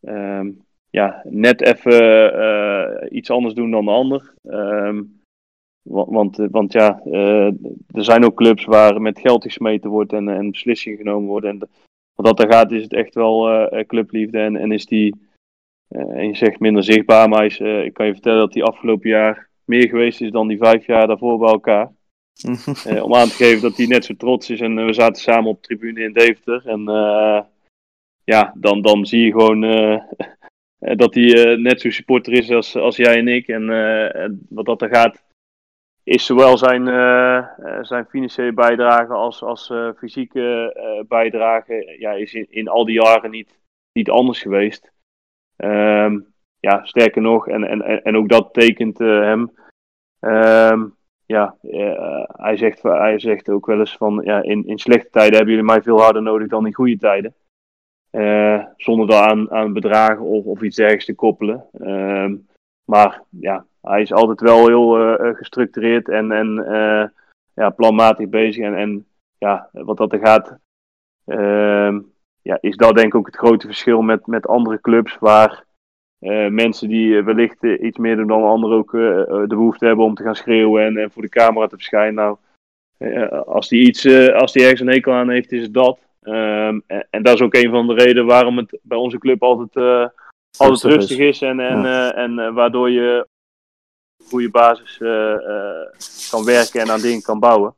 ehm, 0.00 0.50
ja, 0.90 1.22
net 1.24 1.60
even 1.60 3.16
iets 3.16 3.30
anders 3.30 3.54
doen 3.54 3.70
dan 3.70 3.84
de 3.84 3.90
ander. 3.90 4.34
Ehm, 4.44 5.02
wa- 5.82 6.04
want, 6.04 6.36
want 6.36 6.72
ja, 6.72 7.00
er 7.04 8.04
zijn 8.04 8.24
ook 8.24 8.34
clubs 8.36 8.64
waar 8.64 9.00
met 9.00 9.18
geld 9.20 9.42
gesmeten 9.42 9.90
wordt 9.90 10.12
en, 10.12 10.28
en 10.28 10.50
beslissingen 10.50 10.98
genomen 10.98 11.28
worden. 11.28 11.50
En 11.50 11.68
wat 12.14 12.26
dat 12.26 12.40
er 12.40 12.52
gaat, 12.52 12.72
is 12.72 12.82
het 12.82 12.92
echt 12.92 13.14
wel 13.14 13.68
clubliefde 13.86 14.38
en, 14.38 14.56
en 14.56 14.72
is 14.72 14.86
die, 14.86 15.14
en 15.88 16.26
je 16.26 16.36
zegt 16.36 16.60
minder 16.60 16.84
zichtbaar, 16.84 17.28
maar 17.28 17.44
is, 17.44 17.60
ik 17.60 17.92
kan 17.92 18.06
je 18.06 18.12
vertellen 18.12 18.38
dat 18.38 18.52
die 18.52 18.64
afgelopen 18.64 19.08
jaar 19.08 19.48
meer 19.64 19.88
geweest 19.88 20.20
is 20.20 20.30
dan 20.30 20.48
die 20.48 20.58
vijf 20.58 20.86
jaar 20.86 21.06
daarvoor 21.06 21.38
bij 21.38 21.48
elkaar. 21.48 21.92
Eh, 22.84 23.02
om 23.02 23.14
aan 23.14 23.28
te 23.28 23.34
geven 23.34 23.62
dat 23.62 23.76
hij 23.76 23.86
net 23.86 24.04
zo 24.04 24.14
trots 24.14 24.50
is. 24.50 24.60
En 24.60 24.78
eh, 24.78 24.84
we 24.84 24.92
zaten 24.92 25.22
samen 25.22 25.50
op 25.50 25.62
tribune 25.62 26.02
in 26.02 26.12
Deventer. 26.12 26.66
En 26.66 26.88
eh, 26.88 27.40
ja, 28.24 28.52
dan, 28.56 28.82
dan 28.82 29.06
zie 29.06 29.24
je 29.24 29.30
gewoon 29.30 29.60
dat 31.02 31.14
hij 31.14 31.56
net 31.56 31.80
zo 31.80 31.90
supporter 31.90 32.32
is 32.32 32.50
als, 32.50 32.76
als 32.76 32.96
jij 32.96 33.16
en 33.18 33.28
ik. 33.28 33.48
En 33.48 34.46
wat 34.48 34.66
dat 34.66 34.82
er 34.82 34.88
gaat, 34.88 35.22
is 36.04 36.26
zowel 36.26 36.58
zijn, 36.58 36.84
zijn 37.84 38.06
financiële 38.08 38.52
bijdrage 38.52 39.12
als, 39.12 39.42
als 39.42 39.72
fysieke 39.96 40.74
bijdrage. 41.08 41.96
Ja, 41.98 42.12
is 42.12 42.34
in, 42.34 42.46
in 42.50 42.68
al 42.68 42.84
die 42.84 43.02
jaren 43.02 43.30
niet, 43.30 43.58
niet 43.92 44.10
anders 44.10 44.40
geweest. 44.40 44.92
Ehm, 45.56 46.20
ja, 46.60 46.84
sterker 46.84 47.22
nog, 47.22 47.48
en, 47.48 47.64
en, 47.64 48.02
en 48.02 48.16
ook 48.16 48.28
dat 48.28 48.52
tekent 48.52 48.98
hem. 48.98 49.52
Ehm, 50.20 50.84
ja, 51.26 51.56
eh, 51.62 52.24
hij, 52.26 52.56
zegt, 52.56 52.82
hij 52.82 53.18
zegt 53.18 53.48
ook 53.48 53.66
wel 53.66 53.78
eens 53.78 53.96
van, 53.96 54.20
ja, 54.24 54.42
in, 54.42 54.66
in 54.66 54.78
slechte 54.78 55.10
tijden 55.10 55.34
hebben 55.34 55.54
jullie 55.54 55.68
mij 55.68 55.82
veel 55.82 56.00
harder 56.00 56.22
nodig 56.22 56.48
dan 56.48 56.66
in 56.66 56.74
goede 56.74 56.98
tijden. 56.98 57.34
Eh, 58.10 58.64
zonder 58.76 59.06
daar 59.06 59.28
aan, 59.28 59.50
aan 59.50 59.72
bedragen 59.72 60.24
of, 60.24 60.44
of 60.44 60.62
iets 60.62 60.76
dergelijks 60.76 61.06
te 61.06 61.14
koppelen. 61.14 61.64
Ehm, 61.72 62.36
maar 62.84 63.22
ja, 63.28 63.66
hij 63.80 64.02
is 64.02 64.12
altijd 64.12 64.40
wel 64.40 64.66
heel 64.66 64.98
eh, 64.98 65.36
gestructureerd 65.36 66.08
en, 66.08 66.32
en 66.32 66.54
ja, 67.54 67.70
planmatig 67.70 68.28
bezig. 68.28 68.64
En, 68.64 68.74
en 68.74 69.06
ja, 69.38 69.68
wat 69.72 69.96
dat 69.96 70.12
er 70.12 70.18
gaat, 70.18 70.58
ehm, 71.24 72.00
ja, 72.42 72.58
is 72.60 72.76
dat 72.76 72.94
denk 72.94 73.06
ik 73.06 73.14
ook 73.14 73.26
het 73.26 73.36
grote 73.36 73.66
verschil 73.66 74.02
met, 74.02 74.26
met 74.26 74.46
andere 74.46 74.80
clubs 74.80 75.18
waar 75.18 75.64
eh, 76.22 76.46
mensen 76.46 76.88
die 76.88 77.18
eh, 77.18 77.24
wellicht 77.24 77.64
eh, 77.64 77.82
iets 77.82 77.98
meer 77.98 78.16
doen 78.16 78.26
dan 78.26 78.42
anderen 78.42 78.76
ook 78.76 78.90
de 78.90 79.44
behoefte 79.48 79.86
hebben 79.86 80.04
om 80.04 80.14
te 80.14 80.22
gaan 80.22 80.34
schreeuwen 80.34 80.84
en, 80.84 80.96
en 80.96 81.10
voor 81.10 81.22
de 81.22 81.28
camera 81.28 81.66
te 81.66 81.76
verschijnen. 81.76 82.14
Nou, 82.14 82.36
als 83.46 83.68
die 83.68 83.86
iets, 83.86 84.06
als 84.32 84.52
die 84.52 84.62
ergens 84.62 84.80
een 84.80 84.88
hekel 84.88 85.12
aan 85.12 85.30
heeft, 85.30 85.52
is 85.52 85.62
het 85.62 85.74
dat. 85.74 85.98
Ehm, 86.22 86.80
en, 86.86 87.06
en 87.10 87.22
dat 87.22 87.34
is 87.34 87.40
ook 87.40 87.54
een 87.54 87.70
van 87.70 87.86
de 87.86 87.94
redenen 87.94 88.26
waarom 88.26 88.56
het 88.56 88.78
bij 88.82 88.98
onze 88.98 89.18
club 89.18 89.42
altijd, 89.42 90.10
altijd 90.58 90.94
Rustig 90.94 91.18
is. 91.18 91.42
En, 91.42 91.60
en, 91.60 92.14
en 92.14 92.54
waardoor 92.54 92.90
je 92.90 93.26
op 94.22 94.26
goede 94.26 94.50
basis 94.50 94.96
kan 96.30 96.44
werken 96.44 96.80
en 96.80 96.90
aan 96.90 97.00
dingen 97.00 97.22
kan 97.22 97.40
bouwen. 97.40 97.74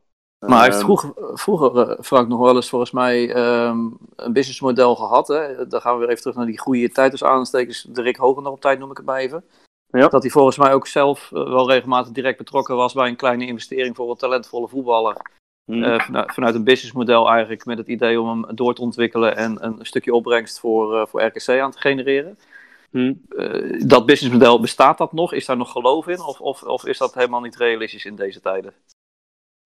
Maar 0.48 0.58
hij 0.58 0.64
heeft 0.64 0.76
Ehm, 0.76 0.84
vroeger, 0.84 1.12
vroeger 1.16 1.90
eh, 1.90 2.02
Frank, 2.02 2.28
nog 2.28 2.40
wel 2.40 2.56
eens 2.56 2.68
volgens 2.68 2.90
mij 2.90 3.34
ehm, 3.34 3.78
een 4.16 4.32
businessmodel 4.32 4.96
gehad. 4.96 5.28
Hè? 5.28 5.66
Dan 5.66 5.80
gaan 5.80 5.92
we 5.92 5.98
weer 5.98 6.08
even 6.08 6.20
terug 6.20 6.36
naar 6.36 6.46
die 6.46 6.58
goede 6.58 6.88
tijd 6.88 7.22
aanstekens. 7.22 7.82
De 7.82 8.02
Rick 8.02 8.16
Hogener 8.16 8.50
op 8.50 8.60
tijd 8.60 8.78
noem 8.78 8.90
ik 8.90 8.96
het 8.96 9.06
maar 9.06 9.18
even. 9.18 9.44
Ja. 9.86 10.08
Dat 10.08 10.22
hij 10.22 10.30
volgens 10.30 10.58
mij 10.58 10.72
ook 10.72 10.86
zelf 10.86 11.32
eh, 11.32 11.48
wel 11.48 11.70
regelmatig 11.70 12.12
direct 12.12 12.38
betrokken 12.38 12.76
was 12.76 12.92
bij 12.92 13.08
een 13.08 13.16
kleine 13.16 13.46
investering 13.46 13.96
voor 13.96 14.10
een 14.10 14.16
talentvolle 14.16 14.68
voetballer. 14.68 15.16
hm. 15.64 15.82
Eh, 15.82 16.00
vanuit, 16.00 16.32
vanuit 16.32 16.54
een 16.54 16.64
businessmodel 16.64 17.28
eigenlijk 17.28 17.64
met 17.64 17.78
het 17.78 17.86
idee 17.86 18.20
om 18.20 18.28
hem 18.28 18.56
door 18.56 18.74
te 18.74 18.80
ontwikkelen 18.80 19.36
en 19.36 19.64
een 19.64 19.78
stukje 19.80 20.14
opbrengst 20.14 20.60
voor, 20.60 21.00
eh, 21.00 21.06
voor 21.06 21.22
RKC 21.22 21.48
aan 21.48 21.70
te 21.70 21.78
genereren. 21.78 22.38
Hm. 22.90 23.12
Eh, 23.28 23.80
dat 23.86 24.06
businessmodel, 24.06 24.60
bestaat 24.60 24.98
dat 24.98 25.12
nog? 25.12 25.32
Is 25.32 25.46
daar 25.46 25.56
nog 25.56 25.72
geloof 25.72 26.06
in? 26.06 26.20
Of, 26.20 26.40
of, 26.40 26.62
of 26.62 26.86
is 26.86 26.98
dat 26.98 27.14
helemaal 27.14 27.40
niet 27.40 27.56
realistisch 27.56 28.04
in 28.04 28.16
deze 28.16 28.40
tijden? 28.40 28.72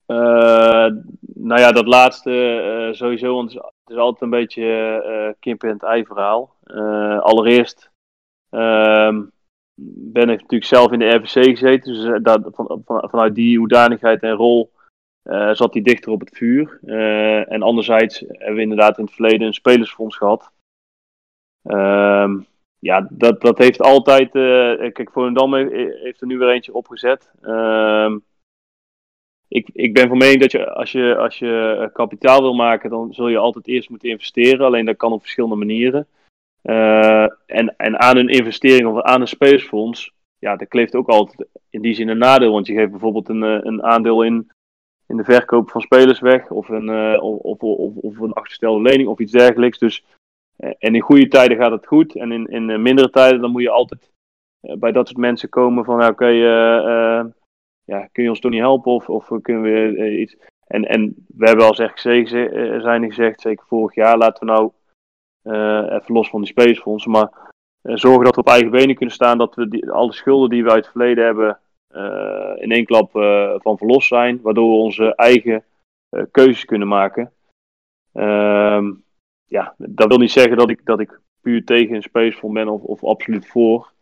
Eh, 0.09 0.89
nou 1.35 1.61
ja, 1.61 1.73
dat 1.73 1.87
laatste 1.87 2.61
eh, 2.61 2.95
sowieso, 2.95 3.35
want 3.35 3.53
het 3.53 3.63
is, 3.87 3.97
altijd 3.97 4.23
een 4.23 4.31
beetje 4.31 4.65
eh 5.03 5.35
kip 5.41 5.63
en 5.63 5.69
het 5.69 5.83
ei 5.83 6.05
verhaal. 6.05 6.55
Allereerst 7.21 7.91
ehm, 8.51 9.23
ben 10.11 10.23
ik 10.29 10.41
natuurlijk 10.41 10.65
zelf 10.65 10.93
in 10.93 10.99
de 10.99 11.15
RVC 11.15 11.45
gezeten, 11.45 11.93
dus 11.93 12.21
dat, 12.23 12.49
van, 12.55 12.83
van- 12.85 13.09
vanuit 13.11 13.35
die 13.35 13.59
hoedanigheid 13.59 14.23
en 14.23 14.33
rol 14.33 14.73
zat 15.53 15.73
hij 15.73 15.83
dichter 15.83 16.13
op 16.13 16.21
het 16.21 16.37
vuur. 16.37 16.79
En 17.49 17.63
anderzijds 17.63 18.21
hebben 18.21 18.55
we 18.55 18.61
inderdaad 18.63 18.99
in 18.99 19.05
het 19.05 19.15
verleden 19.15 19.47
een 19.47 19.55
spelersfonds 19.55 20.17
gehad. 20.17 20.53
Ehm, 21.63 22.39
ja, 22.79 23.07
dat, 23.11 23.41
dat 23.41 23.59
heeft 23.59 23.81
altijd. 23.81 24.31
kijk, 24.93 25.11
Volendam 25.13 25.55
heeft, 25.55 25.73
heeft 26.03 26.21
er 26.21 26.27
nu 26.27 26.39
weer 26.39 26.51
eentje 26.51 26.75
opgezet. 26.75 27.31
Ik, 29.49 29.69
ik 29.73 29.95
ben 29.95 30.09
van 30.09 30.19
mening 30.19 30.41
dat 30.41 30.53
je 30.53 30.71
als, 30.73 30.93
je 30.93 31.17
als 31.17 31.39
je 31.39 31.77
eh, 31.81 31.93
kapitaal 31.93 32.41
wil 32.41 32.55
maken, 32.55 32.91
dan 32.91 33.13
zul 33.13 33.29
je 33.29 33.39
altijd 33.39 33.67
eerst 33.67 33.91
moeten 33.91 34.09
investeren. 34.09 34.67
Alleen 34.67 34.85
dat 34.85 34.97
kan 34.97 35.13
op 35.13 35.21
verschillende 35.21 35.57
manieren. 35.57 36.07
Eh, 36.63 37.27
en, 37.47 37.75
en 37.77 38.01
aan 38.01 38.17
een 38.17 38.29
investering 38.29 38.87
of 38.87 39.03
aan 39.03 39.21
een 39.21 39.29
spelersfonds, 39.29 40.13
ja, 40.39 40.57
dat 40.57 40.69
kleeft 40.69 40.95
ook 40.95 41.09
altijd 41.09 41.49
in 41.71 41.83
die 41.83 41.95
zin 41.95 42.09
een 42.09 42.19
nadeel. 42.19 42.53
Want 42.53 42.67
je 42.67 42.75
geeft 42.75 42.91
bijvoorbeeld 42.91 43.29
een, 43.29 43.43
eh, 43.43 43.59
een 43.61 43.83
aandeel 43.83 44.23
in, 44.23 44.51
in 45.07 45.17
de 45.17 45.25
verkoop 45.25 45.71
van 45.71 45.81
spelers 45.81 46.21
weg, 46.21 46.51
of 46.51 46.69
een, 46.69 46.89
eh, 46.89 47.23
of, 47.23 47.59
of, 47.61 47.95
of, 47.95 48.19
een 48.19 48.33
achterstelde 48.33 48.83
lening 48.83 49.09
of 49.09 49.19
iets 49.19 49.33
dergelijks. 49.33 49.79
Dus, 49.79 50.05
en 50.57 50.95
in 50.95 51.01
goede 51.01 51.29
tijden 51.29 51.57
gaat 51.57 51.71
het 51.71 51.87
goed, 51.87 52.17
en 52.17 52.33
in, 52.33 52.47
in 52.47 52.83
mindere 52.83 53.11
tijden 53.11 53.41
dan 53.41 53.51
moet 53.51 53.63
je 53.63 53.71
altijd 53.71 54.11
bij 54.61 54.93
dat 54.93 55.07
soort 55.09 55.21
mensen 55.21 55.49
komen 55.49 55.85
van, 55.85 56.07
oké, 56.07 56.27
eh, 56.27 57.25
ja, 57.89 58.09
kun 58.13 58.23
je 58.23 58.29
ons 58.29 58.41
toch 58.41 58.51
niet 58.51 58.61
helpen 58.61 58.93
of, 58.93 59.09
of 59.09 59.31
kunnen 59.43 59.63
we 59.63 59.97
eh, 59.97 60.21
iets... 60.21 60.37
En, 60.67 60.85
en 60.85 61.27
we 61.37 61.47
hebben 61.47 61.67
als 61.67 61.79
RKC 61.79 61.99
geze- 61.99 62.49
eh, 62.49 62.81
zijn 62.81 63.05
gezegd, 63.05 63.41
zeker 63.41 63.67
vorig 63.67 63.95
jaar, 63.95 64.19
laten 64.19 64.47
we 64.47 64.53
nou 64.53 64.71
eh, 65.43 65.95
even 65.95 66.15
los 66.15 66.31
van 66.31 66.41
die 66.41 66.49
spelersfondsen, 66.49 67.11
maar 67.11 67.31
zorgen 67.83 68.25
dat 68.25 68.35
we 68.35 68.41
op 68.41 68.49
eigen 68.49 68.71
benen 68.71 68.95
kunnen 68.95 69.15
staan, 69.15 69.39
dat 69.39 69.55
we 69.55 69.69
die, 69.69 69.91
alle 69.91 70.13
schulden 70.13 70.51
die 70.51 70.65
we 70.65 70.71
uit 70.71 70.85
het 70.85 70.93
verleden 70.93 71.25
hebben 71.25 71.61
in 72.61 72.73
één 72.73 72.85
klap 72.85 73.11
van 73.63 73.79
verlost 73.79 74.09
zijn, 74.09 74.41
waardoor 74.43 74.69
we 74.69 74.77
onze 74.77 75.15
eigen 75.15 75.65
keuzes 76.31 76.65
kunnen 76.65 76.89
maken. 76.89 77.33
Ehm, 78.13 78.93
ja, 79.45 79.75
dat 79.77 80.09
wil 80.09 80.19
niet 80.19 80.31
zeggen 80.31 80.57
dat 80.57 80.71
ik, 80.71 80.85
dat 80.85 81.01
ik 81.01 81.21
puur 81.41 81.65
tegen 81.65 81.95
een 81.95 82.03
spelersfonds 82.03 82.55
ben 82.55 82.69
of, 82.69 82.83
of 82.83 83.05
absoluut 83.05 83.47
voor. 83.47 83.93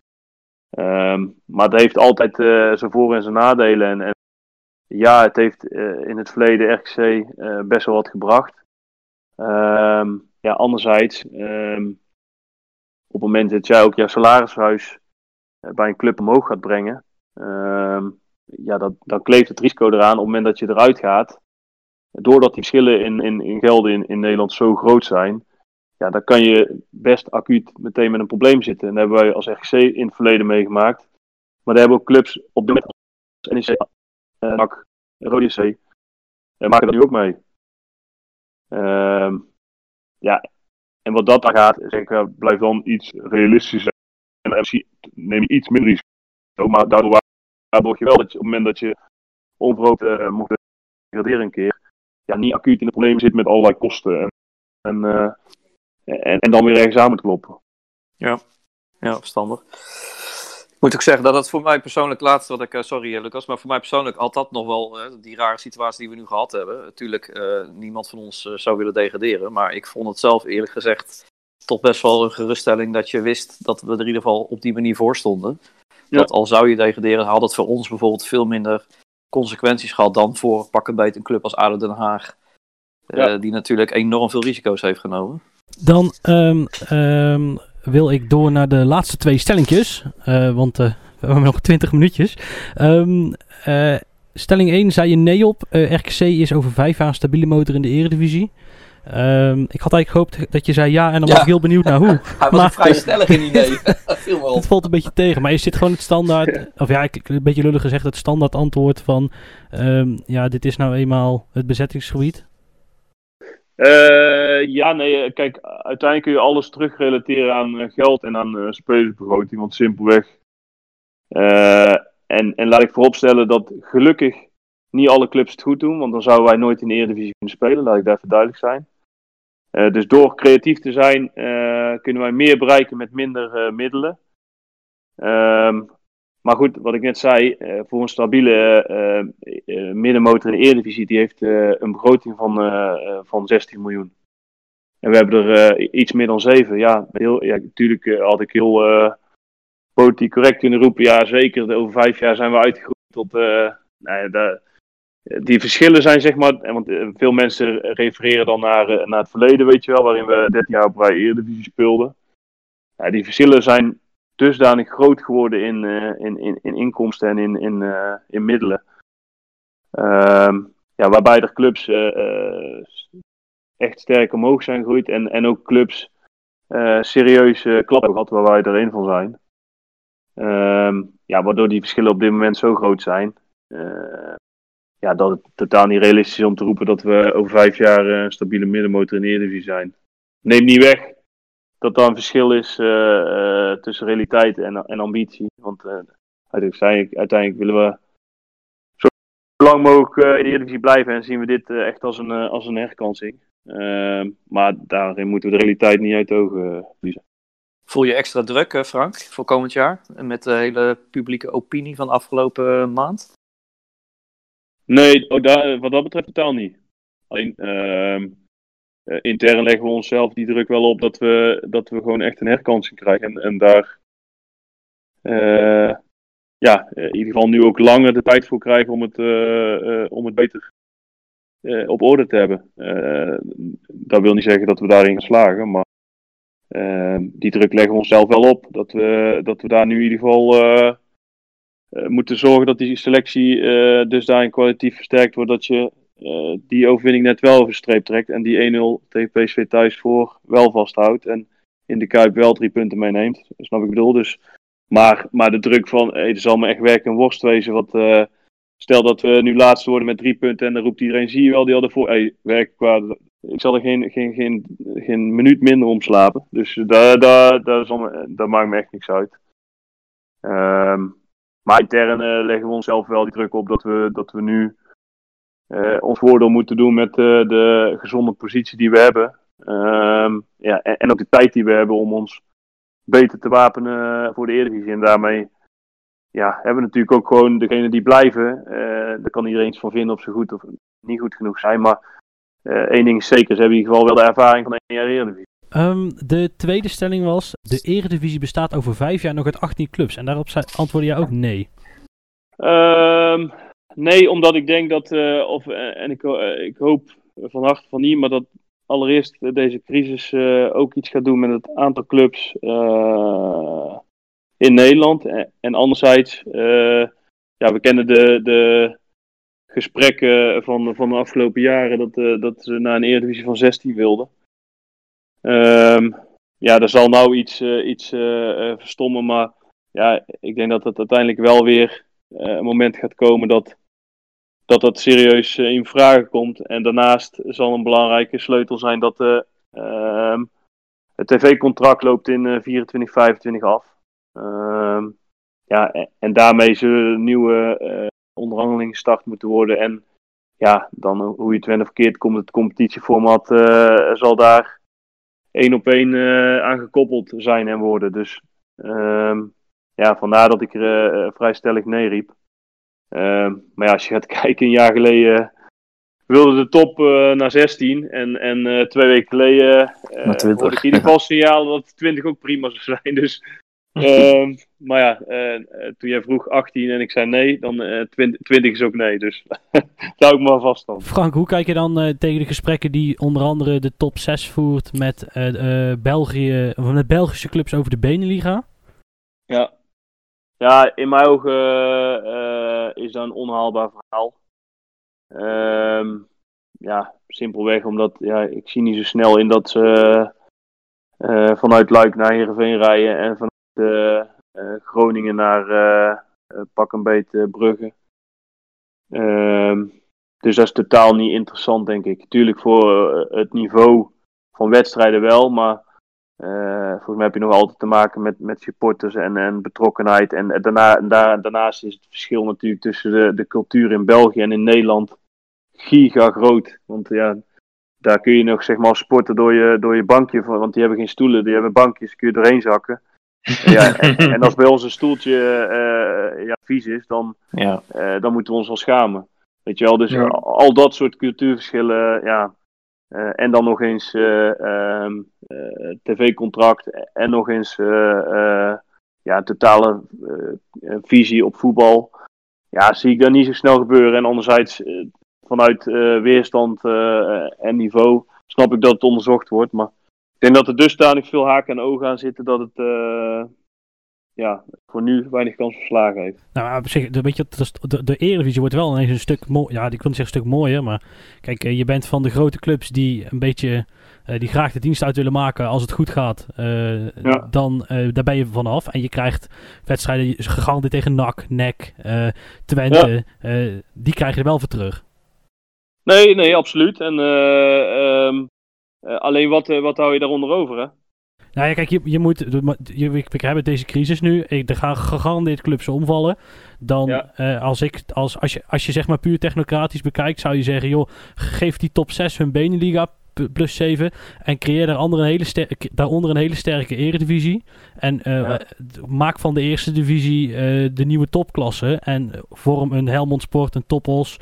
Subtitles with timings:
[0.71, 3.89] Ehm, maar het heeft altijd eh, zijn voor- en zijn nadelen.
[3.89, 4.15] En, en
[4.87, 8.65] ja, het heeft eh, in het verleden RKC eh, best wel wat gebracht.
[9.37, 11.87] Ehm, ja, anderzijds, ehm,
[13.07, 14.99] op het moment dat jij ook jouw salarishuis
[15.61, 17.05] bij een club omhoog gaat brengen,
[18.45, 21.41] ja, dat, dan kleeft het risico eraan op het moment dat je eruit gaat.
[22.11, 25.45] Doordat die verschillen in, in, in gelden in, in Nederland zo groot zijn,
[25.97, 28.89] ja, dan kan je best acuut meteen met een probleem zitten.
[28.89, 31.09] En dat hebben wij als RGC in het verleden meegemaakt.
[31.63, 32.93] Maar daar hebben ook clubs op de moment
[33.49, 33.77] als NEC,
[34.39, 34.87] eh, NAC,
[35.19, 37.37] Rode C, eh, maken dat nu ook mee.
[38.69, 39.39] Ehm,
[40.19, 40.45] ja,
[41.03, 43.93] en wat dat dan gaat, zeg ik, eh, blijf dan iets realistischer.
[44.41, 46.69] En zie- neem je iets minder risico.
[46.69, 47.21] Maar daardoor wa-
[47.69, 48.97] waarborg je wel dat je op het moment dat je
[49.57, 50.55] onverhoopt eh mocht
[51.09, 51.81] degraderen een keer,
[52.25, 54.21] ja, niet acuut in de problemen zit met allerlei kosten.
[54.21, 55.39] En, en,
[56.07, 57.61] en, en dan weer ergens aan moet kloppen.
[59.01, 59.61] Ja, verstandig.
[60.71, 63.23] Ik moet ook zeggen dat het voor mij persoonlijk laatst wat ik, eh, sorry eh,
[63.23, 66.21] Lucas, maar voor mij persoonlijk had dat nog wel eh, die rare situatie die we
[66.21, 66.85] nu gehad hebben.
[66.85, 67.41] Natuurlijk,
[67.73, 71.25] niemand van ons zou willen degraderen, maar ik vond het zelf eerlijk gezegd
[71.65, 74.61] toch best wel een geruststelling dat je wist dat we er in ieder geval op
[74.61, 75.61] die manier voor stonden.
[76.09, 76.19] Ja.
[76.19, 78.87] Dat al zou je degraderen, had het voor ons bijvoorbeeld veel minder
[79.29, 82.37] consequenties gehad dan voor pak een beet een club als ADO Den Haag.
[83.07, 83.37] Ja.
[83.37, 85.43] Die natuurlijk enorm veel risico's heeft genomen.
[85.81, 90.05] Dan ehm, ehm, wil ik door naar de laatste twee stellingjes.
[90.25, 90.87] eh, want eh,
[91.21, 92.37] we hebben nog 20 minuutjes.
[92.75, 93.33] Ehm,
[93.65, 93.95] eh,
[94.35, 95.63] stelling 1 zei je nee op.
[95.71, 98.51] RKC is over vijf jaar een stabiele motor in de eredivisie.
[99.69, 101.99] Ik had eigenlijk gehoopt dat je zei ja en dan was ik heel benieuwd naar
[101.99, 102.07] hoe.
[102.39, 103.71] Hij was Maar- vrij stellig in die nee.
[104.43, 104.55] Op.
[104.55, 107.43] Het valt een beetje tegen, maar is dit gewoon het standaard, of ja, ik, een
[107.43, 109.31] beetje lullig gezegd, het standaard antwoord van,
[110.27, 112.45] ja, dit is nou eenmaal het bezettingsgebied?
[113.77, 118.59] Eh, ja, nee, eh, kijk, uiteindelijk kun je alles terugrelateren aan eh, geld en aan
[118.59, 120.39] eh spelersbegroting, want simpelweg.
[121.29, 121.95] eh,
[122.27, 124.37] en, en laat ik vooropstellen dat gelukkig
[124.91, 127.57] niet alle clubs het goed doen, want dan zouden wij nooit in de Eredivisie kunnen
[127.57, 128.89] spelen, laat ik daar even duidelijk zijn.
[129.93, 131.31] Dus door creatief te zijn,
[132.01, 134.19] kunnen wij meer bereiken met minder middelen.
[135.17, 135.83] Ehm,
[136.47, 140.67] maar goed, wat ik net zei, eh, voor een stabiele eh, eh, middenmotor in de
[140.67, 141.41] Eredivisie, die heeft
[141.81, 142.55] een begroting van,
[143.27, 144.13] van 16 miljoen.
[145.01, 146.79] En we hebben er iets meer dan 7.
[146.79, 148.83] Ja, heel, ja natuurlijk had ik heel
[149.95, 153.35] politiek correct kunnen roepen, ja zeker, over vijf jaar zijn we uitgegroeid tot...
[153.35, 154.61] eh, nou de-
[155.23, 156.87] die verschillen zijn zeg maar, want
[157.17, 160.85] veel mensen refereren dan naar, naar het verleden, weet je wel, waarin we 13 jaar
[160.85, 162.15] op rij Eredivisie speelden.
[162.97, 164.01] Ja, die verschillen zijn
[164.37, 168.83] dusdanig groot geworden in, eh, in, in, in inkomsten en in, in, eh, in middelen.
[169.91, 170.61] Ehm,
[170.95, 172.83] ja, waarbij er clubs eh,
[173.77, 176.11] echt sterk omhoog zijn gegroeid en, en ook clubs
[177.01, 179.39] serieus klap hebben gehad, waar wij er een van zijn.
[180.35, 183.35] Ehm, ja, waardoor die verschillen op dit moment zo groot zijn.
[184.99, 188.07] ja, dat het totaal niet realistisch is om te roepen dat we over vijf jaar
[188.07, 189.95] een stabiele middenmotor in de Eredivisie zijn.
[190.41, 191.16] Neem niet weg
[191.79, 195.47] dat er een verschil is eh, eh, tussen realiteit en, en ambitie.
[195.63, 196.01] Want eh,
[196.51, 197.99] uiteindelijk, zei ik, uiteindelijk willen we
[198.97, 199.09] zo
[199.65, 202.31] lang mogelijk eh, in de Eredivisie blijven en zien we dit eh, echt als een,
[202.31, 203.45] eh, als een herkansing.
[204.49, 207.23] Maar daarin moeten we de realiteit niet uit de ogen eh, verliezen.
[207.85, 210.01] Voel je extra druk, eh, Frank, voor komend jaar?
[210.15, 213.33] Met de hele publieke opinie van de afgelopen eh, maand?
[214.85, 216.79] Nee, daar, wat dat betreft totaal niet.
[217.29, 218.29] Alleen ehm,
[219.07, 222.41] eh, intern leggen we onszelf die druk wel op dat we, dat we gewoon echt
[222.41, 223.27] een herkansing krijgen.
[223.27, 223.99] En, en daar
[225.23, 225.97] eh,
[226.59, 229.19] ja, eh, in ieder geval nu ook langer de tijd voor krijgen om het,
[230.11, 230.73] om het beter
[231.87, 232.71] op orde te hebben.
[233.93, 235.85] Dat wil niet zeggen dat we daarin gaan slagen, maar
[237.21, 238.67] die druk leggen we onszelf wel op.
[238.71, 240.97] Dat we, dat we daar nu in ieder geval
[241.89, 243.61] moeten zorgen dat die selectie
[244.09, 245.51] dus daarin kwalitatief versterkt wordt.
[245.51, 248.29] Dat je eh, die overwinning net wel over trekt.
[248.29, 251.27] En die 1-0 tegen PSV thuis voor wel vasthoudt.
[251.27, 251.49] En
[251.87, 253.45] in de Kuip wel drie punten meeneemt.
[253.59, 254.13] Snap ik bedoel.
[254.13, 254.39] Dus,
[254.89, 257.87] maar, maar de druk van, er zal me echt werken een worst wezen.
[257.93, 258.25] Eh,
[258.77, 260.67] stel dat we nu laatste worden met drie punten.
[260.67, 262.09] En dan roept iedereen, zie je wel, die hadden voor.
[262.09, 262.97] Hey, werk qua,
[263.41, 264.65] ik zal er geen, geen, geen,
[264.95, 266.47] geen minuut minder om slapen.
[266.51, 269.39] Dus daar, daar, daar, me- daar maakt me echt niks uit.
[270.41, 271.07] Ehm,
[271.63, 274.77] maar intern eh, leggen we onszelf wel die druk op dat we, dat we nu
[275.67, 279.39] eh, ons voordeel moeten doen met eh, de gezonde positie die we hebben.
[279.59, 282.41] Ehm, ja, en, en ook de tijd die we hebben om ons
[283.05, 284.93] beter te wapenen voor de Eredivisie.
[284.93, 285.49] En daarmee
[286.31, 288.67] ja, hebben we natuurlijk ook gewoon degene die blijven.
[288.67, 290.63] eh daar kan iedereen iets van vinden of ze goed of
[291.07, 291.81] niet goed genoeg zijn.
[291.81, 291.99] Maar
[292.63, 295.11] één ding is zeker, ze hebben in ieder geval wel de ervaring van één jaar
[295.11, 295.47] Eredivisie.
[295.69, 300.17] Ehm, de tweede stelling was: de Eredivisie bestaat over vijf jaar nog uit 18 clubs.
[300.17, 301.69] En daarop antwoordde jij ook nee.
[302.57, 303.49] Ehm,
[303.97, 307.89] nee, omdat ik denk dat, eh, of, eh, en ik, eh, ik hoop van harte
[307.89, 308.45] van niet, maar dat
[308.87, 310.35] allereerst deze crisis
[310.73, 312.53] ook iets gaat doen met het aantal clubs
[314.57, 315.25] in Nederland.
[315.61, 316.43] En, anderzijds,
[317.57, 318.99] ja, we kennen de, de
[319.67, 324.29] gesprekken van, van de afgelopen jaren dat, dat ze naar een Eredivisie van 16 wilden.
[325.41, 326.11] Ehm,
[326.59, 328.09] ja, er zal nou iets, iets
[328.79, 329.53] verstommen, maar
[329.91, 333.77] ja, ik denk dat het uiteindelijk wel weer een moment gaat komen dat
[334.67, 336.67] dat, dat serieus eh, in vraag komt.
[336.67, 340.45] En daarnaast zal een belangrijke sleutel zijn dat de, ehm,
[341.15, 343.97] het tv-contract loopt in eh 24, 25 af.
[344.33, 345.09] Ehm,
[345.65, 349.79] ja, en, en daarmee zullen nieuwe eh, onderhandelingen gestart moeten worden.
[349.79, 350.05] En
[350.57, 354.81] ja, dan eh, hoe je het went of verkeerd komt, het competitieformat eh, zal daar
[355.51, 358.13] één op één eh, aan gekoppeld zijn en worden.
[358.13, 358.43] Dus
[358.77, 359.43] ehm,
[359.95, 362.35] ja, vandaar dat ik er eh, vrij stellig nee riep.
[363.09, 365.53] Ehm, maar ja, als je gaat kijken, een jaar geleden
[366.27, 368.11] wilde de top eh, naar 16.
[368.11, 370.61] En, en eh, twee weken geleden eh Naar 20.
[370.61, 373.15] hoorde ik in ieder geval signaal dat 20 ook prima zou zijn.
[373.15, 373.43] Dus,
[373.93, 375.19] ehm, maar ja,
[375.99, 379.19] toen jij vroeg 18 en ik zei nee, dan eh 20, 20 is ook nee.
[379.19, 379.45] Dus
[380.17, 381.03] daar hou ik maar vast van.
[381.03, 384.49] Frank, hoe kijk je dan eh, tegen de gesprekken die onder andere de top 6
[384.49, 388.65] voert met, eh, eh, België, of met Belgische clubs over de Beneliga?
[389.45, 389.73] Ja,
[390.57, 391.53] ja in mijn ogen
[392.25, 394.35] eh, is dat een onhaalbaar verhaal.
[395.27, 396.19] Ehm,
[396.71, 400.35] ja, simpelweg omdat ja, ik zie niet zo snel in dat ze
[401.17, 406.93] eh, vanuit Luik naar Heerenveen rijden en vanuit eh, eh, Groningen naar eh, eh, pak
[406.93, 407.93] een beet eh, Brugge.
[409.11, 409.85] Ehm,
[410.39, 412.29] dus dat is totaal niet interessant, denk ik.
[412.29, 414.11] Tuurlijk voor eh, het niveau
[414.57, 415.86] van wedstrijden wel, maar
[416.37, 420.33] eh, volgens mij heb je nog altijd te maken met, met supporters en, en betrokkenheid.
[420.33, 424.53] En daarna, daar, daarnaast is het verschil natuurlijk tussen de, de cultuur in België en
[424.53, 425.17] in Nederland
[425.73, 426.79] giga groot.
[426.85, 427.37] Want ja,
[427.99, 430.83] daar kun je nog zeg maar als sporter door je, door je bankje, want die
[430.83, 433.01] hebben geen stoelen, die hebben bankjes, kun je doorheen zakken.
[433.65, 435.37] En ja, en, en als bij ons een stoeltje
[435.71, 437.83] eh, ja, vies is, dan, Ja.
[437.89, 439.29] eh, dan moeten we ons wel schamen.
[439.63, 440.23] Weet je wel, dus Ja.
[440.27, 442.55] al, al dat soort cultuurverschillen, ja.
[443.09, 447.77] Eh, en dan nog eens eh, ehm, eh, tv-contract en nog eens
[449.23, 450.01] ja, totale
[451.03, 452.11] visie op voetbal.
[452.69, 454.15] Ja, zie ik dat niet zo snel gebeuren.
[454.15, 454.83] En anderzijds,
[455.47, 455.85] vanuit
[456.23, 456.85] weerstand
[457.59, 459.73] en niveau, snap ik dat het onderzocht wordt.
[459.73, 459.87] Maar
[460.33, 462.77] ik denk dat er dusdanig veel haken en ogen aan zitten dat het
[464.37, 466.47] ja, voor nu weinig kans op slagen heeft.
[466.53, 467.47] Nou, op zich, de, weet je,
[467.81, 469.73] de, de Eredivisie wordt wel ineens een stuk mooier.
[469.73, 471.03] Ja, ik wil niet zeggen een stuk mooier, maar
[471.41, 473.87] kijk, eh, je bent van de grote clubs die een beetje,
[474.25, 476.47] eh, die graag de dienst uit willen maken als het goed gaat.
[476.57, 477.47] Ja.
[477.51, 478.89] Dan, daar ben je vanaf.
[478.89, 479.49] En je krijgt
[479.85, 481.95] wedstrijden gegarandeerd tegen NAC, NEC,
[482.65, 483.25] Twente.
[483.93, 485.05] die krijg je er wel voor terug.
[486.07, 487.01] Nee, nee, absoluut.
[487.01, 488.47] En eh, ehm,
[489.01, 490.87] eh, alleen wat, wat hou je daaronder over, hè?
[491.57, 492.39] Nou ja, kijk, je, je moet,
[492.95, 494.43] je, we we hebben deze crisis nu.
[494.49, 496.37] Ik, er gaan gegarandeerd clubs omvallen.
[496.79, 497.31] Dan, Ja.
[497.35, 500.63] eh, als, ik, als, als, je, als je zeg maar puur technocratisch bekijkt, zou je
[500.63, 503.07] zeggen, joh, geef die top 6 hun Beneliga
[503.53, 504.11] plus 7
[504.43, 507.65] en creëer daaronder een hele, ster- daaronder een hele sterke eredivisie.
[507.99, 508.61] En eh, Ja.
[509.07, 513.87] maak van de eerste divisie eh, de nieuwe topklasse en vorm een Helmond Sport, een
[513.87, 514.37] Toppos,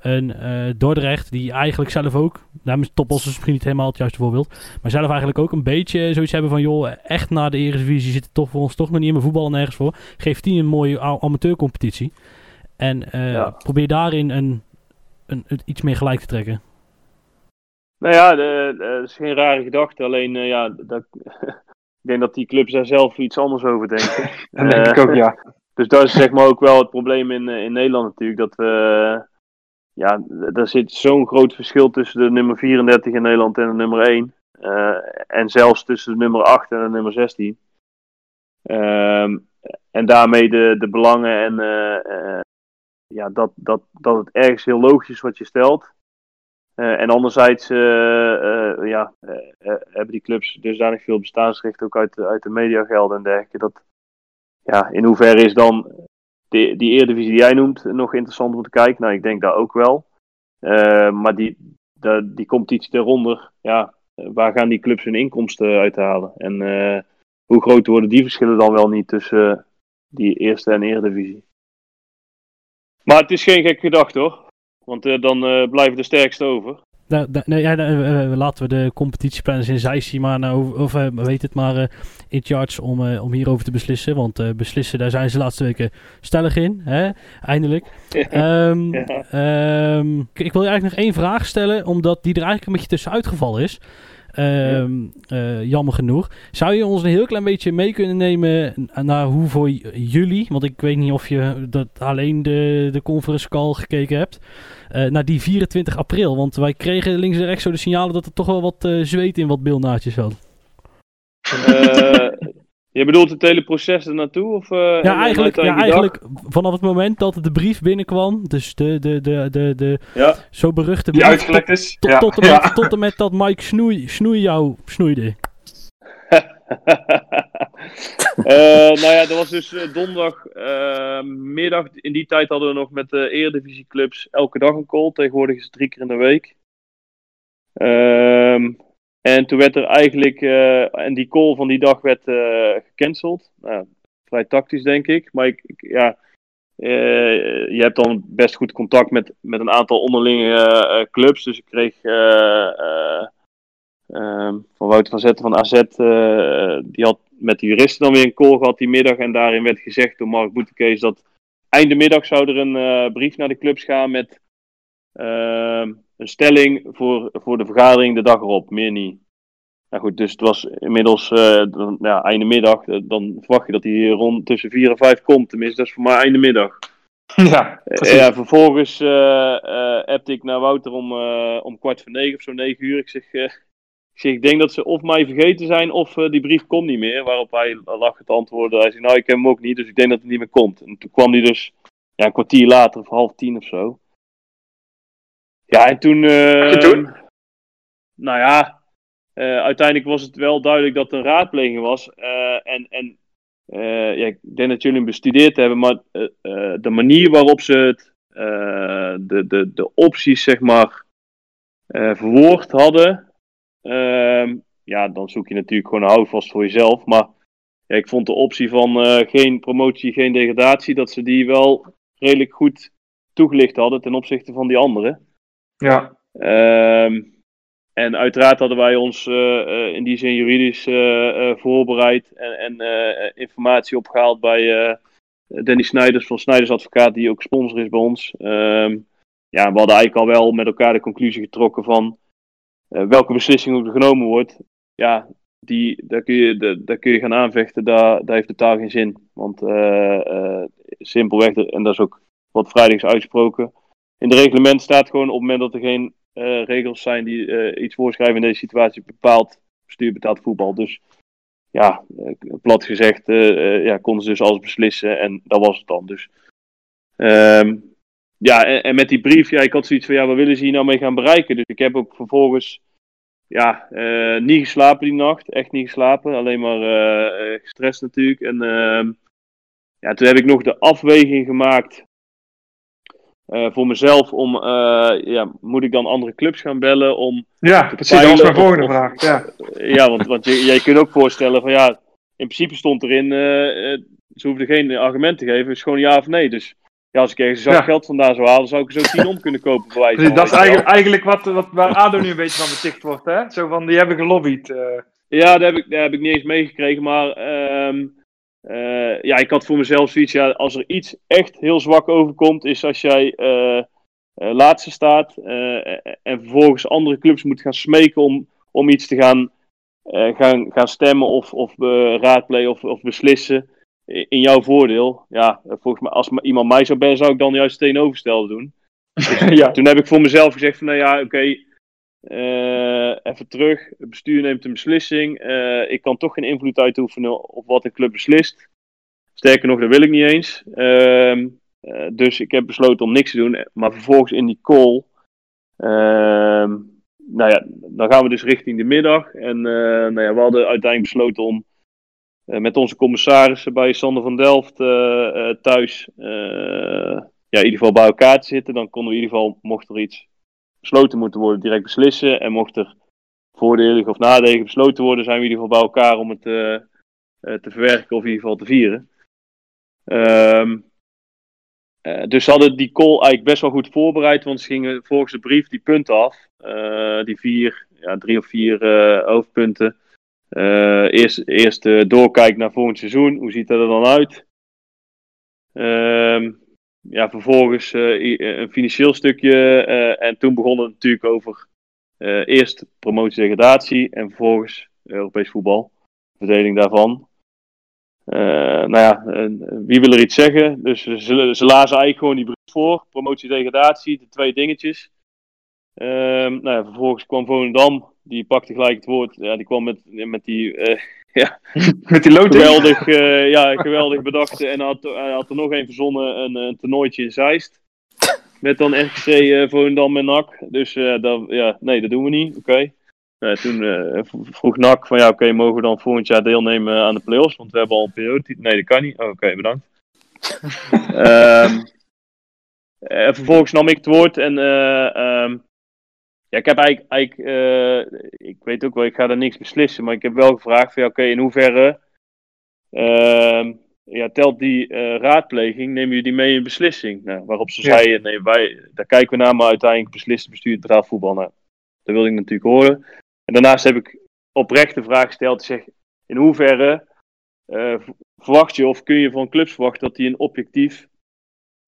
[0.00, 4.18] een eh, Dordrecht, die eigenlijk zelf ook, nou, Toppos is misschien niet helemaal het juiste
[4.18, 4.48] voorbeeld,
[4.82, 8.24] maar zelf eigenlijk ook een beetje zoiets hebben van, joh, echt na de Eredivisie zit
[8.24, 9.94] het toch voor ons toch nog niet in mijn voetballen nergens voor.
[10.16, 12.12] Geef die een mooie amateurcompetitie.
[12.76, 13.50] En eh, Ja.
[13.50, 14.62] probeer daarin een,
[15.26, 16.60] een, een- iets meer gelijk te trekken.
[17.98, 18.34] Nou ja,
[18.72, 20.02] dat is geen rare gedachte.
[20.02, 21.04] Alleen, eh, ja, dat,
[22.02, 24.30] ik denk dat die clubs daar zelf iets anders over denken.
[24.50, 25.36] Dat denk ik ook, ja.
[25.74, 28.38] Dus dat is zeg maar ook wel het probleem in, in Nederland natuurlijk.
[28.38, 29.28] Dat we,
[29.92, 30.22] ja,
[30.52, 34.34] er zit zo'n groot verschil tussen de nummer 34 in Nederland en de nummer 1.
[35.26, 37.58] en zelfs tussen de nummer 8 en de nummer 16.
[38.62, 39.38] Ehm,
[39.90, 41.54] en daarmee de, de belangen en
[43.06, 45.90] ja, dat, dat, dat het ergens heel logisch is wat je stelt.
[46.74, 49.12] En anderzijds ja,
[49.58, 53.58] hebben die clubs dusdanig veel bestaansrecht ook uit, uit de mediagelden en dergelijke.
[53.58, 53.82] Dat,
[54.62, 56.08] ja, in hoeverre is dan
[56.50, 59.02] die, die Eredivisie die jij noemt nog interessant om te kijken?
[59.02, 60.06] Nou, ik denk dat ook wel.
[61.12, 66.32] maar die, de, die competitie eronder, ja, waar gaan die clubs hun inkomsten uithalen?
[66.36, 66.54] En
[67.46, 69.66] hoe groot worden die verschillen dan wel niet tussen
[70.08, 71.44] die eerste en Eredivisie?
[73.04, 74.46] Maar het is geen gek gedacht hoor.
[74.84, 76.80] Want uh, dan blijven de sterkste over.
[77.10, 81.54] Nou, nee, ja, uh, laten we de competitieplanners in Zeissi maar, nou, of weet het
[81.54, 81.90] maar,
[82.28, 84.16] in charge om, om hierover te beslissen.
[84.16, 85.90] Want beslissen, daar zijn ze de laatste weken
[86.20, 87.10] stellig in, hè?
[87.42, 87.86] eindelijk.
[88.34, 89.98] um, ja.
[89.98, 92.88] um, ik wil je eigenlijk nog één vraag stellen, omdat die er eigenlijk een beetje
[92.88, 93.80] tussenuit gevallen is.
[94.40, 96.30] Um, uh, jammer genoeg.
[96.50, 100.64] Zou je ons een heel klein beetje mee kunnen nemen naar hoe voor jullie, want
[100.64, 104.38] ik weet niet of je dat alleen de, de conference call gekeken hebt,
[104.92, 106.36] uh, naar die 24 april.
[106.36, 109.04] Want wij kregen links en rechts zo de signalen dat er toch wel wat uh,
[109.04, 110.34] zweet in wat bilnaadjes had.
[112.92, 114.54] Je bedoelt het hele proces er naartoe?
[114.54, 116.18] Of, uh, ja, eigenlijk, ja, eigenlijk
[116.48, 120.34] vanaf het moment dat de brief binnenkwam, dus de, de, de, de, de ja.
[120.50, 121.22] zo beruchte brief.
[121.22, 121.96] Die uitgelekt is.
[121.98, 122.18] Tot, ja.
[122.18, 125.34] tot, en met, tot en met dat Mike Snoei, Snoei jou snoeide.
[126.30, 126.40] uh,
[129.02, 131.86] nou ja, dat was dus uh, donderdag uh, middag.
[131.94, 135.10] In die tijd hadden we nog met de Eredivisieclubs elke dag een call.
[135.12, 136.54] Tegenwoordig is het drie keer in de week.
[137.72, 138.70] Ehm
[139.20, 143.50] en toen werd er eigenlijk, uh, en die call van die dag werd uh, gecanceld.
[143.60, 143.86] Nou,
[144.24, 145.32] vrij tactisch denk ik.
[145.32, 146.16] Maar ik, ik ja,
[146.76, 151.44] uh, je hebt dan best goed contact met, met een aantal onderlinge clubs.
[151.44, 152.02] Dus ik kreeg
[154.06, 155.82] um, van Wouter van Zetten van AZ,
[156.84, 159.16] die had met de juristen dan weer een call gehad die middag.
[159.16, 161.24] En daarin werd gezegd door Mark Boetekees dat
[161.68, 164.48] einde middag zou er een brief naar de clubs gaan met ehm,
[165.12, 169.20] een stelling voor, voor de vergadering de dag erop, meer niet.
[169.90, 171.64] Nou goed, dus het was inmiddels uh,
[172.00, 172.84] ja, einde middag.
[172.84, 175.48] Dan verwacht je dat hij rond tussen 4 en 5 komt.
[175.48, 176.78] Tenminste, dat is voor mij einde middag.
[177.34, 181.12] Ja, uh, ja vervolgens uh, appte ik naar Wouter om,
[181.62, 182.98] om kwart voor negen of zo, negen uur.
[182.98, 186.66] Ik zeg, ik zeg, ik denk dat ze of mij vergeten zijn of die brief
[186.66, 187.24] komt niet meer.
[187.24, 188.80] Waarop hij lag het antwoorden.
[188.80, 190.48] Hij zei, nou ik heb hem ook niet, dus ik denk dat het niet meer
[190.48, 190.80] komt.
[190.80, 191.72] En toen kwam hij dus
[192.14, 193.98] ja, een kwartier later of half tien of zo.
[195.70, 196.22] Ja, en toen...
[196.80, 197.18] Toen?
[198.14, 198.80] Nou ja,
[199.34, 202.10] uh, uiteindelijk was het wel duidelijk dat er een raadpleging was.
[202.16, 203.18] Uh, en en
[204.16, 205.98] ja, ik denk dat jullie hem bestudeerd hebben, maar
[206.80, 208.12] de manier waarop ze het,
[209.28, 211.04] de, de, de opties, zeg maar,
[211.86, 213.32] verwoord hadden...
[213.82, 217.04] ehm, ja, dan zoek je natuurlijk gewoon een houvast voor jezelf.
[217.04, 217.28] Maar
[217.86, 222.54] ja, ik vond de optie van geen promotie, geen degradatie, dat ze die wel redelijk
[222.54, 222.90] goed
[223.32, 225.29] toegelicht hadden ten opzichte van die anderen.
[225.80, 226.16] Ja.
[227.04, 227.38] Um,
[227.92, 233.32] en uiteraard hadden wij ons uh, uh, in die zin juridisch uh, voorbereid en, en
[233.34, 234.98] informatie opgehaald bij
[235.46, 238.34] Danny Snijders van Snijders Advocaat, die ook sponsor is bij ons.
[238.38, 239.06] Um,
[239.48, 242.18] ja, we hadden eigenlijk al wel met elkaar de conclusie getrokken van
[242.88, 244.58] welke beslissing ook genomen wordt.
[244.94, 245.28] Ja,
[245.66, 249.30] die, daar, kun je, daar kun je gaan aanvechten, daar, daar heeft totaal geen zin.
[249.32, 249.58] Want
[250.98, 252.20] simpelweg, en dat is ook
[252.50, 253.72] wat vrijdags uitgesproken
[254.20, 257.46] in het reglement staat gewoon op het moment dat er geen uh, regels zijn die
[257.46, 260.74] uh, iets voorschrijven in deze situatie, bepaald bestuur betaalt voetbal.
[260.74, 261.00] Dus
[261.70, 263.22] ja, uh, plat gezegd,
[263.84, 266.06] ja, konden ze dus alles beslissen en dat was het dan.
[266.06, 266.28] Dus
[267.16, 267.94] um,
[268.36, 270.72] ja, en, met die brief, ja, ik had zoiets van, ja, wat willen ze hier
[270.72, 271.56] nou mee gaan bereiken?
[271.56, 272.80] Dus ik heb ook vervolgens,
[273.46, 273.88] ja,
[274.38, 276.80] niet geslapen die nacht, echt niet geslapen, alleen maar
[277.60, 278.40] gestrest natuurlijk.
[278.40, 279.12] En ehm,
[279.98, 282.04] ja, toen heb ik nog de afweging gemaakt
[283.50, 287.44] voor mezelf om, uh, ja, moet ik dan andere clubs gaan bellen om...
[287.58, 289.22] Ja, precies, dat was mijn volgende of, vraag.
[289.22, 289.44] Ja,
[289.76, 291.88] ja want, want je, je kunt ook voorstellen van ja,
[292.36, 293.28] in principe stond erin,
[294.34, 296.50] ze hoefden geen argument te geven, het is gewoon ja of nee.
[296.50, 296.74] Dus
[297.10, 297.82] ja, als ik ergens ja.
[297.82, 299.92] geld vandaan zou halen, zou ik er zo tien om kunnen kopen.
[299.92, 303.02] Voor wijze dat is eigenlijk, eigenlijk wat, wat, waar ADO nu een beetje van beticht
[303.02, 303.50] wordt, hè?
[303.50, 304.74] Zo van, die hebben gelobbyd.
[305.28, 307.28] Ja, daar heb, ik, daar heb ik niet eens meegekregen, maar...
[307.88, 308.18] Um,
[308.62, 312.64] uh, ja, ik had voor mezelf zoiets, ja, als er iets echt heel zwak overkomt,
[312.64, 315.36] is als jij uh, uh, laatste staat
[316.22, 319.50] en vervolgens andere clubs moet gaan smeken om, om iets te gaan,
[320.36, 321.74] gaan, gaan stemmen of, of
[322.20, 323.68] raadplegen of, of beslissen.
[324.04, 325.24] in jouw voordeel.
[325.28, 328.48] Ja, volgens mij, als ma- iemand mij zou bellen, zou ik dan juist het tegenovergestelde
[328.48, 328.72] doen.
[329.60, 329.70] ja.
[329.70, 331.56] Toen heb ik voor mezelf gezegd van, nou ja, oké,
[332.20, 333.88] eh, even terug.
[333.98, 335.38] Het bestuur neemt een beslissing.
[335.38, 338.68] Eh, ik kan toch geen invloed uitoefenen op wat een club beslist.
[339.34, 340.62] Sterker nog, dat wil ik niet eens.
[340.74, 341.48] Ehm,
[341.80, 343.66] eh, dus ik heb besloten om niks te doen.
[343.72, 345.02] Maar vervolgens in die call,
[345.76, 346.78] ehm,
[347.16, 349.34] nou ja, dan gaan we dus richting de middag.
[349.34, 351.64] En nou ja, we hadden uiteindelijk besloten om
[352.44, 354.76] met onze commissarissen bij Sander van Delft
[355.62, 358.74] thuis ja, in ieder geval bij elkaar te zitten.
[358.74, 360.28] Dan konden we in ieder geval, mocht er iets
[360.80, 362.40] besloten moeten worden, direct beslissen.
[362.40, 362.94] En mocht er
[363.60, 366.74] voordelig of nadelig besloten worden, zijn we in ieder geval bij elkaar om het eh,
[366.74, 366.80] eh,
[367.40, 369.08] te verwerken of in ieder geval te vieren.
[370.04, 370.78] Ehm,
[372.00, 375.32] eh, dus ze hadden die call eigenlijk best wel goed voorbereid, want ze gingen volgens
[375.32, 376.48] de brief die punten af.
[377.24, 378.84] Die vier, ja, drie of vier
[379.24, 379.96] hoofdpunten.
[381.10, 383.36] Eerst eerst doorkijken naar volgend seizoen.
[383.36, 384.46] Hoe ziet dat er dan uit?
[385.72, 386.52] Ehm,
[387.00, 389.82] ja, vervolgens eh, i- een financieel stukje.
[389.84, 391.66] eh, en toen begon het natuurlijk over
[392.16, 395.90] eh, eerst promotie-degradatie en vervolgens Europees voetbal.
[396.38, 397.28] Verdeling daarvan.
[398.24, 398.38] Eh,
[398.86, 399.46] nou ja, eh,
[399.86, 400.82] wie wil er iets zeggen?
[400.82, 401.18] Dus ze,
[401.54, 403.04] ze lazen eigenlijk gewoon die brief voor.
[403.10, 405.10] Promotie-degradatie, de twee dingetjes.
[405.94, 409.34] Ehm, nou ja, vervolgens kwam Volendam, die pakte gelijk het woord.
[409.34, 410.74] Ja, die kwam met, met die
[411.42, 411.50] eh,
[412.12, 412.54] Met die loting.
[412.54, 414.66] geweldig, eh, ja, geweldig bedachte.
[414.66, 417.80] En hij had, hij had er nog een verzonnen, een, een toernooitje in Zeist.
[418.60, 420.56] Met dan RKC, eh Volendam en NAC.
[420.68, 422.56] Dus eh, dat, ja, nee, dat doen we niet.
[422.56, 422.92] Oké.
[423.62, 427.20] Toen eh, vroeg NAC van ja, oké, mogen we dan volgend jaar deelnemen aan de
[427.24, 427.56] play-offs?
[427.56, 428.54] Want we hebben al een periode.
[428.58, 429.18] Nee, dat kan niet.
[429.18, 429.88] Oh, oké, bedankt.
[431.14, 431.82] Ehm,
[432.98, 435.56] eh, vervolgens nam ik het woord en eh, ehm,
[436.50, 440.04] ja, ik heb eigenlijk, eigenlijk eh, ik weet ook wel, ik ga daar niks beslissen,
[440.04, 442.00] maar ik heb wel gevraagd van ja, oké, in hoeverre
[442.90, 443.72] ehm,
[444.04, 447.24] ja, telt die eh, raadpleging, nemen jullie die mee in beslissing?
[447.24, 447.96] Nou, waarop ze Ja.
[447.96, 451.34] zeiden, nee, wij, daar kijken we naar, maar uiteindelijk beslist het bestuur het betaald voetbal.
[451.34, 451.50] Nou,
[452.02, 453.04] dat wilde ik natuurlijk horen.
[453.44, 454.18] En daarnaast heb ik
[454.52, 455.84] oprecht de vraag gesteld, zeg,
[456.26, 457.08] in hoeverre
[457.64, 458.00] eh,
[458.36, 461.08] verwacht je of kun je van clubs verwachten dat die een objectief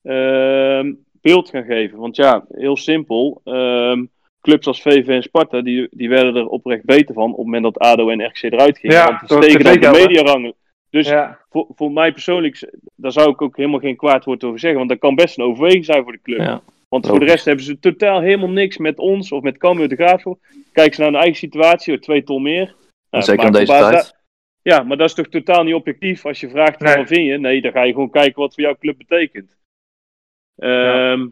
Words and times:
ehm, 0.03 0.95
beeld 1.21 1.49
gaan 1.49 1.65
geven? 1.65 1.99
Want 1.99 2.17
ja, 2.17 2.47
heel 2.49 2.77
simpel, 2.77 3.41
ehm, 3.45 4.05
clubs 4.43 4.67
als 4.67 4.83
VV 4.83 5.09
en 5.09 5.23
Sparta, 5.23 5.61
die, 5.61 5.89
die 5.91 6.09
werden 6.09 6.37
er 6.37 6.47
oprecht 6.49 6.85
beter 6.85 7.15
van 7.15 7.31
op 7.31 7.37
het 7.37 7.45
moment 7.45 7.63
dat 7.63 7.79
ADO 7.79 8.09
en 8.09 8.25
RKC 8.27 8.43
eruit 8.43 8.79
gingen. 8.79 8.97
Ja, 8.97 9.07
want 9.07 9.19
die 9.21 9.29
door 9.29 9.43
stegen 9.43 9.65
dan 9.83 9.93
de 9.93 9.99
mediarangen. 10.07 10.55
Dus 10.91 11.09
Ja. 11.09 11.39
voor, 11.51 11.67
voor 11.77 11.93
mij 11.93 12.13
persoonlijk, 12.13 12.73
daar 12.97 13.13
zou 13.13 13.31
ik 13.31 13.43
ook 13.43 13.57
helemaal 13.57 13.81
geen 13.81 13.97
kwaad 13.97 14.25
woord 14.25 14.45
over 14.45 14.59
zeggen. 14.59 14.79
Want 14.79 14.91
dat 14.91 14.99
kan 14.99 15.15
best 15.15 15.39
een 15.39 15.45
overweging 15.45 15.85
zijn 15.85 16.03
voor 16.03 16.13
de 16.13 16.21
club. 16.23 16.39
Ja. 16.39 16.63
Want 16.89 17.07
voor 17.07 17.19
de 17.19 17.25
rest 17.25 17.45
hebben 17.45 17.65
ze 17.65 17.79
totaal 17.79 18.21
helemaal 18.21 18.51
niks 18.51 18.77
met 18.79 18.99
ons 18.99 19.33
of 19.33 19.43
met 19.43 19.59
Cambuur 19.59 19.89
de 19.89 19.95
Graafschap. 19.95 20.39
Kijken 20.73 20.95
ze 20.95 21.01
naar 21.01 21.11
hun 21.11 21.21
eigen 21.21 21.39
situatie, 21.39 21.99
twee 21.99 22.23
ton 22.23 22.43
meer. 22.43 22.75
Nou, 23.11 23.25
Zeker 23.25 23.47
in 23.47 23.53
deze 23.53 23.73
tijd. 23.73 24.15
ja, 24.63 24.83
maar 24.83 24.97
dat 24.97 25.09
is 25.09 25.15
toch 25.15 25.29
totaal 25.29 25.65
niet 25.65 25.75
objectief 25.75 26.27
als 26.27 26.41
je 26.41 26.49
vraagt 26.51 26.81
Nee. 26.81 26.97
wat 26.97 27.07
vind 27.07 27.27
je? 27.27 27.39
Nee, 27.39 27.61
dan 27.61 27.73
ga 27.73 27.83
je 27.83 27.93
gewoon 27.93 28.11
kijken 28.11 28.41
wat 28.41 28.55
voor 28.55 28.63
jouw 28.63 28.77
club 28.77 28.99
betekent. 28.99 29.57
Ehm, 30.57 31.27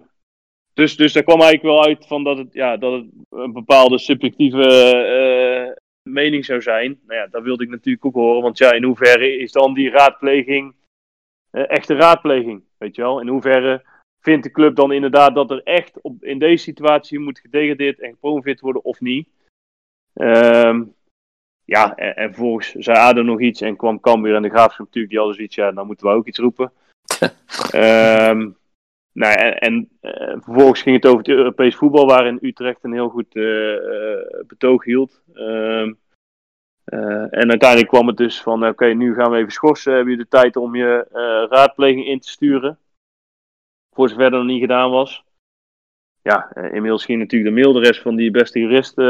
dus, 0.74 0.96
dus 0.96 1.12
daar 1.12 1.22
kwam 1.22 1.40
eigenlijk 1.40 1.74
wel 1.74 1.84
uit 1.84 2.06
van 2.06 2.24
dat 2.24 2.38
het, 2.38 2.52
ja, 2.52 2.76
dat 2.76 2.92
het 2.92 3.06
een 3.28 3.52
bepaalde 3.52 3.98
subjectieve 3.98 4.96
eh, 4.96 5.82
mening 6.12 6.44
zou 6.44 6.62
zijn. 6.62 7.00
Nou 7.06 7.20
ja, 7.20 7.26
dat 7.26 7.42
wilde 7.42 7.64
ik 7.64 7.70
natuurlijk 7.70 8.04
ook 8.04 8.14
horen. 8.14 8.42
Want 8.42 8.58
ja, 8.58 8.72
in 8.72 8.84
hoeverre 8.84 9.36
is 9.36 9.52
dan 9.52 9.74
die 9.74 9.90
raadpleging 9.90 10.74
eh, 11.50 11.70
echte 11.70 11.94
raadpleging? 11.94 12.62
Weet 12.78 12.96
je 12.96 13.02
wel? 13.02 13.20
In 13.20 13.28
hoeverre 13.28 13.82
vindt 14.20 14.44
de 14.44 14.50
club 14.50 14.76
dan 14.76 14.92
inderdaad 14.92 15.34
dat 15.34 15.50
er 15.50 15.62
echt 15.62 16.00
op, 16.00 16.24
in 16.24 16.38
deze 16.38 16.62
situatie 16.62 17.18
moet 17.18 17.38
gedegradeerd 17.38 18.00
en 18.00 18.10
gepromoveerd 18.10 18.60
worden 18.60 18.84
of 18.84 19.00
niet? 19.00 19.28
Ehm, 20.12 20.84
ja, 21.64 21.96
en, 21.96 22.16
en 22.16 22.28
vervolgens 22.28 22.70
zei 22.70 22.98
ADO 22.98 23.22
nog 23.22 23.40
iets 23.40 23.60
en 23.60 23.76
kwam 23.76 24.00
Cambuur 24.00 24.34
en 24.34 24.42
de 24.42 24.48
Graafschap 24.48 24.86
natuurlijk, 24.86 25.08
die 25.08 25.18
hadden 25.18 25.36
zoiets, 25.36 25.54
ja, 25.54 25.72
dan 25.72 25.86
moeten 25.86 26.06
we 26.06 26.12
ook 26.12 26.26
iets 26.26 26.38
roepen. 26.38 26.72
Ehm 27.70 28.48
nou, 29.20 29.34
en 29.34 29.58
en 29.58 29.88
eh, 30.00 30.36
vervolgens 30.40 30.82
ging 30.82 30.96
het 30.96 31.06
over 31.06 31.18
het 31.18 31.28
Europees 31.28 31.76
voetbal, 31.76 32.06
waarin 32.06 32.38
Utrecht 32.42 32.78
een 32.84 32.92
heel 32.92 33.08
goed 33.08 33.36
eh, 33.36 33.74
eh, 33.74 34.46
betoog 34.46 34.84
hield. 34.84 35.22
Ehm, 35.34 35.92
eh, 36.84 37.22
en 37.30 37.50
uiteindelijk 37.50 37.88
kwam 37.88 38.06
het 38.06 38.16
dus 38.16 38.42
van, 38.42 38.66
oké, 38.66 38.86
nu 38.86 39.14
gaan 39.14 39.30
we 39.30 39.36
even 39.36 39.52
schorsen. 39.52 39.96
Heb 39.96 40.06
je 40.06 40.16
de 40.16 40.28
tijd 40.28 40.56
om 40.56 40.76
je 40.76 41.06
raadpleging 41.50 42.06
in 42.06 42.20
te 42.20 42.28
sturen? 42.28 42.78
Voor 43.94 44.08
zover 44.08 44.30
dat 44.30 44.40
nog 44.40 44.50
niet 44.50 44.60
gedaan 44.60 44.90
was. 44.90 45.24
Ja, 46.22 46.54
inmiddels 46.54 47.04
ging 47.04 47.18
natuurlijk 47.18 47.54
de 47.54 47.60
mail 47.60 47.72
de 47.72 47.80
rest 47.80 48.02
van 48.02 48.16
die 48.16 48.30
beste 48.30 48.58
juristen 48.58 49.04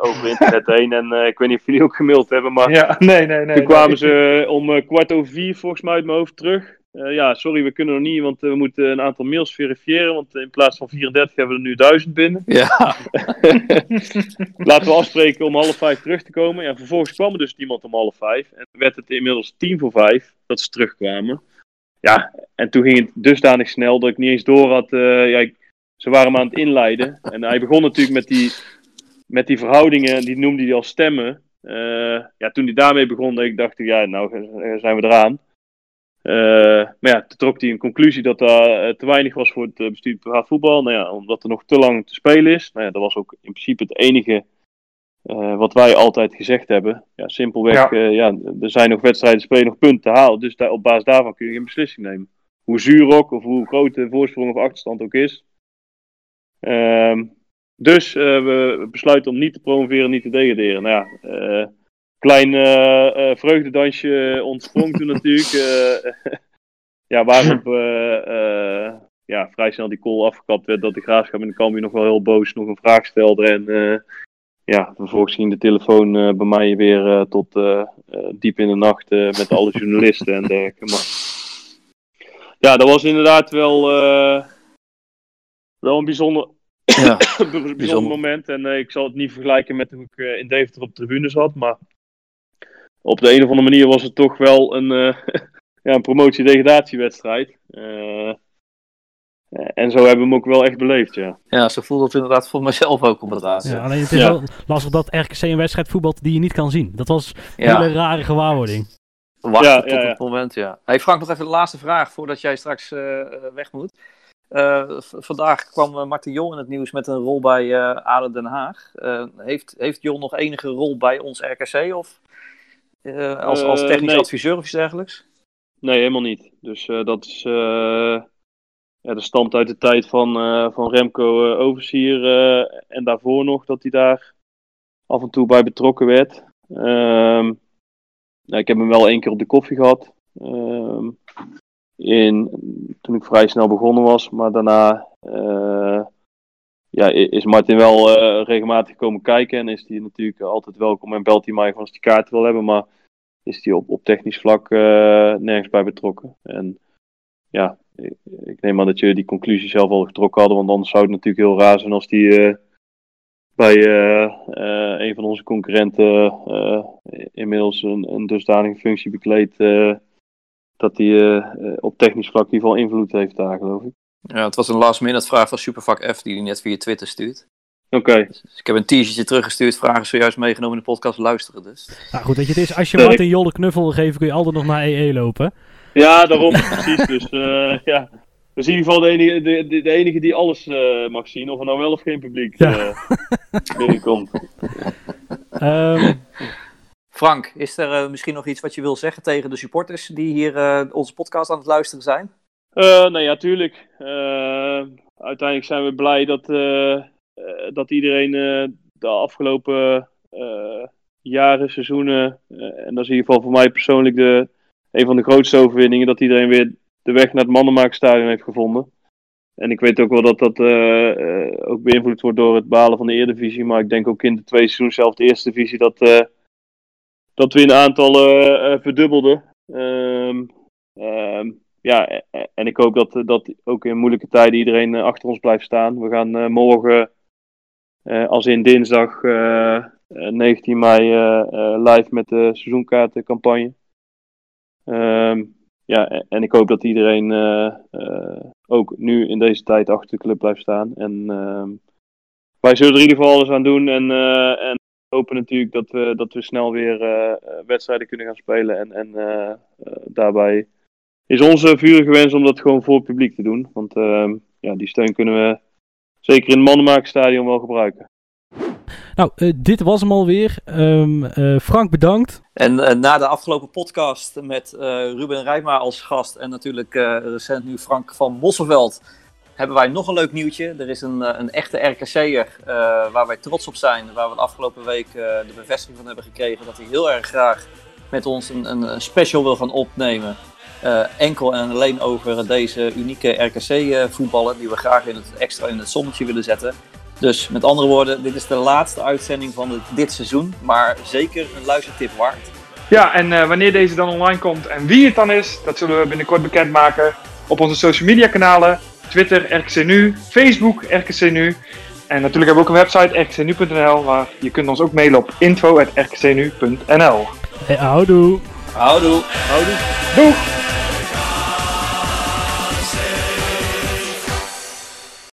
over 0.00 0.28
internet 0.28 0.66
heen. 0.76 0.92
En 0.92 1.12
ik 1.26 1.38
weet 1.38 1.48
niet 1.48 1.58
of 1.58 1.66
jullie 1.66 1.82
ook 1.82 1.96
gemaild 1.96 2.30
hebben, 2.30 2.52
maar 2.52 2.70
Ja, 2.70 2.96
nee, 2.98 3.26
nee, 3.26 3.44
nee. 3.44 3.56
toen 3.56 3.64
kwamen 3.64 3.98
ze 3.98 4.44
om 4.48 4.86
kwart 4.86 5.12
over 5.12 5.32
vier 5.32 5.56
volgens 5.56 5.82
mij 5.82 5.94
uit 5.94 6.04
mijn 6.04 6.18
hoofd 6.18 6.36
terug. 6.36 6.77
Eh, 6.92 7.14
ja, 7.14 7.34
sorry, 7.34 7.62
we 7.62 7.72
kunnen 7.72 7.94
nog 7.94 8.02
niet, 8.02 8.22
want 8.22 8.42
eh, 8.42 8.50
we 8.50 8.56
moeten 8.56 8.84
een 8.90 9.00
aantal 9.00 9.24
mails 9.24 9.54
verifiëren. 9.54 10.14
Want 10.14 10.34
in 10.34 10.50
plaats 10.50 10.76
van 10.76 10.88
34 10.88 11.36
hebben 11.36 11.56
we 11.56 11.62
er 11.62 11.68
nu 11.68 11.74
1000 11.74 12.14
binnen. 12.14 12.42
Ja, 12.46 12.66
Laten 14.56 14.86
we 14.88 14.94
afspreken 14.94 15.44
om 15.46 15.54
half 15.54 15.76
vijf 15.76 16.00
terug 16.00 16.22
te 16.22 16.32
komen. 16.32 16.64
Ja, 16.64 16.76
vervolgens 16.76 17.12
kwam 17.14 17.32
er 17.32 17.38
dus 17.38 17.54
niemand 17.56 17.84
om 17.84 17.92
half 17.94 18.16
vijf. 18.16 18.52
En 18.52 18.66
werd 18.78 18.96
het 18.96 19.10
inmiddels 19.10 19.54
tien 19.58 19.78
voor 19.78 19.90
vijf 19.92 20.34
dat 20.46 20.60
ze 20.60 20.68
terugkwamen. 20.68 21.42
Ja, 22.00 22.34
en 22.54 22.70
toen 22.70 22.82
ging 22.82 22.98
het 22.98 23.10
dusdanig 23.14 23.68
snel 23.68 23.98
dat 23.98 24.10
ik 24.10 24.16
niet 24.16 24.30
eens 24.30 24.44
door 24.44 24.68
had. 24.72 24.92
eh, 24.92 25.30
ja, 25.30 25.38
ik- 25.38 25.56
ze 25.96 26.10
waren 26.10 26.32
me 26.32 26.38
aan 26.38 26.46
het 26.48 26.58
inleiden. 26.58 27.18
En 27.22 27.42
hij 27.44 27.60
begon 27.60 27.82
natuurlijk 27.82 28.14
met 28.16 28.26
die, 28.26 28.50
met 29.26 29.46
die 29.46 29.58
verhoudingen, 29.58 30.20
die 30.24 30.38
noemde 30.38 30.62
hij 30.62 30.72
als 30.74 30.88
stemmen. 30.88 31.42
Eh, 31.60 32.20
ja, 32.38 32.50
toen 32.52 32.64
hij 32.64 32.74
daarmee 32.74 33.06
begon, 33.06 33.34
dat 33.34 33.44
ik 33.44 33.56
dacht, 33.56 33.78
ja, 33.78 34.04
nou 34.06 34.34
eh, 34.62 34.78
zijn 34.80 34.96
we 34.96 35.04
eraan. 35.04 35.38
Eh, 36.28 36.34
maar 37.00 37.12
ja, 37.12 37.24
toen 37.26 37.36
trok 37.36 37.60
hij 37.60 37.70
een 37.70 37.78
conclusie 37.78 38.22
dat 38.22 38.38
dat 38.38 38.66
eh, 38.66 38.88
te 38.88 39.06
weinig 39.06 39.34
was 39.34 39.50
voor 39.50 39.64
het 39.64 39.80
eh, 39.80 39.90
bestuur 39.90 40.16
van 40.20 40.46
voetbal. 40.46 40.82
Nou 40.82 40.96
ja, 40.96 41.10
omdat 41.10 41.42
er 41.42 41.48
nog 41.48 41.64
te 41.64 41.78
lang 41.78 42.06
te 42.06 42.14
spelen 42.14 42.52
is. 42.52 42.72
Nou 42.72 42.86
ja, 42.86 42.92
dat 42.92 43.02
was 43.02 43.16
ook 43.16 43.32
in 43.32 43.52
principe 43.52 43.82
het 43.82 43.98
enige 43.98 44.44
wat 45.56 45.72
wij 45.72 45.94
altijd 45.94 46.34
gezegd 46.34 46.68
hebben. 46.68 47.04
Ja, 47.14 47.28
simpelweg, 47.28 47.90
Ja. 47.90 47.98
ja. 47.98 48.08
ja, 48.08 48.38
er 48.60 48.70
zijn 48.70 48.90
nog 48.90 49.00
wedstrijden, 49.00 49.40
spelen 49.40 49.64
nog 49.64 49.78
punten 49.78 50.12
te 50.12 50.18
halen. 50.18 50.40
Dus 50.40 50.56
daar, 50.56 50.70
op 50.70 50.82
basis 50.82 51.04
daarvan 51.04 51.34
kun 51.34 51.46
je 51.46 51.52
geen 51.52 51.64
beslissing 51.64 52.06
nemen. 52.06 52.28
Hoe 52.64 52.80
zuur 52.80 53.16
ook, 53.16 53.30
of 53.30 53.42
hoe 53.42 53.66
groot 53.66 53.94
de 53.94 54.08
voorsprong 54.10 54.50
of 54.50 54.62
achterstand 54.62 55.02
ook 55.02 55.14
is. 55.14 55.44
Ehm, 56.60 57.24
dus 57.76 58.12
we 58.12 58.88
besluiten 58.90 59.30
om 59.30 59.38
niet 59.38 59.52
te 59.52 59.60
promoveren, 59.60 60.10
niet 60.10 60.22
te 60.22 60.30
degraderen. 60.30 60.82
Nou 60.82 61.06
ja, 61.20 61.72
klein 62.18 62.54
eh, 62.54 63.30
eh, 63.30 63.36
vreugdedansje 63.36 64.40
ontsprong 64.44 64.96
toen 64.96 65.06
natuurlijk. 65.06 65.52
eh, 65.52 66.12
ja, 67.14 67.24
waarop 67.24 67.64
ja, 69.24 69.50
vrij 69.50 69.70
snel 69.70 69.88
die 69.88 69.98
call 69.98 70.24
afgekapt 70.24 70.66
werd 70.66 70.80
dat 70.80 70.94
de 70.94 71.00
graafschap 71.00 71.40
en 71.40 71.48
de 71.48 71.54
Cambuur 71.54 71.80
nog 71.80 71.92
wel 71.92 72.02
heel 72.02 72.22
boos 72.22 72.52
nog 72.52 72.66
een 72.66 72.78
vraag 72.82 73.06
stelde. 73.06 73.48
En 73.48 73.64
ja, 74.64 74.92
vervolgens 74.96 75.34
ging 75.34 75.50
de 75.50 75.58
telefoon 75.58 76.12
bij 76.12 76.46
mij 76.46 76.76
weer 76.76 77.26
tot 77.28 77.60
diep 78.30 78.58
in 78.58 78.68
de 78.68 78.76
nacht 78.76 79.10
met 79.10 79.48
alle 79.48 79.70
journalisten 79.70 80.34
en 80.34 80.42
dergelijke. 80.42 80.84
Maar 80.84 81.06
ja, 82.58 82.76
dat 82.76 82.88
was 82.88 83.04
inderdaad 83.04 83.50
wel, 83.50 83.82
wel 85.78 85.98
een 85.98 86.04
bijzonder, 86.04 86.48
Ja, 86.84 87.16
bijzonder, 87.38 87.76
bijzonder. 87.76 88.10
moment. 88.10 88.48
En 88.48 88.66
ik 88.66 88.90
zal 88.90 89.04
het 89.04 89.14
niet 89.14 89.32
vergelijken 89.32 89.76
met 89.76 89.90
hoe 89.90 90.06
ik 90.16 90.38
in 90.38 90.48
Deventer 90.48 90.82
op 90.82 90.88
de 90.88 90.94
tribune 90.94 91.28
zat. 91.28 91.54
Maar 91.54 91.76
op 93.08 93.20
de 93.20 93.30
een 93.34 93.42
of 93.42 93.48
andere 93.50 93.62
manier 93.70 93.86
was 93.86 94.02
het 94.02 94.14
toch 94.14 94.38
wel 94.38 94.74
een, 94.76 94.90
eh 94.92 95.16
ja, 95.86 95.94
een 95.94 96.00
promotie-degradatiewedstrijd. 96.02 97.56
Eh, 97.70 98.32
en 99.74 99.90
zo 99.90 99.98
hebben 99.98 100.16
we 100.16 100.22
hem 100.24 100.34
ook 100.34 100.44
wel 100.44 100.64
echt 100.64 100.78
beleefd, 100.78 101.14
ja. 101.14 101.38
ja, 101.48 101.68
zo 101.68 101.80
voelde 101.82 102.04
het 102.04 102.14
inderdaad 102.14 102.48
voor 102.48 102.62
mezelf 102.62 103.02
ook 103.02 103.22
inderdaad. 103.22 103.64
Ja, 103.64 103.70
Ja. 103.70 103.84
alleen 103.84 104.00
het 104.00 104.12
is 104.12 104.18
Ja. 104.20 104.28
wel 104.30 104.42
lastig 104.66 104.90
dat 104.90 105.08
RKC 105.14 105.42
een 105.42 105.56
wedstrijd 105.56 105.88
voetbalt 105.88 106.22
die 106.22 106.32
je 106.32 106.38
niet 106.38 106.52
kan 106.52 106.70
zien. 106.70 106.92
Dat 106.94 107.08
was 107.08 107.34
een 107.56 107.64
Ja. 107.64 107.80
hele 107.80 107.94
rare 107.94 108.24
gewaarwording. 108.24 108.96
Wachten 109.40 109.70
Ja, 109.70 109.80
tot 109.80 109.90
ja, 109.90 110.00
ja. 110.02 110.08
het 110.08 110.18
moment, 110.18 110.54
ja. 110.54 110.78
Hey 110.84 111.00
Frank, 111.00 111.20
nog 111.20 111.30
even 111.30 111.44
de 111.44 111.50
laatste 111.50 111.78
vraag 111.78 112.10
voordat 112.12 112.40
jij 112.40 112.56
straks 112.56 112.92
eh, 112.92 113.20
eh, 113.20 113.26
weg 113.54 113.72
moet. 113.72 113.92
Eh, 114.48 114.90
vandaag 114.98 115.64
kwam 115.64 115.98
eh, 115.98 116.04
Martin 116.04 116.32
Jol 116.32 116.52
in 116.52 116.58
het 116.58 116.68
nieuws 116.68 116.92
met 116.92 117.06
een 117.06 117.16
rol 117.16 117.40
bij 117.40 117.74
eh 117.74 117.96
ADO 118.04 118.30
Den 118.30 118.44
Haag. 118.44 118.90
Eh, 118.94 119.24
heeft, 119.36 119.74
heeft 119.78 120.02
Jol 120.02 120.18
nog 120.18 120.36
enige 120.36 120.68
rol 120.68 120.96
bij 120.96 121.18
ons 121.18 121.40
RKC 121.40 121.94
of 121.94 122.20
eh, 123.02 123.38
als, 123.38 123.62
als 123.62 123.80
Eh, 123.82 123.86
technisch 123.86 124.10
nee. 124.10 124.18
adviseur 124.18 124.56
of 124.56 124.62
iets 124.62 124.72
dergelijks? 124.72 125.26
Nee, 125.80 125.98
helemaal 125.98 126.20
niet. 126.20 126.52
Dus 126.60 126.88
eh, 126.88 127.04
dat 127.04 127.24
is. 127.24 127.42
ja, 129.00 129.14
dat 129.14 129.22
stamt 129.22 129.54
uit 129.54 129.68
de 129.68 129.78
tijd 129.78 130.08
van, 130.08 130.32
van 130.72 130.90
Remco 130.90 131.54
Oversier. 131.54 132.26
en 132.88 133.04
daarvoor 133.04 133.44
nog 133.44 133.64
dat 133.64 133.82
hij 133.82 133.90
daar 133.90 134.34
af 135.06 135.22
en 135.22 135.30
toe 135.30 135.46
bij 135.46 135.62
betrokken 135.62 136.06
werd. 136.06 136.44
Ehm, 136.68 137.44
nou, 138.44 138.60
ik 138.62 138.68
heb 138.68 138.76
hem 138.76 138.88
wel 138.88 139.08
één 139.08 139.20
keer 139.20 139.32
op 139.32 139.38
de 139.38 139.46
koffie 139.46 139.76
gehad. 139.76 140.12
Ehm, 140.40 141.10
in, 141.96 142.50
toen 143.00 143.14
ik 143.14 143.24
vrij 143.24 143.48
snel 143.48 143.68
begonnen 143.68 144.02
was. 144.02 144.30
Maar 144.30 144.52
daarna 144.52 145.08
ja, 146.90 147.08
is 147.10 147.44
Martin 147.44 147.76
wel 147.76 148.16
eh, 148.16 148.44
regelmatig 148.44 148.96
komen 148.96 149.22
kijken. 149.22 149.58
En 149.58 149.68
is 149.68 149.84
hij 149.88 149.98
natuurlijk 149.98 150.40
altijd 150.40 150.76
welkom. 150.76 151.14
En 151.14 151.22
belt 151.22 151.44
hij 151.44 151.54
mij 151.54 151.66
gewoon 151.66 151.80
als 151.80 151.90
hij 151.90 152.00
kaarten 152.00 152.34
wil 152.34 152.44
hebben. 152.44 152.64
Maar 152.64 152.84
is 153.42 153.64
hij 153.64 153.72
op, 153.72 153.88
op 153.88 154.04
technisch 154.04 154.40
vlak 154.40 154.70
eh, 154.70 155.34
nergens 155.34 155.68
bij 155.68 155.84
betrokken. 155.84 156.36
En 156.42 156.78
ja, 157.50 157.78
ik, 158.44 158.60
neem 158.60 158.80
aan 158.80 158.86
dat 158.86 158.98
jullie 158.98 159.14
die 159.14 159.24
conclusie 159.24 159.68
zelf 159.68 159.90
al 159.90 160.04
getrokken 160.04 160.40
hadden, 160.40 160.58
want 160.58 160.70
anders 160.70 160.90
zou 160.90 161.02
het 161.02 161.12
natuurlijk 161.12 161.46
heel 161.46 161.58
raar 161.58 161.80
zijn 161.80 161.92
als 161.92 162.06
die 162.06 162.40
eh, 162.40 162.54
bij 163.54 163.86
een 165.00 165.14
van 165.14 165.24
onze 165.24 165.42
concurrenten 165.42 166.38
inmiddels 167.32 167.82
een, 167.82 168.12
een 168.12 168.26
dusdanige 168.26 168.80
functie 168.80 169.10
bekleedt 169.10 169.56
dat 170.76 170.96
hij 170.96 171.42
op 171.80 171.98
technisch 171.98 172.28
vlak 172.28 172.46
in 172.46 172.52
ieder 172.52 172.68
geval 172.68 172.84
invloed 172.84 173.12
heeft 173.12 173.36
daar, 173.36 173.58
geloof 173.58 173.82
ik. 173.82 173.92
Ja, 174.20 174.44
het 174.44 174.54
was 174.54 174.68
een 174.68 174.76
last 174.76 175.00
minute 175.00 175.26
vraag 175.26 175.48
van 175.48 175.58
Supervak 175.58 176.14
F 176.16 176.22
die 176.22 176.34
hij 176.34 176.42
net 176.42 176.60
via 176.60 176.76
Twitter 176.76 177.06
stuurt. 177.06 177.46
Oké, 177.90 178.24
Dus 178.26 178.42
ik 178.56 178.66
heb 178.66 178.76
een 178.76 178.84
t-shirtje 178.84 179.24
teruggestuurd, 179.24 179.76
vragen 179.76 180.06
zojuist 180.06 180.36
meegenomen 180.36 180.78
in 180.78 180.84
de 180.84 180.90
podcast, 180.90 181.18
luisteren 181.18 181.62
dus. 181.62 181.88
Nou 182.12 182.24
goed, 182.24 182.36
weet 182.36 182.46
je, 182.46 182.52
het 182.52 182.62
is, 182.70 182.74
als 182.76 182.90
je. 182.90 182.96
Martin 182.98 183.26
Jol 183.26 183.42
de 183.44 183.52
knuffel 183.52 183.82
wil 183.82 183.92
geven, 183.92 184.18
kun 184.18 184.26
je 184.26 184.32
altijd 184.32 184.54
nog 184.54 184.64
naar 184.66 184.82
EE 184.86 185.12
lopen. 185.12 185.52
ja, 185.94 186.24
daarom 186.26 186.52
precies. 186.70 187.06
Dus 187.06 187.28
eh, 187.28 187.78
ja, 187.84 188.08
dat 188.10 188.10
is 188.54 188.66
in 188.66 188.72
ieder 188.76 188.84
geval 188.84 189.00
de 189.00 189.08
enige, 189.08 189.40
de, 189.40 189.66
de, 189.66 189.82
de 189.82 189.90
enige 189.90 190.20
die 190.20 190.34
alles 190.34 190.66
eh, 190.66 191.08
mag 191.08 191.28
zien, 191.28 191.50
of 191.50 191.58
er 191.58 191.64
nou 191.64 191.78
wel 191.78 191.92
of 191.92 192.02
geen 192.02 192.20
publiek 192.20 192.58
Ja. 192.58 192.78
eh, 192.78 193.76
binnenkomt. 193.76 194.30
Ehm, 195.50 196.14
Frank, 197.10 197.52
is 197.56 197.78
er 197.78 197.92
eh, 198.04 198.10
misschien 198.10 198.34
nog 198.34 198.46
iets 198.46 198.60
wat 198.60 198.74
je 198.74 198.80
wil 198.80 198.96
zeggen 198.96 199.22
tegen 199.22 199.50
de 199.50 199.56
supporters 199.56 200.06
die 200.06 200.32
hier 200.32 200.56
eh, 200.56 200.84
onze 200.92 201.14
podcast 201.14 201.50
aan 201.50 201.58
het 201.58 201.66
luisteren 201.66 202.02
zijn? 202.02 202.30
Eh 202.78 203.10
nou 203.10 203.18
ja, 203.18 203.36
tuurlijk. 203.36 203.88
Eh, 203.98 204.82
uiteindelijk 205.16 205.64
zijn 205.64 205.84
we 205.84 205.94
blij 205.94 206.24
dat, 206.24 206.50
eh, 206.50 207.02
dat 207.72 207.90
iedereen 207.90 208.30
de 208.92 209.06
afgelopen 209.06 210.08
jaren, 211.20 211.70
seizoenen, 211.70 212.40
en 212.48 212.94
dat 212.94 213.04
is 213.04 213.10
in 213.10 213.14
ieder 213.14 213.24
geval 213.24 213.42
voor 213.42 213.50
mij 213.50 213.70
persoonlijk 213.70 214.16
de, 214.16 214.48
een 214.90 215.06
van 215.06 215.16
de 215.16 215.22
grootste 215.22 215.56
overwinningen, 215.56 216.06
dat 216.06 216.20
iedereen 216.20 216.48
weer 216.48 216.74
de 217.02 217.12
weg 217.12 217.32
naar 217.32 217.44
het 217.44 217.52
Mannenmaakstadion 217.52 218.28
heeft 218.28 218.42
gevonden. 218.42 218.92
En 219.54 219.70
ik 219.70 219.80
weet 219.80 220.00
ook 220.00 220.10
wel 220.10 220.22
dat 220.22 220.38
dat 220.38 220.60
ook 221.66 221.82
beïnvloed 221.82 222.20
wordt 222.20 222.36
door 222.36 222.54
het 222.54 222.68
behalen 222.68 222.98
van 222.98 223.06
de 223.06 223.12
Eredivisie, 223.12 223.64
maar 223.64 223.80
ik 223.80 223.88
denk 223.88 224.08
ook 224.08 224.22
in 224.22 224.36
de 224.36 224.44
twee 224.44 224.68
seizoenen, 224.68 224.94
zelfs 224.94 225.16
de 225.16 225.24
eerste 225.24 225.50
divisie, 225.50 225.78
dat, 225.78 225.98
dat 227.34 227.52
we 227.52 227.60
in 227.60 227.72
aantallen 227.72 228.80
verdubbelden. 228.82 229.44
Ehm, 229.72 230.44
ja, 231.80 232.12
e- 232.12 232.20
e- 232.30 232.46
en 232.54 232.66
ik 232.66 232.76
hoop 232.76 232.94
dat, 232.94 233.16
eh, 233.16 233.22
dat 233.24 233.54
ook 233.64 233.84
in 233.84 233.96
moeilijke 233.96 234.28
tijden 234.28 234.58
iedereen 234.58 234.94
eh, 234.94 235.02
achter 235.02 235.28
ons 235.28 235.38
blijft 235.38 235.64
staan. 235.64 236.00
We 236.00 236.08
gaan 236.08 236.36
eh, 236.36 236.46
morgen, 236.46 237.10
eh, 238.02 238.28
als 238.28 238.46
in 238.46 238.62
dinsdag 238.62 239.22
eh, 239.22 239.76
eh, 239.76 239.84
19 240.08 240.78
mei, 240.78 241.12
eh, 241.12 241.40
eh, 241.40 241.82
live 241.82 242.06
met 242.10 242.28
de 242.28 242.50
seizoenkaartencampagne. 242.52 243.72
Ehm, 244.84 245.44
ja, 245.84 246.08
en 246.28 246.42
ik 246.42 246.52
hoop 246.52 246.68
dat 246.68 246.84
iedereen 246.84 247.32
eh, 247.32 247.74
eh, 247.90 248.44
ook 248.66 248.94
nu 248.96 249.28
in 249.28 249.38
deze 249.38 249.62
tijd 249.62 249.90
achter 249.90 250.10
de 250.10 250.16
club 250.16 250.38
blijft 250.38 250.60
staan. 250.60 250.94
En 250.94 251.30
ehm, 251.30 251.70
wij 252.60 252.76
zullen 252.76 252.92
er 252.92 253.00
in 253.00 253.08
ieder 253.08 253.16
geval 253.16 253.34
alles 253.34 253.50
aan 253.50 253.62
doen. 253.62 253.88
En, 253.88 254.10
eh, 254.10 254.70
en 254.70 254.78
hopen 255.08 255.36
natuurlijk 255.36 255.72
dat 255.72 255.90
we, 255.90 256.12
dat 256.16 256.32
we 256.32 256.42
snel 256.42 256.72
weer 256.72 257.02
eh, 257.02 257.32
eh, 257.32 257.38
wedstrijden 257.66 258.06
kunnen 258.06 258.26
gaan 258.26 258.34
spelen. 258.34 258.78
En, 258.78 258.92
en 258.92 259.14
eh, 259.14 259.50
eh, 259.50 259.56
daarbij 260.04 260.66
is 261.28 261.40
onze 261.40 261.78
vurige 261.78 262.10
wens 262.10 262.34
om 262.34 262.44
dat 262.44 262.60
gewoon 262.60 262.82
voor 262.82 262.94
het 262.94 263.04
publiek 263.04 263.34
te 263.34 263.42
doen. 263.42 263.70
Want 263.72 263.96
ehm, 263.96 264.34
ja, 264.60 264.74
die 264.74 264.88
steun 264.88 265.12
kunnen 265.12 265.34
we 265.34 265.58
zeker 266.20 266.48
in 266.48 266.56
het 266.56 266.64
Mannenmakerstadion 266.64 267.46
wel 267.46 267.58
gebruiken. 267.58 268.10
nou, 269.14 269.30
eh, 269.34 269.52
dit 269.56 269.80
was 269.80 270.00
hem 270.00 270.12
alweer. 270.12 270.58
Ehm, 270.64 271.24
eh, 271.24 271.58
Frank, 271.58 271.90
bedankt. 271.90 272.42
En 272.58 272.80
eh, 272.80 272.94
na 272.94 273.18
de 273.18 273.26
afgelopen 273.26 273.70
podcast 273.70 274.40
met 274.42 274.72
eh, 274.72 274.80
Ruben 275.12 275.42
Rijma 275.42 275.76
als 275.76 276.00
gast 276.00 276.36
en 276.36 276.50
natuurlijk 276.50 276.94
eh, 276.94 277.16
recent 277.22 277.64
nu 277.64 277.78
Frank 277.78 278.14
van 278.14 278.32
Mosselveld, 278.32 279.02
hebben 279.54 279.76
wij 279.76 279.88
nog 279.88 280.08
een 280.08 280.14
leuk 280.14 280.32
nieuwtje. 280.32 280.74
Er 280.78 280.88
is 280.88 281.00
een, 281.00 281.40
een 281.40 281.50
echte 281.50 281.78
RKC'er 281.78 282.56
eh 282.64 283.12
waar 283.12 283.26
wij 283.26 283.36
trots 283.36 283.68
op 283.68 283.74
zijn, 283.74 284.12
waar 284.14 284.28
we 284.28 284.34
de 284.34 284.40
afgelopen 284.40 284.84
week 284.84 285.12
de 285.12 285.52
bevestiging 285.56 285.96
van 285.96 286.06
hebben 286.06 286.24
gekregen 286.24 286.66
dat 286.66 286.76
hij 286.76 286.86
heel 286.90 287.10
erg 287.10 287.26
graag 287.26 287.66
met 288.10 288.26
ons 288.26 288.48
een, 288.48 288.64
een 288.64 289.00
special 289.00 289.42
wil 289.42 289.56
gaan 289.56 289.72
opnemen. 289.72 290.36
Eh, 290.80 291.00
enkel 291.16 291.54
en 291.54 291.70
alleen 291.70 292.00
over 292.00 292.46
deze 292.46 292.92
unieke 292.96 293.28
RKC-voetballen 293.44 294.58
die 294.58 294.68
we 294.68 294.76
graag 294.76 295.06
in 295.06 295.14
het 295.14 295.24
extra 295.38 295.66
in 295.66 295.78
het 295.78 295.88
zonnetje 295.90 296.24
willen 296.24 296.44
zetten. 296.44 296.74
Dus 297.18 297.48
met 297.48 297.64
andere 297.64 297.88
woorden, 297.88 298.22
dit 298.22 298.34
is 298.34 298.46
de 298.46 298.54
laatste 298.54 299.02
uitzending 299.02 299.54
van 299.54 299.68
dit- 299.68 299.80
dit 299.96 300.12
seizoen, 300.12 300.54
maar 300.60 300.96
zeker 301.04 301.40
een 301.42 301.64
luistertip 301.66 302.10
waard. 302.16 302.36
Ja, 302.88 303.14
en 303.14 303.32
eh, 303.32 303.48
wanneer 303.48 303.72
deze 303.72 303.94
dan 303.94 304.08
online 304.08 304.38
komt 304.38 304.66
en 304.66 304.86
wie 304.86 305.04
het 305.06 305.14
dan 305.14 305.30
is, 305.30 305.58
dat 305.64 305.78
zullen 305.78 306.00
we 306.00 306.06
binnenkort 306.06 306.42
bekendmaken 306.42 307.14
op 307.46 307.60
onze 307.60 307.76
social 307.76 308.08
media 308.08 308.28
kanalen. 308.28 308.78
Twitter, 309.08 309.54
RKC 309.56 309.84
Nu, 309.84 310.14
Facebook, 310.30 310.82
RKC 310.82 311.20
Nu. 311.20 311.56
En 312.06 312.22
natuurlijk 312.22 312.46
hebben 312.46 312.54
we 312.54 312.60
ook 312.60 312.68
een 312.68 312.74
website, 312.90 313.18
rkcnu.nl, 313.20 314.04
waar 314.04 314.26
je 314.40 314.50
kunt 314.50 314.68
ons 314.68 314.80
ook 314.80 314.92
mailen 314.92 315.18
op 315.18 315.32
info.rkcnu.nl. 315.38 317.26
Hey, 317.64 317.76
houdoe. 317.76 318.38
Houdoe! 318.72 319.22
Houdoe! 319.48 319.74
Doeg! 320.16 320.36